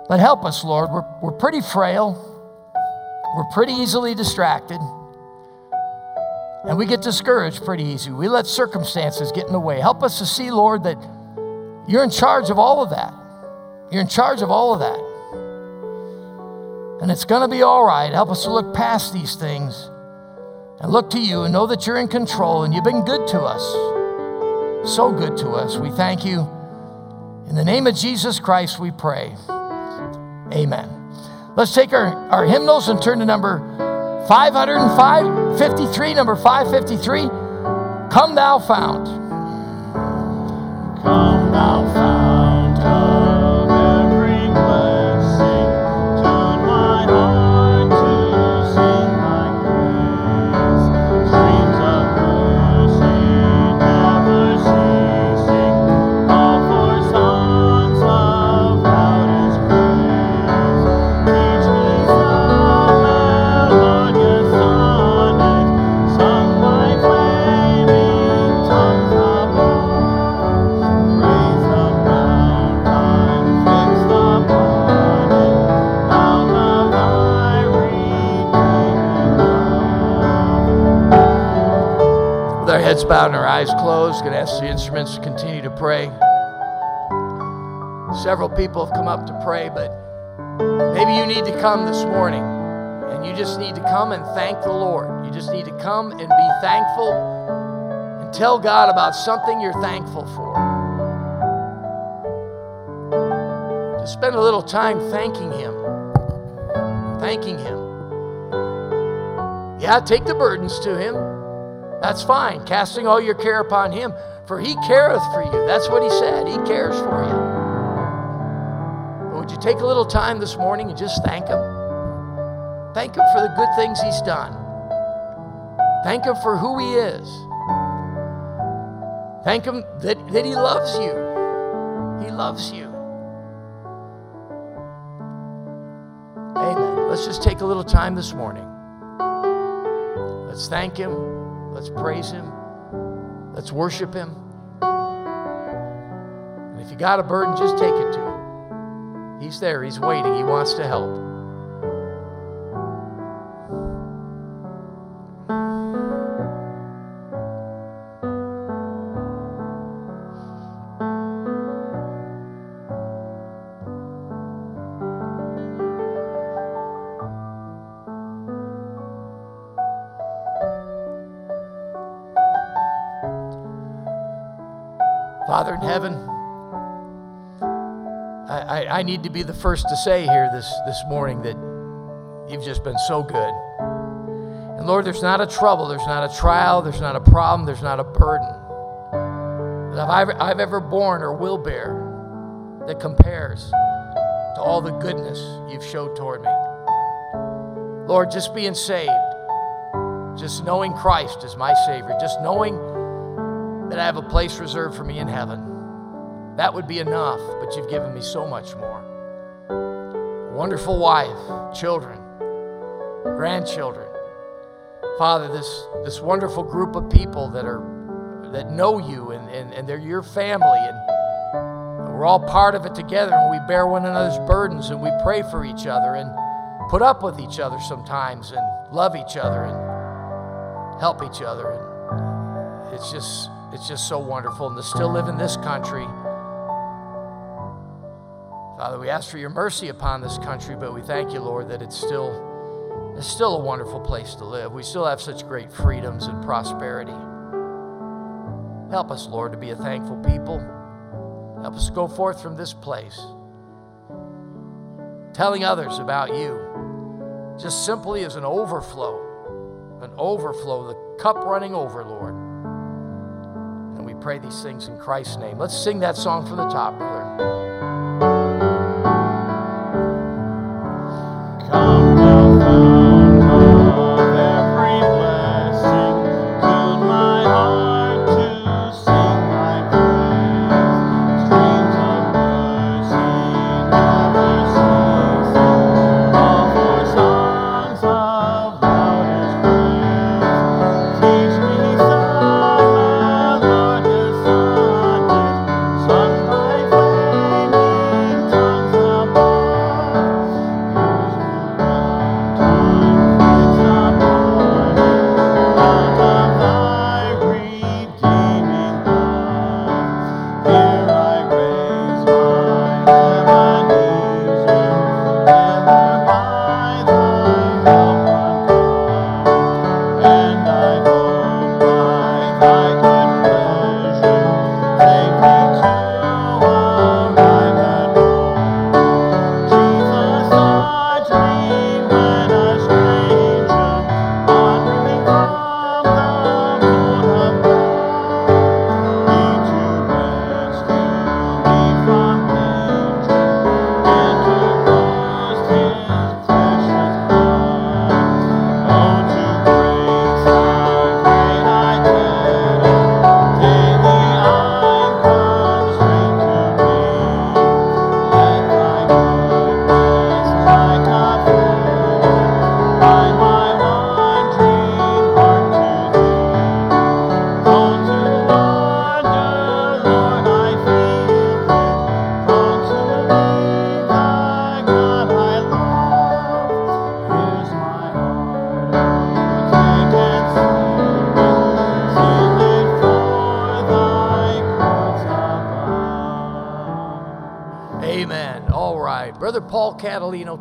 But 0.07 0.19
help 0.19 0.45
us, 0.45 0.63
Lord. 0.63 0.89
We're, 0.89 1.03
we're 1.21 1.37
pretty 1.37 1.59
frail, 1.59 2.15
we're 3.35 3.51
pretty 3.53 3.73
easily 3.73 4.15
distracted, 4.15 4.79
and 6.63 6.77
we 6.77 6.85
get 6.85 7.01
discouraged 7.01 7.65
pretty 7.65 7.83
easy. 7.83 8.11
We 8.11 8.29
let 8.29 8.47
circumstances 8.47 9.33
get 9.33 9.47
in 9.47 9.51
the 9.51 9.59
way. 9.59 9.81
Help 9.81 10.03
us 10.03 10.17
to 10.19 10.25
see, 10.25 10.49
Lord, 10.49 10.83
that 10.83 10.97
you're 11.87 12.03
in 12.03 12.09
charge 12.09 12.49
of 12.49 12.57
all 12.57 12.81
of 12.81 12.89
that. 12.91 13.13
You're 13.91 14.01
in 14.01 14.07
charge 14.07 14.41
of 14.41 14.49
all 14.49 14.73
of 14.73 14.79
that. 14.79 15.06
And 17.07 17.11
it's 17.13 17.23
going 17.23 17.39
to 17.41 17.47
be 17.47 17.61
all 17.61 17.85
right. 17.85 18.11
Help 18.11 18.31
us 18.31 18.43
to 18.43 18.51
look 18.51 18.73
past 18.73 19.13
these 19.13 19.35
things 19.35 19.89
and 20.81 20.91
look 20.91 21.09
to 21.11 21.19
you 21.21 21.43
and 21.43 21.53
know 21.53 21.65
that 21.67 21.87
you're 21.87 21.95
in 21.95 22.09
control 22.09 22.65
and 22.65 22.73
you've 22.73 22.83
been 22.83 23.05
good 23.05 23.25
to 23.29 23.39
us. 23.39 23.63
So 24.93 25.13
good 25.13 25.37
to 25.37 25.51
us. 25.51 25.77
We 25.77 25.89
thank 25.89 26.25
you. 26.25 26.41
In 27.47 27.55
the 27.55 27.63
name 27.63 27.87
of 27.87 27.95
Jesus 27.95 28.41
Christ, 28.41 28.77
we 28.77 28.91
pray. 28.91 29.33
Amen. 30.51 30.89
Let's 31.55 31.73
take 31.73 31.93
our, 31.93 32.13
our 32.29 32.43
hymnals 32.43 32.89
and 32.89 33.01
turn 33.01 33.19
to 33.19 33.25
number 33.25 33.59
553, 34.27 36.13
number 36.13 36.35
553. 36.35 37.21
Come 38.11 38.35
thou 38.35 38.59
fount. 38.59 39.05
Come 41.03 41.51
thou 41.53 41.93
fount 41.93 42.16
heads 82.97 83.07
bowed 83.07 83.27
and 83.27 83.35
our 83.35 83.45
eyes 83.45 83.69
closed. 83.79 84.21
Going 84.21 84.33
to 84.33 84.39
ask 84.39 84.59
the 84.59 84.67
instruments 84.67 85.15
to 85.15 85.21
continue 85.21 85.61
to 85.61 85.69
pray. 85.69 86.07
Several 88.23 88.49
people 88.49 88.85
have 88.85 88.95
come 88.95 89.07
up 89.07 89.27
to 89.27 89.39
pray, 89.43 89.69
but 89.69 89.93
maybe 90.95 91.13
you 91.13 91.27
need 91.27 91.45
to 91.45 91.61
come 91.61 91.85
this 91.85 92.03
morning 92.05 92.41
and 92.41 93.23
you 93.23 93.35
just 93.35 93.59
need 93.59 93.75
to 93.75 93.81
come 93.81 94.13
and 94.13 94.25
thank 94.33 94.61
the 94.63 94.71
Lord. 94.71 95.25
You 95.25 95.31
just 95.31 95.51
need 95.51 95.65
to 95.65 95.77
come 95.77 96.11
and 96.11 96.27
be 96.27 96.49
thankful 96.61 97.13
and 98.21 98.33
tell 98.33 98.57
God 98.57 98.89
about 98.89 99.11
something 99.11 99.61
you're 99.61 99.79
thankful 99.81 100.25
for. 100.35 100.55
Just 103.99 104.13
spend 104.13 104.33
a 104.33 104.41
little 104.41 104.63
time 104.63 104.99
thanking 105.11 105.51
Him. 105.51 105.75
Thanking 107.19 107.59
Him. 107.59 107.77
Yeah, 109.79 109.99
take 110.03 110.25
the 110.25 110.33
burdens 110.33 110.79
to 110.79 110.97
Him. 110.97 111.46
That's 112.01 112.23
fine. 112.23 112.65
Casting 112.65 113.07
all 113.07 113.19
your 113.19 113.35
care 113.35 113.59
upon 113.59 113.91
Him, 113.91 114.13
for 114.45 114.59
He 114.59 114.75
careth 114.87 115.23
for 115.33 115.43
you. 115.43 115.65
That's 115.65 115.89
what 115.89 116.03
He 116.03 116.09
said. 116.09 116.47
He 116.47 116.57
cares 116.67 116.97
for 116.99 117.23
you. 117.23 117.37
But 119.31 119.39
would 119.39 119.51
you 119.51 119.57
take 119.57 119.77
a 119.77 119.85
little 119.85 120.05
time 120.05 120.39
this 120.39 120.55
morning 120.57 120.89
and 120.89 120.97
just 120.97 121.23
thank 121.23 121.47
Him? 121.47 121.59
Thank 122.93 123.15
Him 123.15 123.23
for 123.33 123.41
the 123.41 123.53
good 123.55 123.69
things 123.75 123.99
He's 124.01 124.21
done. 124.21 124.53
Thank 126.03 126.25
Him 126.25 126.35
for 126.43 126.57
who 126.57 126.79
He 126.79 126.95
is. 126.95 127.27
Thank 129.43 129.65
Him 129.65 129.83
that, 130.01 130.17
that 130.31 130.45
He 130.45 130.55
loves 130.55 130.97
you. 130.99 131.11
He 132.23 132.31
loves 132.31 132.71
you. 132.71 132.85
Amen. 136.55 137.09
Let's 137.09 137.25
just 137.25 137.43
take 137.43 137.61
a 137.61 137.65
little 137.65 137.83
time 137.83 138.15
this 138.15 138.33
morning. 138.33 138.65
Let's 140.47 140.67
thank 140.67 140.97
Him. 140.97 141.36
Let's 141.77 141.91
praise 141.91 142.31
Him. 142.31 142.51
Let's 143.53 143.71
worship 143.71 144.11
Him. 144.11 144.35
And 146.71 146.81
if 146.81 146.89
you 146.89 146.97
got 146.97 147.19
a 147.19 147.23
burden, 147.23 147.55
just 147.55 147.77
take 147.77 147.93
it 147.93 148.13
to 148.13 148.19
Him. 148.19 149.39
He's 149.39 149.59
there. 149.59 149.83
He's 149.83 149.99
waiting. 149.99 150.35
He 150.35 150.43
wants 150.43 150.73
to 150.73 150.87
help. 150.87 151.36
In 175.81 175.87
heaven, 175.87 176.13
I, 178.49 178.59
I, 178.67 178.99
I, 178.99 179.03
need 179.03 179.23
to 179.23 179.29
be 179.29 179.43
the 179.43 179.53
first 179.53 179.87
to 179.89 179.97
say 179.97 180.23
here 180.23 180.49
this, 180.51 180.73
this 180.85 181.01
morning 181.07 181.41
that 181.43 181.55
you've 182.49 182.63
just 182.63 182.83
been 182.83 182.97
so 183.07 183.21
good. 183.21 183.53
And 184.77 184.87
Lord, 184.87 185.05
there's 185.05 185.21
not 185.21 185.41
a 185.41 185.47
trouble, 185.47 185.87
there's 185.87 186.07
not 186.07 186.29
a 186.29 186.35
trial, 186.35 186.81
there's 186.81 187.01
not 187.01 187.15
a 187.15 187.19
problem, 187.19 187.65
there's 187.65 187.83
not 187.83 187.99
a 187.99 188.03
burden 188.03 188.47
that 189.97 190.09
I've, 190.09 190.29
I've 190.39 190.59
ever 190.59 190.79
borne 190.79 191.21
or 191.21 191.33
will 191.33 191.57
bear 191.57 192.03
that 192.87 192.99
compares 192.99 193.69
to 193.69 194.61
all 194.61 194.81
the 194.81 194.91
goodness 194.91 195.39
you've 195.71 195.83
showed 195.83 196.15
toward 196.15 196.41
me. 196.43 196.49
Lord, 198.07 198.31
just 198.31 198.55
being 198.55 198.73
saved, 198.75 199.11
just 200.37 200.63
knowing 200.63 200.93
Christ 200.93 201.43
as 201.43 201.55
my 201.55 201.73
Savior, 201.85 202.15
just 202.21 202.39
knowing 202.41 202.77
that 203.89 203.99
I 203.99 204.05
have 204.05 204.17
a 204.17 204.21
place 204.21 204.59
reserved 204.59 204.95
for 204.95 205.03
me 205.03 205.19
in 205.19 205.27
heaven. 205.27 205.56
That 206.57 206.73
would 206.73 206.87
be 206.87 206.97
enough, 206.99 207.39
but 207.59 207.75
you've 207.75 207.89
given 207.89 208.15
me 208.15 208.21
so 208.21 208.47
much 208.47 208.75
more. 208.75 209.03
A 209.69 210.53
wonderful 210.55 210.99
wife, 210.99 211.77
children, 211.77 212.19
grandchildren. 213.23 214.07
Father, 215.19 215.47
this, 215.47 215.85
this 216.03 216.19
wonderful 216.19 216.63
group 216.63 216.95
of 216.95 217.09
people 217.11 217.49
that 217.49 217.65
are 217.65 217.81
that 218.51 218.71
know 218.71 218.97
you 218.97 219.31
and, 219.31 219.49
and, 219.49 219.73
and 219.73 219.87
they're 219.87 219.99
your 219.99 220.23
family 220.23 220.79
and 220.79 220.95
we're 222.13 222.25
all 222.25 222.39
part 222.39 222.75
of 222.75 222.85
it 222.85 222.95
together 222.95 223.33
and 223.33 223.51
we 223.51 223.59
bear 223.67 223.85
one 223.85 224.05
another's 224.05 224.39
burdens 224.47 224.89
and 224.89 225.01
we 225.01 225.11
pray 225.21 225.41
for 225.51 225.65
each 225.65 225.85
other 225.85 226.15
and 226.15 226.31
put 226.89 227.01
up 227.01 227.21
with 227.21 227.39
each 227.41 227.59
other 227.59 227.77
sometimes 227.81 228.51
and 228.51 228.93
love 228.93 229.17
each 229.17 229.35
other 229.35 229.65
and 229.65 230.99
help 231.01 231.21
each 231.21 231.41
other 231.41 231.71
and 231.71 232.93
it's 232.95 233.11
just 233.11 233.49
it's 233.73 233.87
just 233.87 234.07
so 234.07 234.17
wonderful 234.17 234.67
and 234.67 234.77
to 234.77 234.83
still 234.83 235.11
live 235.11 235.27
in 235.27 235.37
this 235.37 235.57
country. 235.57 236.07
Father, 238.77 238.99
we 238.99 239.09
ask 239.09 239.31
for 239.31 239.39
your 239.39 239.49
mercy 239.49 239.89
upon 239.89 240.21
this 240.21 240.37
country, 240.37 240.75
but 240.75 240.93
we 240.93 241.01
thank 241.01 241.33
you, 241.33 241.39
Lord, 241.39 241.67
that 241.69 241.81
it's 241.81 241.97
still, 241.97 243.15
it's 243.17 243.25
still 243.25 243.57
a 243.57 243.63
wonderful 243.63 243.99
place 243.99 244.35
to 244.35 244.45
live. 244.45 244.71
We 244.71 244.83
still 244.83 245.03
have 245.03 245.19
such 245.19 245.47
great 245.47 245.73
freedoms 245.73 246.27
and 246.27 246.43
prosperity. 246.43 247.15
Help 248.91 249.09
us, 249.09 249.25
Lord, 249.25 249.51
to 249.53 249.57
be 249.57 249.71
a 249.71 249.75
thankful 249.75 250.17
people. 250.17 250.59
Help 251.63 251.73
us 251.73 251.89
go 251.89 252.07
forth 252.07 252.39
from 252.39 252.55
this 252.55 252.71
place, 252.71 253.19
telling 255.33 255.63
others 255.63 255.97
about 255.97 256.35
you, 256.35 257.57
just 257.59 257.83
simply 257.83 258.25
as 258.25 258.35
an 258.35 258.45
overflow, 258.45 259.99
an 260.03 260.11
overflow, 260.19 260.87
the 260.87 261.17
cup 261.19 261.37
running 261.37 261.73
over, 261.73 262.03
Lord 262.03 262.35
And 263.97 264.05
we 264.05 264.13
pray 264.13 264.37
these 264.37 264.61
things 264.61 264.87
in 264.87 264.99
Christ's 264.99 265.37
name. 265.37 265.57
Let's 265.57 265.75
sing 265.75 265.99
that 266.01 266.15
song 266.15 266.45
from 266.45 266.57
the 266.57 266.69
top, 266.69 266.95
brother. 266.99 267.56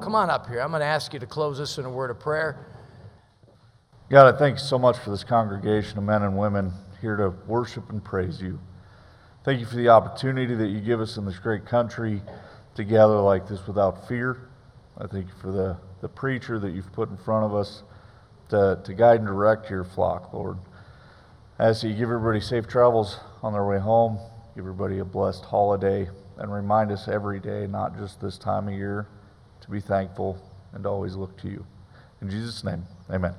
Come 0.06 0.14
on 0.14 0.30
up 0.30 0.48
here. 0.48 0.60
I'm 0.60 0.70
going 0.70 0.82
to 0.82 0.86
ask 0.86 1.12
you 1.14 1.18
to 1.18 1.26
close 1.26 1.58
us 1.58 1.78
in 1.78 1.84
a 1.84 1.90
word 1.90 2.12
of 2.12 2.20
prayer. 2.20 2.64
God, 4.08 4.32
I 4.32 4.38
thank 4.38 4.58
you 4.58 4.64
so 4.64 4.78
much 4.78 4.96
for 4.98 5.10
this 5.10 5.24
congregation 5.24 5.98
of 5.98 6.04
men 6.04 6.22
and 6.22 6.38
women 6.38 6.72
here 7.00 7.16
to 7.16 7.30
worship 7.48 7.90
and 7.90 8.04
praise 8.04 8.40
you. 8.40 8.60
Thank 9.42 9.58
you 9.58 9.66
for 9.66 9.74
the 9.74 9.88
opportunity 9.88 10.54
that 10.54 10.68
you 10.68 10.78
give 10.78 11.00
us 11.00 11.16
in 11.16 11.24
this 11.24 11.40
great 11.40 11.66
country 11.66 12.22
to 12.76 12.84
gather 12.84 13.18
like 13.18 13.48
this 13.48 13.66
without 13.66 14.06
fear. 14.06 14.48
I 14.96 15.08
thank 15.08 15.26
you 15.26 15.34
for 15.42 15.50
the, 15.50 15.76
the 16.02 16.08
preacher 16.08 16.60
that 16.60 16.70
you've 16.70 16.92
put 16.92 17.10
in 17.10 17.16
front 17.16 17.44
of 17.44 17.56
us 17.56 17.82
to, 18.50 18.78
to 18.84 18.94
guide 18.94 19.18
and 19.18 19.26
direct 19.26 19.68
your 19.68 19.82
flock, 19.82 20.32
Lord. 20.32 20.56
As 21.58 21.82
you 21.82 21.90
give 21.90 22.10
everybody 22.10 22.40
safe 22.40 22.68
travels 22.68 23.18
on 23.42 23.52
their 23.52 23.66
way 23.66 23.80
home, 23.80 24.20
give 24.54 24.62
everybody 24.62 25.00
a 25.00 25.04
blessed 25.04 25.44
holiday, 25.44 26.08
and 26.38 26.52
remind 26.52 26.92
us 26.92 27.08
every 27.08 27.40
day, 27.40 27.66
not 27.66 27.98
just 27.98 28.20
this 28.20 28.38
time 28.38 28.68
of 28.68 28.74
year, 28.74 29.08
to 29.60 29.70
be 29.70 29.80
thankful 29.80 30.38
and 30.72 30.86
always 30.86 31.14
look 31.14 31.36
to 31.38 31.48
you. 31.48 31.64
In 32.20 32.30
Jesus' 32.30 32.64
name, 32.64 32.86
amen. 33.10 33.34